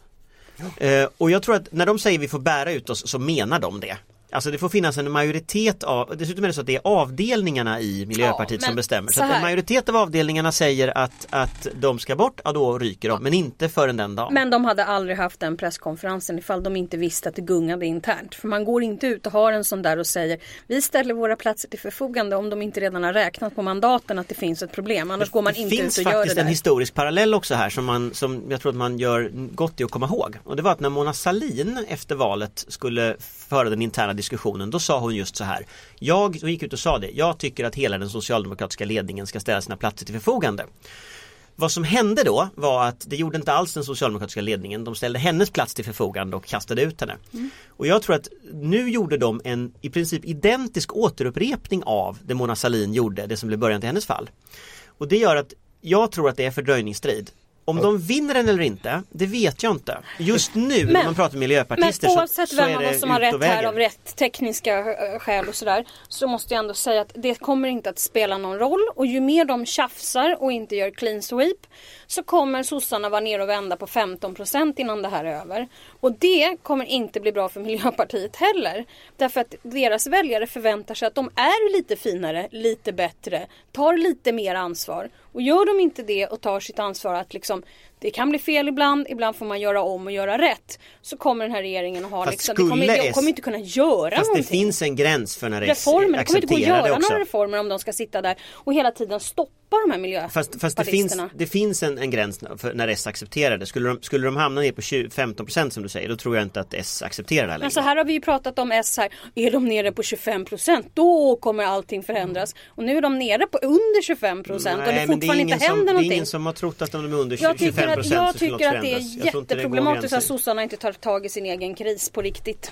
Eh, 0.77 1.07
och 1.17 1.31
jag 1.31 1.43
tror 1.43 1.55
att 1.55 1.71
när 1.71 1.85
de 1.85 1.99
säger 1.99 2.19
vi 2.19 2.27
får 2.27 2.39
bära 2.39 2.71
ut 2.71 2.89
oss 2.89 3.09
så 3.09 3.19
menar 3.19 3.59
de 3.59 3.79
det. 3.79 3.97
Alltså 4.31 4.51
det 4.51 4.57
får 4.57 4.69
finnas 4.69 4.97
en 4.97 5.11
majoritet 5.11 5.83
av, 5.83 6.17
dessutom 6.17 6.43
är 6.43 6.47
det 6.47 6.53
så 6.53 6.61
att 6.61 6.67
det 6.67 6.75
är 6.75 6.81
avdelningarna 6.83 7.81
i 7.81 8.05
Miljöpartiet 8.05 8.61
Ja, 8.61 8.67
som 8.67 8.75
bestämmer. 8.75 9.11
Så 9.11 9.19
så 9.19 9.23
en 9.23 9.41
majoritet 9.41 9.89
av 9.89 9.95
avdelningarna 9.95 10.51
säger 10.51 10.97
att, 10.97 11.27
att 11.29 11.67
de 11.75 11.99
ska 11.99 12.15
bort, 12.15 12.41
ja 12.43 12.51
då 12.51 12.79
ryker 12.79 13.09
de. 13.09 13.23
Men 13.23 13.33
inte 13.33 13.69
förrän 13.69 13.97
den 13.97 14.15
dagen. 14.15 14.33
Men 14.33 14.49
de 14.49 14.65
hade 14.65 14.85
aldrig 14.85 15.17
haft 15.17 15.39
den 15.39 15.57
presskonferensen 15.57 16.39
ifall 16.39 16.63
de 16.63 16.75
inte 16.75 16.97
visste 16.97 17.29
att 17.29 17.35
det 17.35 17.41
gungade 17.41 17.85
internt. 17.85 18.35
För 18.35 18.47
man 18.47 18.65
går 18.65 18.83
inte 18.83 19.07
ut 19.07 19.25
och 19.25 19.33
har 19.33 19.51
en 19.53 19.63
sån 19.63 19.81
där 19.81 19.99
och 19.99 20.07
säger 20.07 20.39
vi 20.67 20.81
ställer 20.81 21.13
våra 21.13 21.35
platser 21.35 21.69
till 21.69 21.79
förfogande 21.79 22.35
om 22.35 22.49
de 22.49 22.61
inte 22.61 22.79
redan 22.79 23.03
har 23.03 23.13
räknat 23.13 23.55
på 23.55 23.61
mandaten 23.61 24.19
att 24.19 24.27
det 24.27 24.35
finns 24.35 24.61
ett 24.61 24.71
problem. 24.71 25.11
Annars 25.11 25.29
går 25.29 25.41
man 25.41 25.53
det 25.53 25.59
inte 25.59 25.75
ut 25.75 25.81
finns 25.81 25.97
och 25.97 26.03
gör 26.03 26.11
det 26.11 26.17
faktiskt 26.17 26.35
där. 26.35 26.41
en 26.41 26.47
historisk 26.47 26.93
parallell 26.93 27.33
också 27.33 27.55
här 27.55 27.69
som, 27.69 27.85
man, 27.85 28.13
som 28.13 28.43
jag 28.49 28.61
tror 28.61 28.69
att 28.69 28.75
man 28.75 28.97
gör 28.97 29.31
gott 29.33 29.79
i 29.79 29.83
att 29.83 29.91
komma 29.91 30.05
ihåg. 30.05 30.37
Och 30.43 30.55
det 30.55 30.61
var 30.61 30.71
att 30.71 30.79
när 30.79 30.89
Mona 30.89 31.13
Sahlin 31.13 31.85
efter 31.89 32.15
valet 32.15 32.65
skulle 32.67 33.15
föra 33.49 33.69
den 33.69 33.81
interna 33.81 34.13
diskussionen 34.13 34.69
då 34.69 34.79
sa 34.79 34.99
hon 34.99 35.15
just 35.15 35.35
så 35.35 35.43
här. 35.43 35.65
Jag, 35.99 36.37
hon 36.41 36.51
gick 36.51 36.63
ut 36.63 36.73
och 36.73 36.79
sa 36.79 36.99
det, 36.99 37.09
jag 37.11 37.37
tycker 37.37 37.65
att 37.65 37.75
hela 37.75 37.97
den 37.97 38.09
socialdemokratiska 38.09 38.85
ledningen 38.85 39.27
ska 39.27 39.39
ställa 39.39 39.61
sina 39.61 39.77
platser 39.77 40.05
till 40.05 40.15
förfogande. 40.15 40.65
Vad 41.55 41.71
som 41.71 41.83
hände 41.83 42.23
då 42.23 42.49
var 42.55 42.85
att 42.85 43.05
det 43.09 43.15
gjorde 43.15 43.37
inte 43.37 43.53
alls 43.53 43.73
den 43.73 43.83
socialdemokratiska 43.83 44.41
ledningen. 44.41 44.83
De 44.83 44.95
ställde 44.95 45.19
hennes 45.19 45.49
plats 45.49 45.73
till 45.73 45.85
förfogande 45.85 46.37
och 46.37 46.45
kastade 46.45 46.81
ut 46.81 47.01
henne. 47.01 47.15
Och 47.67 47.87
jag 47.87 48.01
tror 48.01 48.15
att 48.15 48.27
nu 48.53 48.89
gjorde 48.89 49.17
de 49.17 49.41
en 49.43 49.73
i 49.81 49.89
princip 49.89 50.25
identisk 50.25 50.95
återupprepning 50.95 51.83
av 51.85 52.17
det 52.23 52.33
Mona 52.33 52.55
Sahlin 52.55 52.93
gjorde, 52.93 53.27
det 53.27 53.37
som 53.37 53.47
blev 53.47 53.59
början 53.59 53.81
till 53.81 53.87
hennes 53.87 54.05
fall. 54.05 54.29
Och 54.87 55.07
det 55.07 55.17
gör 55.17 55.35
att 55.35 55.53
jag 55.81 56.11
tror 56.11 56.29
att 56.29 56.37
det 56.37 56.45
är 56.45 56.51
fördröjningsstrid. 56.51 57.31
Om 57.69 57.77
de 57.77 57.97
vinner 57.97 58.33
den 58.33 58.49
eller 58.49 58.61
inte, 58.61 59.03
det 59.09 59.25
vet 59.25 59.63
jag 59.63 59.71
inte. 59.71 59.97
Just 60.17 60.55
nu 60.55 60.85
när 60.85 61.03
man 61.03 61.15
pratar 61.15 61.23
med 61.23 61.33
Men 61.33 61.39
miljöpartister 61.39 62.09
oavsett 62.09 62.49
så, 62.49 62.55
så 62.55 62.61
vem 62.61 62.71
är 62.71 62.85
av 62.85 62.91
oss 62.91 62.99
som 62.99 63.09
har 63.09 63.19
rätt 63.19 63.43
här 63.43 63.63
av 63.63 63.75
rätt 63.75 64.15
tekniska 64.15 64.77
eh, 64.79 65.19
skäl 65.19 65.47
och 65.47 65.55
sådär. 65.55 65.85
Så 66.07 66.27
måste 66.27 66.53
jag 66.53 66.59
ändå 66.59 66.73
säga 66.73 67.01
att 67.01 67.11
det 67.15 67.35
kommer 67.35 67.69
inte 67.69 67.89
att 67.89 67.99
spela 67.99 68.37
någon 68.37 68.59
roll. 68.59 68.81
Och 68.95 69.05
ju 69.05 69.21
mer 69.21 69.45
de 69.45 69.65
tjafsar 69.65 70.37
och 70.39 70.51
inte 70.51 70.75
gör 70.75 70.91
clean 70.91 71.21
sweep. 71.21 71.57
Så 72.07 72.23
kommer 72.23 72.63
sossarna 72.63 73.09
vara 73.09 73.21
ner 73.21 73.39
och 73.39 73.49
vända 73.49 73.77
på 73.77 73.87
15% 73.87 74.73
innan 74.77 75.01
det 75.01 75.09
här 75.09 75.25
är 75.25 75.41
över. 75.41 75.67
Och 75.99 76.11
det 76.11 76.57
kommer 76.63 76.85
inte 76.85 77.19
bli 77.19 77.31
bra 77.31 77.49
för 77.49 77.59
Miljöpartiet 77.59 78.35
heller. 78.35 78.85
Därför 79.17 79.41
att 79.41 79.55
deras 79.61 80.07
väljare 80.07 80.47
förväntar 80.47 80.95
sig 80.95 81.07
att 81.07 81.15
de 81.15 81.29
är 81.35 81.77
lite 81.77 81.95
finare, 81.95 82.47
lite 82.51 82.93
bättre, 82.93 83.47
tar 83.71 83.97
lite 83.97 84.31
mer 84.31 84.55
ansvar. 84.55 85.09
Och 85.33 85.41
gör 85.41 85.65
de 85.65 85.79
inte 85.79 86.03
det 86.03 86.27
och 86.27 86.41
tar 86.41 86.59
sitt 86.59 86.79
ansvar 86.79 87.13
att 87.13 87.33
liksom 87.33 87.63
det 87.99 88.11
kan 88.11 88.29
bli 88.29 88.39
fel 88.39 88.67
ibland, 88.67 89.07
ibland 89.09 89.35
får 89.35 89.45
man 89.45 89.59
göra 89.59 89.81
om 89.81 90.05
och 90.05 90.11
göra 90.11 90.37
rätt. 90.37 90.79
Så 91.01 91.17
kommer 91.17 91.45
den 91.45 91.55
här 91.55 91.61
regeringen 91.61 92.05
att 92.05 92.11
ha 92.11 92.25
Fast 92.25 92.31
liksom, 92.47 92.55
det 92.65 92.69
kommer, 92.69 92.87
de 92.87 93.11
kommer 93.11 93.29
inte 93.29 93.41
kunna 93.41 93.57
göra 93.59 94.09
Fast 94.09 94.21
det 94.23 94.27
någonting. 94.27 94.43
finns 94.43 94.81
en 94.81 94.95
gräns 94.95 95.37
för 95.37 95.49
när 95.49 95.61
reformer, 95.61 96.17
det 96.17 96.25
kommer 96.25 96.41
inte 96.41 96.47
gå 96.47 96.55
att 96.55 96.61
det 96.61 96.67
göra 96.67 96.99
några 96.99 97.19
reformer 97.19 97.59
om 97.59 97.69
de 97.69 97.79
ska 97.79 97.93
sitta 97.93 98.21
där 98.21 98.35
och 98.53 98.73
hela 98.73 98.91
tiden 98.91 99.19
stoppa 99.19 99.51
de 99.85 99.91
här 99.91 99.99
miljöpartisterna. 99.99 100.59
Fast, 100.59 100.61
fast 100.61 100.77
det 100.77 100.85
finns, 100.85 101.17
det 101.35 101.47
finns 101.47 101.83
en, 101.83 101.97
en 101.97 102.11
gräns 102.11 102.39
för 102.57 102.73
när 102.73 102.87
S 102.87 103.07
accepterar 103.07 103.57
det. 103.57 103.65
Skulle 103.65 103.89
de, 103.89 104.01
skulle 104.01 104.27
de 104.27 104.35
hamna 104.35 104.61
ner 104.61 104.71
på 104.71 104.81
20, 104.81 105.07
15% 105.07 105.69
som 105.69 105.83
du 105.83 105.89
säger, 105.89 106.09
då 106.09 106.15
tror 106.15 106.35
jag 106.35 106.43
inte 106.43 106.59
att 106.59 106.73
S 106.73 107.01
accepterar 107.01 107.45
det 107.45 107.51
här 107.51 107.57
Men 107.57 107.59
längre. 107.59 107.71
så 107.71 107.81
här 107.81 107.95
har 107.95 108.05
vi 108.05 108.13
ju 108.13 108.21
pratat 108.21 108.59
om 108.59 108.71
S 108.71 108.97
här. 108.97 109.09
Är 109.35 109.51
de 109.51 109.65
nere 109.65 109.91
på 109.91 110.01
25% 110.01 110.83
då 110.93 111.35
kommer 111.35 111.63
allting 111.63 112.03
förändras. 112.03 112.55
Och 112.67 112.83
nu 112.83 112.97
är 112.97 113.01
de 113.01 113.19
nere 113.19 113.47
på 113.47 113.57
under 113.57 114.01
25% 114.01 114.53
och 114.53 114.61
det 114.63 114.93
men 114.93 115.07
fortfarande 115.07 115.23
ingen 115.43 115.53
inte 115.53 115.65
som, 115.65 115.75
händer 115.75 115.85
Det 115.85 115.89
är 115.89 115.93
någonting. 115.93 116.11
ingen 116.11 116.25
som 116.25 116.45
har 116.45 116.53
trott 116.53 116.81
att 116.81 116.91
de 116.91 117.13
är 117.13 117.17
under 117.17 117.37
25% 117.37 117.88
Jag 117.95 118.03
tycker 118.03 118.17
att, 118.17 118.25
jag 118.25 118.35
tycker 118.39 118.75
att 118.75 118.81
det 118.81 118.93
är 118.93 118.99
det 118.99 119.25
jätteproblematiskt 119.25 120.13
att 120.13 120.23
sossarna 120.23 120.63
inte 120.63 120.77
tar 120.77 120.91
tag 120.93 121.25
i 121.25 121.29
sin 121.29 121.45
egen 121.45 121.75
kris 121.75 122.09
på 122.09 122.21
riktigt. 122.21 122.71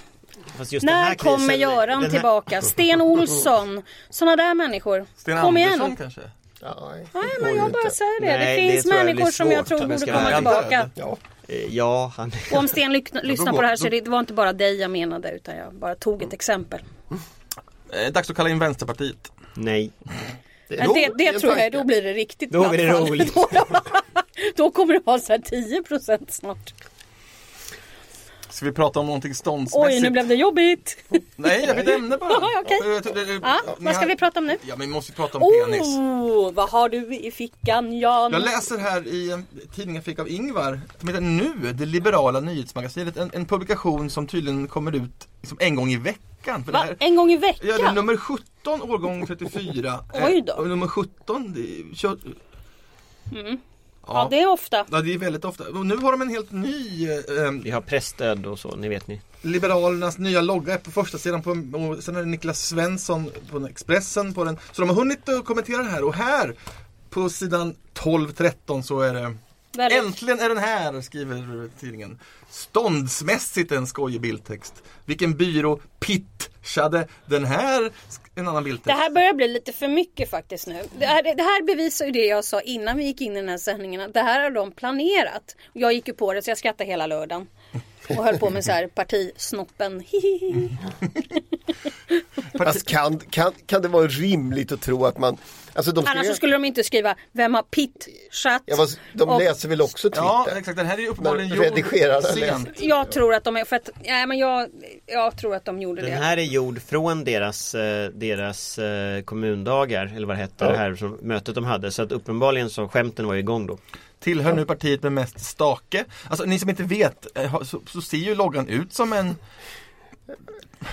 Fast 0.58 0.72
just 0.72 0.86
den 0.88 0.96
När 0.96 1.16
kommer 1.16 1.54
Göran 1.54 1.88
den 1.88 2.04
här- 2.04 2.10
tillbaka? 2.10 2.62
Sten 2.62 3.02
Olsson. 3.02 3.82
Sådana 4.10 4.36
där 4.36 4.54
människor. 4.54 5.06
Sten 5.18 5.42
Kom 5.42 5.56
Andersson 5.58 5.78
igen. 5.86 5.96
kanske? 5.96 6.22
Ja, 6.62 6.92
nej, 7.14 7.24
det 7.36 7.42
men 7.42 7.56
jag 7.56 7.72
bara 7.72 7.90
säger 7.90 8.22
det. 8.22 8.28
Nej, 8.38 8.58
det 8.62 8.66
det 8.66 8.72
finns 8.72 8.86
blir 8.86 8.94
människor 9.04 9.32
som 9.32 9.52
jag 9.52 9.68
svårt 9.68 9.78
tror 9.80 9.88
borde 9.88 10.06
komma 10.12 10.36
tillbaka. 10.36 10.90
Ja, 10.96 11.18
Eh, 11.50 11.76
Ja, 11.76 12.12
han... 12.18 12.32
Och 12.52 12.58
om 12.58 12.68
Sten 12.68 12.94
lyssnar 13.24 13.54
på 13.54 13.62
det 13.62 13.68
här 13.68 13.76
så 13.76 13.90
det 13.90 14.02
det 14.02 14.10
var 14.10 14.20
inte 14.20 14.34
bara 14.34 14.54
dig 14.54 14.76
jag 14.80 14.92
menade 14.92 15.32
utan 15.32 15.56
jag 15.58 15.74
bara 15.74 15.96
tog 15.96 16.24
ett 16.24 16.34
exempel. 16.34 16.80
Eh, 17.94 18.12
dags 18.12 18.30
att 18.30 18.36
kalla 18.36 18.50
in 18.50 18.60
Vänsterpartiet. 18.60 19.32
Nej. 19.54 19.92
Det, 20.70 20.76
det 21.18 21.28
en 21.28 21.40
tror 21.40 21.58
jag, 21.58 21.72
då 21.72 21.84
blir 21.84 22.02
det 22.02 22.14
riktigt 22.14 22.52
Då 22.52 22.70
blir 22.70 22.86
det 22.86 22.94
roligt. 22.94 23.34
Då, 24.56 24.71
kommer 24.71 24.93
det 24.93 25.02
vara 25.06 25.19
så 25.19 25.32
här 25.34 25.39
10% 25.39 26.26
snart. 26.30 26.73
Ska 28.50 28.65
vi 28.65 28.71
prata 28.71 29.00
om 29.00 29.06
någonting 29.06 29.36
ståndsmässigt? 29.36 29.95
Oj, 29.95 30.02
nu 30.02 30.10
blev 30.10 30.28
det 30.28 30.36
jobbigt. 30.36 30.97
Nej, 31.36 31.63
jag 31.67 31.76
byter 31.76 31.95
ämne 31.95 32.17
bara. 32.17 32.30
Ja, 32.41 32.62
okej. 32.65 32.80
Eh, 33.28 33.39
Ja, 33.41 33.60
vad 33.78 33.95
ska 33.95 34.06
vi 34.06 34.15
prata 34.15 34.39
om 34.39 34.47
nu? 34.47 34.58
Ja, 34.62 34.76
men 34.76 34.88
vi 34.88 34.93
måste 34.93 35.12
prata 35.12 35.38
om 35.38 35.52
penis. 35.65 35.82
Oh, 35.88 36.52
vad 36.54 36.69
har 36.69 36.89
du 36.89 37.15
i 37.15 37.32
fickan 37.32 38.00
Jan? 38.00 38.32
Jag 38.34 38.41
läser 38.41 38.78
här 38.78 39.08
i 39.08 39.32
en 39.32 39.45
tidning 39.76 39.95
jag 39.95 40.04
fick 40.06 40.19
av 40.19 40.30
Ingvar, 40.30 40.82
som 41.00 41.08
heter 41.08 41.21
Nu, 41.21 41.73
det 41.73 41.86
liberala 41.86 42.39
nyhetsmagasinet. 42.39 43.17
En, 43.17 43.32
en 43.34 43.45
publikation 43.45 44.10
som 44.10 44.28
tydligen 44.28 44.67
kommer 44.67 44.95
ut 44.95 45.28
liksom 45.41 45.58
en 45.62 45.76
gång 45.76 45.89
i 45.89 45.97
veckan. 45.97 46.63
Va? 46.67 46.80
här, 46.80 46.95
En 47.00 47.15
gång 47.15 47.32
i 47.32 47.38
veckan? 47.38 47.69
ja, 47.69 47.78
det 47.78 47.84
är 47.84 47.93
nummer 47.93 48.17
17, 48.17 48.82
årgång 48.82 49.28
34. 49.28 50.00
Oj 50.13 50.41
då. 50.47 50.54
Eh, 50.54 50.67
nummer 50.67 50.88
17, 50.88 51.54
det 51.54 51.60
är, 51.62 51.95
kör, 51.95 52.17
Ja, 54.08 54.28
det 54.30 54.41
är 54.41 54.50
ofta. 54.50 54.86
Ja, 54.91 55.02
det 55.02 55.13
är 55.13 55.17
väldigt 55.17 55.46
ofta. 55.46 55.63
Och 55.63 55.86
nu 55.86 55.98
har 55.98 56.12
de 56.12 56.22
en 56.22 56.30
helt 56.30 56.52
ny 56.52 57.10
eh, 57.10 57.52
Vi 57.63 57.72
har 57.72 57.82
pressstöd 57.82 58.46
och 58.46 58.60
så, 58.60 58.76
ni 58.76 58.89
vet 58.89 59.08
ni. 59.08 59.22
Liberalernas 59.41 60.17
nya 60.17 60.41
logga 60.41 60.74
är 60.74 60.78
på 60.78 60.91
första 60.91 61.17
sidan 61.17 61.41
på, 61.41 61.50
och 61.52 62.04
sen 62.04 62.15
är 62.15 62.20
det 62.20 62.26
Niklas 62.26 62.67
Svensson 62.67 63.32
på 63.52 63.67
Expressen 63.67 64.34
på 64.34 64.43
den. 64.43 64.58
Så 64.72 64.82
de 64.82 64.89
har 64.89 64.96
hunnit 64.96 65.30
att 65.30 65.46
kommentera 65.46 65.84
det 65.84 65.89
här 65.89 66.04
och 66.04 66.13
här 66.13 66.56
på 67.10 67.30
sidan 67.30 67.76
12-13 67.93 68.82
så 68.82 69.00
är 69.02 69.13
det 69.13 69.36
Väldigt. 69.72 70.04
Äntligen 70.04 70.40
är 70.40 70.50
den 70.50 70.58
här, 70.58 71.02
skriver 71.02 71.70
tidningen. 71.80 72.20
Ståndsmässigt 72.50 73.72
en 73.72 73.88
skojig 73.88 74.22
bildtext. 74.22 74.84
Vilken 75.06 75.38
byrå 75.38 75.80
pitchade 76.00 77.08
den 77.26 77.46
här? 77.46 77.92
En 78.36 78.48
annan 78.48 78.64
bildtext. 78.64 78.88
Det 78.88 78.94
här 78.94 79.10
börjar 79.10 79.34
bli 79.34 79.48
lite 79.48 79.74
för 79.74 79.88
mycket 79.88 80.30
faktiskt 80.30 80.68
nu. 80.68 80.84
Det 81.00 81.06
här, 81.06 81.24
det 81.24 81.44
här 81.44 81.66
bevisar 81.66 82.06
ju 82.06 82.12
det 82.12 82.26
jag 82.26 82.46
sa 82.46 82.62
innan 82.62 82.98
vi 82.98 83.04
gick 83.04 83.22
in 83.22 83.34
i 83.34 83.36
den 83.36 83.50
här 83.50 83.58
sändningen. 83.58 84.02
Att 84.02 84.14
det 84.14 84.22
här 84.22 84.44
har 84.44 84.52
de 84.52 84.72
planerat. 84.72 85.56
Jag 85.74 85.94
gick 85.94 86.08
ju 86.08 86.14
på 86.14 86.34
det 86.34 86.42
så 86.42 86.52
jag 86.52 86.58
skrattade 86.58 86.90
hela 86.90 87.08
lördagen. 87.08 87.48
Och 88.10 88.24
höll 88.24 88.38
på 88.39 88.50
med 88.50 88.65
så 88.65 88.72
här 88.72 88.88
partisnoppen. 88.88 90.04
Fast 92.58 92.88
kan, 92.88 93.20
kan, 93.20 93.52
kan 93.65 93.82
det 93.82 93.88
vara 93.88 94.08
rimligt 94.08 94.72
att 94.72 94.82
tro 94.82 95.06
att 95.06 95.17
man... 95.17 95.38
Alltså 95.74 95.91
de, 95.91 96.06
Annars 96.08 96.36
skulle 96.36 96.54
de 96.54 96.65
inte 96.65 96.84
skriva 96.84 97.15
Vem 97.32 97.54
har 97.54 97.63
pitchat? 97.63 98.62
ja, 98.65 98.76
vad- 98.78 98.89
de 99.13 99.30
Och- 99.30 99.39
läser 99.39 99.70
väl 99.70 99.82
också 99.82 100.10
Twitter? 100.10 100.22
Ja, 100.22 100.48
exakt. 100.58 100.78
Den 100.78 100.86
här 100.86 100.98
är 100.98 101.02
ju 101.02 101.08
uppenbarligen 101.08 101.50
gjord 101.50 101.86
sent. 102.34 102.70
Jag 102.80 103.12
tror 103.12 103.34
att 103.34 103.43
de 103.43 103.58
är, 103.58 103.65
för 103.65 103.76
att, 103.76 103.89
ja, 104.04 104.26
men 104.26 104.38
jag, 104.38 104.70
jag 105.06 105.38
tror 105.38 105.56
att 105.56 105.65
de 105.65 105.82
gjorde 105.82 106.02
Den 106.02 106.12
det. 106.12 106.17
här 106.17 106.38
är 106.38 106.41
gjord 106.43 106.82
från 106.82 107.24
deras, 107.24 107.76
eh, 107.76 108.10
deras 108.10 108.78
eh, 108.80 109.22
kommundagar, 109.22 110.13
eller 110.15 110.28
vad 110.28 110.36
det 110.36 110.41
hette, 110.41 110.65
Ja. 110.65 110.72
det 110.72 110.78
här 110.78 110.96
som, 110.96 111.17
mötet 111.22 111.56
de 111.56 111.63
hade. 111.63 111.91
Så 111.91 112.02
att 112.02 112.12
uppenbarligen 112.12 112.70
så 112.70 112.88
skämten 112.88 113.28
var 113.28 113.36
igång 113.36 113.67
då. 113.67 113.78
Tillhör 114.20 114.54
nu 114.54 114.66
partiet 114.66 115.04
med 115.04 115.12
mest 115.12 115.40
stake. 115.40 116.06
Alltså 116.30 116.46
ni 116.46 116.60
som 116.60 116.70
inte 116.70 116.84
vet 116.84 117.38
eh, 117.38 117.62
så, 117.64 117.82
så 117.88 118.02
ser 118.02 118.18
ju 118.18 118.36
loggan 118.36 118.68
ut 118.68 118.94
som 118.94 119.14
en 119.14 119.36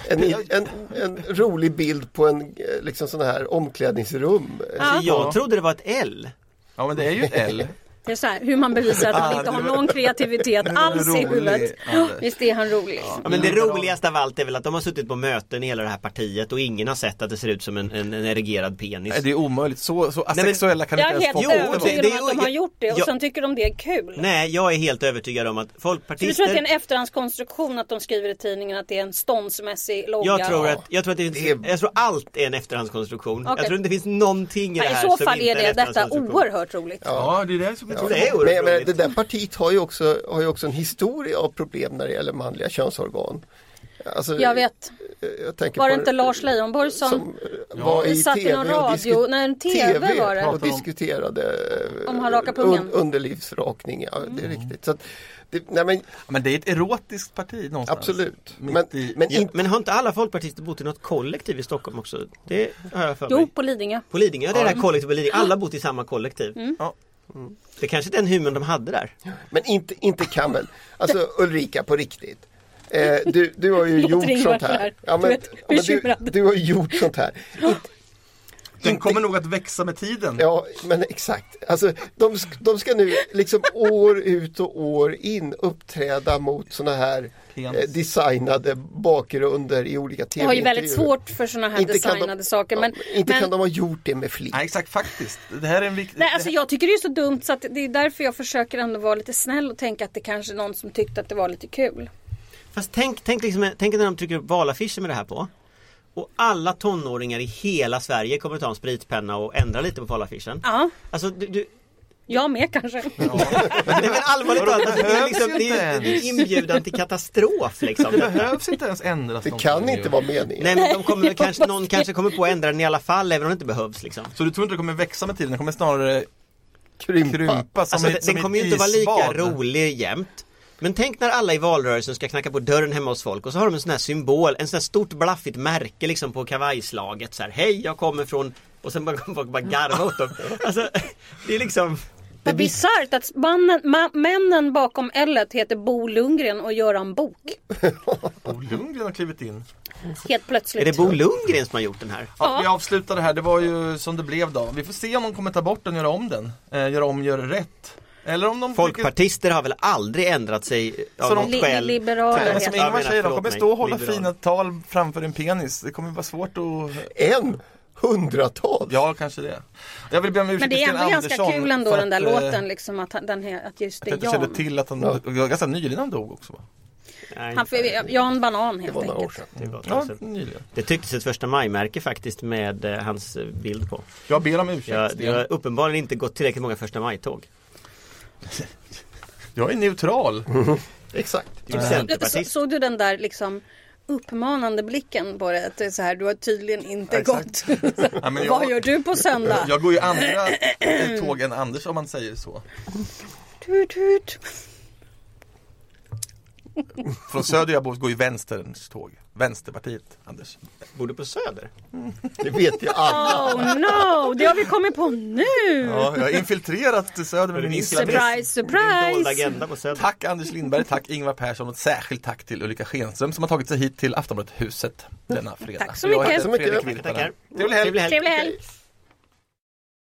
En, 0.09 0.35
en, 0.49 0.69
en 1.03 1.23
rolig 1.29 1.73
bild 1.73 2.13
på 2.13 2.29
en 2.29 2.41
eh, 2.41 2.83
liksom 2.83 3.09
sån 3.09 3.21
här 3.21 3.55
omklädningsrum. 3.55 4.51
Alltså, 4.79 5.07
jag 5.07 5.33
trodde 5.33 5.57
det 5.57 5.63
var 5.63 5.71
ett 5.71 5.83
L. 5.85 6.31
Ja 6.77 6.87
men 6.87 6.97
det 6.97 7.05
är 7.05 7.11
ju 7.11 7.25
ett 7.25 7.33
L. 7.35 7.67
Det 8.07 8.13
är 8.13 8.17
så 8.17 8.27
här, 8.27 8.41
hur 8.41 8.57
man 8.57 8.75
bevisar 8.75 9.09
att 9.11 9.19
man 9.19 9.35
Ah, 9.35 9.39
inte 9.39 9.51
har 9.51 9.63
någon 9.63 9.89
kreativitet 9.89 10.67
alls 10.75 11.09
i 11.17 11.19
huvudet. 11.27 11.73
Visst 12.21 12.43
är 12.43 12.55
han 12.55 12.69
rolig. 12.71 13.01
Ja, 13.23 13.29
men 13.29 13.41
det 13.41 13.51
roligaste 13.53 14.09
av 14.09 14.17
allt 14.17 14.39
är 14.39 14.45
väl 14.45 14.57
att 14.57 14.65
de 14.65 14.75
har 14.75 14.81
suttit 14.81 15.09
på 15.09 15.17
möten 15.17 15.63
i 15.63 15.67
hela 15.67 15.83
det 15.83 15.89
här 15.89 15.99
partiet 15.99 16.53
och 16.53 16.61
ingen 16.61 16.89
har 16.89 16.95
sett 16.95 17.23
att 17.23 17.31
det 17.31 17.37
ser 17.37 17.49
ut 17.49 17.63
som 17.63 17.77
en, 17.77 17.91
en, 17.91 18.13
en 18.15 18.27
erigerad 18.27 18.79
penis. 18.79 19.15
Det 19.23 19.31
är 19.31 19.35
omöjligt. 19.35 19.79
Så, 19.79 20.13
så 20.13 20.23
asexuella 20.23 20.85
kan 20.85 20.99
Jag 20.99 21.13
inte 21.15 21.27
är 21.27 21.29
ens 21.29 21.37
helt 21.47 21.47
få 21.47 21.53
Jo, 21.55 21.69
övertygad 21.69 22.05
det- 22.05 22.11
om 22.21 22.27
det- 22.27 22.33
att 22.33 22.39
de 22.39 22.43
har 22.43 22.49
gjort 22.49 22.75
det 22.79 22.93
och 22.93 22.99
ja. 22.99 23.05
sen 23.05 23.21
tycker 23.21 23.43
de 23.43 23.55
det 23.55 23.63
är 23.65 23.75
kul. 23.75 24.15
Nej, 24.19 24.51
jag 24.51 24.73
är 24.73 24.77
helt 24.79 25.03
övertygad 25.03 25.47
om 25.47 25.59
att 25.59 25.69
Så 25.69 25.75
du 25.75 25.81
folkpartister 25.81 26.35
tror 26.35 26.47
att 26.47 26.53
det 26.53 26.59
är 26.69 26.71
en 26.71 26.77
efterhandskonstruktion 26.77 27.79
att 27.79 27.89
de 27.89 28.01
skriver 28.01 28.29
i 28.29 28.35
tidningen 28.37 28.79
att 28.79 28.89
det 28.89 28.99
är 28.99 29.03
en 29.03 29.13
ståndsmässig 29.13 30.05
logga? 30.09 30.27
jag 30.39 30.49
tror, 30.49 30.69
att, 30.69 30.85
jag, 30.89 31.05
tror 31.05 31.13
att 31.13 31.19
det, 31.19 31.27
är- 31.51 31.69
jag 31.69 31.79
tror 31.81 31.91
allt 31.95 32.37
är 32.37 32.47
en 32.47 32.55
efterhandskonstruktion. 32.55 33.47
Okej. 33.47 33.55
Jag 33.59 33.67
tror 33.67 33.77
inte 33.77 33.89
det 33.89 33.93
finns 33.93 34.05
någonting 34.21 34.77
i 34.77 34.79
det 34.79 34.85
Nej, 34.85 34.91
I 34.93 34.95
här 34.95 35.09
så 35.09 35.17
som 35.17 35.25
fall 35.27 35.41
inte 35.41 35.63
är 35.63 35.75
det 35.75 35.85
detta 35.87 36.07
oerhört 36.11 36.75
roligt. 36.75 37.03
Ja, 37.05 37.45
det 37.49 37.55
är 37.55 37.59
det 37.59 37.77
som 37.79 37.91
jag 37.95 38.01
tror. 38.01 38.09
Det 38.09 38.29
är 38.29 38.33
Men, 38.33 38.41
oerhört 38.41 38.55
jag 38.69 38.75
roligt. 38.75 38.87
det 38.87 38.93
där 38.93 39.09
partiet 39.09 39.55
har 39.55 39.71
ju, 39.71 39.79
också, 39.79 40.19
har 40.29 40.41
ju 40.41 40.47
också 40.47 40.67
en 40.67 40.73
historia 40.73 41.39
av 41.39 41.49
problem 41.49 41.93
när 41.97 42.07
det 42.07 42.13
gäller 42.13 42.33
manliga 42.33 42.69
könsorgan. 42.69 43.45
Alltså, 44.17 44.39
Jag 44.39 44.55
vet. 44.55 44.93
Jag 45.45 45.57
tänker 45.57 45.79
Var 45.81 45.89
det 45.89 45.95
på- 45.95 46.01
inte 46.01 46.13
Lars 46.13 46.43
Leijonborg 46.43 46.91
som, 46.91 47.11
som 47.11 47.37
eh, 47.79 47.85
var 47.85 48.05
i 48.07 48.17
satt 48.17 48.39
i 48.39 48.43
tv 48.43 48.57
någon 48.57 48.67
radio? 48.67 48.97
disku- 49.15 49.29
Nej, 49.29 49.45
en 49.45 49.59
TV 49.59 50.15
var 50.21 50.35
det. 50.35 50.47
och 50.47 50.61
diskuterade 50.61 51.43
eh, 51.43 52.11
Om 52.11 52.19
han 52.19 52.33
rakar 52.33 52.53
pungen. 52.53 52.91
underlivsrakning. 52.91 54.07
Ja, 54.13 54.19
det 54.31 54.45
är 54.45 54.49
riktigt. 54.49 54.85
Så 54.85 54.91
att, 54.91 55.03
det, 55.51 55.63
nej, 55.71 55.85
men, 55.85 56.01
Men 56.29 56.43
det 56.43 56.51
är 56.51 56.59
ett 56.59 56.69
erotiskt 56.69 57.35
parti 57.35 57.71
någonstans. 57.73 57.99
absolut. 57.99 58.55
Men, 58.59 58.85
i- 58.91 59.13
men 59.17 59.29
Ja, 59.31 59.41
inte 59.41 59.57
men 59.57 59.67
har 59.67 59.77
inte 59.77 59.93
alla 59.93 60.13
folkpartister 60.13 60.63
bott 60.63 60.81
i 60.81 60.85
något 60.85 61.03
kollektiv 61.03 61.59
i 61.59 61.63
Stockholm 61.63 61.99
också? 61.99 62.19
Det 62.49 62.71
har 62.95 63.07
jag 63.07 63.19
för 63.19 63.27
Jo, 63.31 63.37
mig. 63.37 63.47
på 63.47 63.63
Lidingö. 63.63 64.01
På 64.11 64.19
Lidingö, 64.19 64.47
ja, 64.47 64.53
det 64.53 64.61
är 64.61 64.65
det 64.65 64.71
här 64.71 64.81
kollektivet 64.81 65.11
på 65.17 65.21
Lidingö. 65.21 65.39
Alla 65.43 65.57
bott 65.57 65.75
i 65.75 65.81
samma 65.81 66.05
kollektiv. 66.05 66.53
Mm. 66.57 66.77
Ja. 66.79 66.95
Det 67.81 67.89
kanske 67.89 68.11
är 68.11 68.13
den 68.13 68.27
humorn 68.27 68.55
de 68.55 68.63
hade 68.63 68.93
där. 68.93 69.11
Men 69.51 69.65
inte, 69.65 69.95
inte 70.01 70.25
kan 70.25 70.53
väl. 70.53 70.67
Alltså 70.97 71.29
Ulrika 71.39 71.83
på 71.83 71.97
riktigt. 71.97 72.47
Eh, 72.91 73.17
du, 73.27 73.53
du 73.57 73.73
har 73.73 73.85
ju 73.85 74.01
gjort 74.09 74.43
sånt 74.43 74.61
så 74.61 74.67
här. 74.67 74.95
Ja, 75.03 75.17
men, 75.17 75.37
men 75.69 75.79
du, 75.79 76.17
du 76.19 76.43
har 76.43 76.55
gjort 76.55 76.95
sånt 76.95 77.17
här. 77.17 77.33
Den 78.83 78.99
kommer 78.99 79.21
nog 79.21 79.37
att 79.37 79.47
växa 79.47 79.85
med 79.85 79.97
tiden. 79.97 80.37
Ja, 80.41 80.67
men 80.85 81.03
exakt. 81.03 81.65
Alltså, 81.69 81.93
de, 82.17 82.39
de 82.59 82.79
ska 82.79 82.95
nu 82.95 83.15
liksom 83.33 83.63
år 83.75 84.19
ut 84.19 84.61
och 84.61 84.81
år 84.81 85.15
in 85.15 85.55
uppträda 85.59 86.39
mot 86.39 86.73
såna 86.73 86.97
här 86.97 87.23
eh, 87.23 87.31
designade 87.89 88.75
bakgrunder 88.77 89.87
i 89.87 89.99
olika 89.99 90.27
Jag 90.35 90.45
har 90.45 90.53
ju 90.55 90.63
väldigt 90.63 90.85
tv-intervjuer. 90.85 91.17
svårt 91.19 91.31
för 91.31 91.47
sådana 91.47 91.69
här 91.69 91.81
Inte 91.81 91.99
kan 91.99 92.11
de- 92.13 92.17
designade 92.19 92.45
saker. 92.45 92.77
Men, 92.77 92.93
Ja, 92.97 93.19
inte 93.19 93.33
men, 93.33 93.41
kan 93.41 93.51
de 93.51 93.61
ha 93.61 93.67
gjort 93.67 93.99
det 94.03 94.15
med 94.15 94.31
flit. 94.31 94.53
Nej 94.55 94.65
exakt 94.65 94.89
faktiskt. 94.89 95.39
Det 95.61 95.67
här 95.67 95.83
är 95.83 95.87
en 95.87 95.95
viktig... 95.97 96.19
Nej, 96.19 96.31
alltså 96.35 96.51
jag 96.51 96.69
tycker 96.69 96.87
det 96.87 96.93
är 96.93 96.99
så 96.99 97.09
dumt 97.09 97.41
så 97.43 97.53
att 97.53 97.65
det 97.71 97.81
är 97.85 97.89
därför 97.89 98.25
jag 98.25 98.37
försöker 98.37 98.79
ändå 98.79 99.01
vara 99.01 99.15
lite 99.15 99.33
snäll 99.33 99.71
och 99.71 99.79
tänka 99.79 100.05
att 100.05 100.15
det 100.15 100.21
kanske 100.21 100.53
är 100.53 100.57
någon 100.57 100.75
som 100.75 100.91
tyckte 100.91 101.21
att 101.21 101.29
det 101.29 101.35
var 101.35 101.49
lite 101.49 101.67
kul. 101.67 102.11
Fast 102.75 102.93
tänk, 102.93 103.21
tänk, 103.25 103.43
liksom, 103.43 103.71
tänk 103.79 103.95
när 103.95 104.05
de 104.05 104.17
trycker 104.17 104.35
upp 104.37 104.49
valaffischer 104.49 105.01
med 105.01 105.11
det 105.11 105.15
här 105.15 105.25
på. 105.25 105.49
Och 106.15 106.31
alla 106.37 106.73
tonåringar 106.73 107.39
i 107.41 107.45
hela 107.45 108.01
Sverige 108.01 108.39
kommer 108.39 108.55
att 108.57 108.63
ta 108.63 108.69
en 108.69 108.75
spritpenna 108.75 109.37
och 109.37 109.57
ändra 109.57 109.81
lite 109.81 109.97
på 110.01 110.05
valaffischen. 110.05 110.61
Ja, 110.65 110.91
Alltså 111.11 111.31
du, 111.31 111.47
du 111.47 111.65
jag 112.27 112.51
med 112.51 112.73
kanske. 112.73 113.03
Nej 113.17 113.29
men 113.87 114.11
allvarligt 114.25 114.65
talat, 114.65 114.97
det 114.97 115.03
är 115.03 115.25
liksom, 115.29 115.49
det 115.59 115.69
är, 115.71 115.95
inte 115.95 116.01
det 116.01 116.09
är 116.09 116.11
ens. 116.11 116.25
inbjudan 116.25 116.83
till 116.83 116.93
katastrof 116.93 117.83
liksom. 117.83 118.13
Det 118.13 118.19
behövs 118.19 118.69
inte 118.69 118.85
ens 118.85 119.01
ändras 119.01 119.45
Det 119.45 119.59
kan 119.59 119.89
inte 119.89 120.09
vara 120.09 120.23
meningen. 120.23 120.65
Nej 120.65 120.77
men 120.77 120.93
de 120.95 121.03
kommer 121.03 121.33
kanske, 121.35 121.67
någon 121.67 121.87
kanske 121.87 122.13
kommer 122.13 122.31
på 122.31 122.45
att 122.45 122.51
ändra 122.51 122.71
den 122.71 122.81
i 122.81 122.85
alla 122.85 123.01
fall 123.01 123.33
även 123.33 123.43
om 123.47 123.51
det 123.51 123.53
inte 123.53 123.65
behövs 123.65 124.03
liksom. 124.03 124.25
Så 124.35 124.45
du 124.45 124.51
tror 124.51 124.65
inte 124.65 124.73
det 124.75 124.77
kommer 124.77 124.93
växa 124.93 125.27
med 125.27 125.37
tiden? 125.39 125.53
Det 125.53 125.59
kommer 125.59 125.73
snarare 125.73 126.25
Krympa. 126.99 127.37
krympa 127.37 127.87
som 127.87 127.97
Alltså, 127.97 128.09
i- 128.09 128.13
den, 128.13 128.23
som 128.23 128.27
den 128.35 128.39
i 128.39 128.43
kommer 128.43 128.59
ju 128.59 128.61
ett 128.61 128.67
inte 128.67 128.79
vara 129.07 129.21
lika 129.27 129.33
rolig 129.43 129.95
jämt. 130.01 130.45
Men 130.79 130.95
tänk 130.95 131.21
när 131.21 131.31
alla 131.31 131.55
i 131.55 131.59
valrörelsen 131.59 132.15
ska 132.15 132.29
knacka 132.29 132.51
på 132.51 132.61
dörren 132.61 132.93
hemma 132.93 133.11
hos 133.11 133.23
folk 133.23 133.47
och 133.47 133.53
så 133.53 133.59
har 133.59 133.67
de 133.67 133.75
en 133.75 133.81
sån 133.81 133.91
här 133.91 133.99
symbol, 133.99 134.57
en 134.59 134.69
sån 134.69 134.77
här 134.77 134.83
stort 134.83 135.13
blaffigt 135.13 135.57
märke 135.57 136.07
liksom 136.07 136.33
på 136.33 136.45
kavajslaget 136.45 137.35
så 137.35 137.43
här. 137.43 137.51
Hej 137.51 137.81
jag 137.85 137.97
kommer 137.97 138.25
från 138.25 138.55
och 138.83 138.93
sen 138.93 139.05
bara 139.05 139.17
kommer 139.17 139.35
folk 139.35 139.49
bara 139.49 139.61
garva 139.63 140.05
åt 140.05 140.19
dem. 140.19 140.29
Alltså 140.65 140.89
det 141.47 141.55
är 141.55 141.59
liksom 141.59 141.99
Vad 142.45 142.57
bisarrt 142.57 143.15
att 143.15 143.31
mannen, 143.35 143.81
ma, 143.85 144.11
männen 144.13 144.73
bakom 144.73 145.11
L 145.15 145.39
heter 145.51 145.77
Bo 145.77 146.07
Lundgren 146.09 146.61
och 146.61 146.73
Göran 146.73 147.15
Bok. 147.15 147.37
Bo 148.43 148.61
Lundgren 148.71 149.03
har 149.07 149.13
klivit 149.13 149.43
in. 149.43 149.65
Helt 150.29 150.47
plötsligt. 150.47 150.83
Är 150.83 150.93
det 150.93 150.97
Bo 150.97 151.05
Lundgren 151.05 151.67
som 151.67 151.77
har 151.77 151.81
gjort 151.81 152.01
den 152.01 152.11
här? 152.11 152.27
Ja, 152.39 152.59
vi 152.63 152.67
avslutar 152.69 153.17
det 153.17 153.23
här, 153.23 153.33
det 153.33 153.41
var 153.41 153.61
ju 153.61 153.99
som 153.99 154.17
det 154.17 154.23
blev 154.23 154.53
då. 154.53 154.69
Vi 154.75 154.85
får 154.85 154.93
se 154.93 155.17
om 155.17 155.23
de 155.23 155.35
kommer 155.35 155.51
ta 155.51 155.63
bort 155.63 155.85
den 155.85 155.93
och 155.93 155.97
göra 155.99 156.09
om 156.09 156.29
den. 156.29 156.53
Eh, 156.71 156.91
göra 156.91 157.05
om, 157.05 157.25
göra 157.25 157.43
rätt. 157.51 157.97
Eller 158.27 158.49
om 158.49 158.61
de 158.61 158.75
Folkpartister 158.75 159.51
har 159.51 159.63
väl 159.63 159.75
aldrig 159.79 160.27
ändrat 160.27 160.65
sig 160.65 161.07
av 161.19 161.29
Så 161.29 161.35
de- 161.35 161.41
något 161.43 161.51
Li- 161.51 161.61
skäl. 161.61 161.87
liberaler 161.87 162.39
Men 162.45 162.47
heter 162.55 162.61
som 162.61 162.75
Ingvar 162.75 163.01
säger, 163.01 163.23
de 163.23 163.29
kommer 163.29 163.43
mig, 163.43 163.53
stå 163.53 163.71
och 163.71 163.77
hålla 163.77 163.97
liberal. 163.97 164.15
fina 164.17 164.33
tal 164.33 164.81
framför 164.89 165.23
en 165.23 165.33
penis. 165.33 165.81
Det 165.81 165.91
kommer 165.91 166.11
vara 166.11 166.23
svårt 166.23 166.59
att... 166.59 167.07
En 167.17 167.61
hundratal. 167.95 168.89
Ja, 168.91 169.15
kanske 169.15 169.41
det. 169.43 169.63
Jag 170.11 170.21
vill 170.21 170.33
be 170.33 170.41
om 170.41 170.51
ursäkt 170.51 170.61
Men 170.61 170.71
det 170.71 170.85
är 170.85 170.89
ändå 170.89 171.11
ganska 171.11 171.35
Andersson 171.35 171.53
kul 171.53 171.71
ändå 171.71 171.97
den 171.97 172.11
där 172.11 172.17
att, 172.27 172.27
eh, 172.27 172.41
låten 172.45 172.69
liksom 172.69 173.01
att, 173.01 173.13
han- 173.13 173.27
den, 173.27 173.61
att 173.67 173.81
just 173.81 174.05
det 174.05 174.11
jag 174.11 174.13
är 174.13 174.17
inte 174.17 174.31
kände 174.31 174.47
Jan. 174.47 174.55
till 174.55 174.79
att 174.79 174.89
han, 174.89 175.01
Ja. 175.03 175.21
det 175.25 175.31
var 175.41 175.49
ganska 175.49 175.67
nyligen 175.67 175.99
han 175.99 176.11
dog 176.11 176.33
också 176.33 176.53
va? 176.53 176.59
Nej, 177.37 177.55
Han, 177.57 177.67
Jan 178.09 178.41
Banan 178.41 178.81
helt 178.81 178.93
Det 178.95 178.99
var 178.99 179.05
några 179.07 179.19
år 179.19 179.23
enkelt. 179.23 179.49
sedan. 179.55 179.63
det, 179.63 179.93
var 179.93 180.07
Ja, 180.09 180.27
nyligen. 180.27 180.63
det 180.75 180.83
tycktes 180.83 181.15
ett 181.15 181.25
första 181.25 181.47
maj-märke 181.47 182.01
faktiskt 182.01 182.43
med 182.43 182.85
eh, 182.85 182.99
hans 182.99 183.37
eh, 183.37 183.47
bild 183.47 183.91
på. 183.91 184.01
Jag 184.29 184.43
ber 184.43 184.59
om 184.61 184.69
ursäkt 184.69 184.89
Jag, 184.89 185.21
jag 185.21 185.33
har 185.35 185.47
uppenbarligen 185.53 185.99
inte 186.05 186.15
gått 186.17 186.35
tillräckligt 186.35 186.63
många 186.63 186.77
första 186.77 187.01
maj-tåg. 187.01 187.47
Jag 189.55 189.73
är 189.73 189.77
neutral. 189.77 190.45
Exakt. 191.13 191.49
Du 191.67 191.79
är 191.79 192.29
Så, 192.29 192.45
såg 192.45 192.71
du 192.71 192.79
den 192.79 192.99
där 192.99 193.19
liksom 193.19 193.61
uppmanande 194.07 194.83
blicken 194.83 195.39
på 195.39 195.51
det? 195.53 195.67
Att 195.67 195.77
det 195.77 195.85
är 195.85 195.91
så 195.91 196.03
här, 196.03 196.15
du 196.17 196.25
har 196.25 196.35
tydligen 196.35 196.85
inte 196.87 197.17
Exakt. 197.19 197.67
gått. 197.67 197.79
Ja, 198.23 198.33
jag- 198.45 198.49
Vad 198.51 198.71
gör 198.71 198.81
du 198.81 199.03
på 199.03 199.17
söndag? 199.17 199.67
Jag 199.69 199.83
går 199.83 199.93
ju 199.93 199.99
andra 199.99 200.47
tåg 201.21 201.41
än 201.41 201.53
Anders 201.53 201.87
om 201.87 201.95
man 201.95 202.09
säger 202.09 202.35
så. 202.35 202.63
Tut, 203.67 203.89
tut. 203.91 204.39
Från 207.33 207.45
Söder 207.45 207.73
jag 207.73 207.83
bor 207.83 207.95
går 207.95 208.11
ju 208.11 208.17
vänsterns 208.17 208.89
tåg. 208.89 209.11
Vänsterpartiet, 209.37 210.19
Anders. 210.25 210.59
Bor 210.99 211.07
du 211.07 211.15
på 211.15 211.25
Söder? 211.25 211.71
Det 212.37 212.51
vet 212.51 212.83
ju 212.83 212.89
alla. 212.89 213.55
Oh 213.55 213.75
no, 213.75 214.35
det 214.35 214.45
har 214.45 214.55
vi 214.55 214.65
kommit 214.65 214.95
på 214.97 215.11
nu! 215.11 215.43
Ja, 215.91 216.15
jag 216.17 216.23
har 216.23 216.31
infiltrerat 216.39 217.27
Söder 217.27 217.55
med 217.55 217.71
min 217.71 217.85
Surprise, 217.85 218.45
surprise! 218.53 219.31
agenda 219.31 219.67
på 219.67 219.77
Söder. 219.77 219.97
Tack 220.01 220.25
Anders 220.25 220.53
Lindberg, 220.53 220.85
tack 220.85 221.09
Ingvar 221.11 221.33
Persson 221.33 221.67
och 221.69 221.73
ett 221.73 221.79
särskilt 221.79 222.23
tack 222.25 222.45
till 222.45 222.63
Ulrika 222.63 222.85
Schenström 222.85 223.33
som 223.33 223.43
har 223.45 223.49
tagit 223.49 223.69
sig 223.69 223.79
hit 223.79 223.99
till 223.99 224.15
Aftonbladet-huset 224.15 225.07
denna 225.27 225.57
fredag. 225.57 225.85
Tack 225.85 225.97
så 225.97 226.09
Jag 226.09 226.19
mycket. 226.19 226.29
heter 226.33 226.43
Så 226.43 226.51
mycket. 226.51 226.67
Fredrik 226.67 226.87
Virtanen. 226.97 227.15
Tackar. 227.15 227.33
Trevlig 227.57 227.77
helg! 227.77 227.83
Trevlig 227.85 228.01
helg. 228.01 228.11
Trevlig 228.11 228.31
helg! 228.31 228.59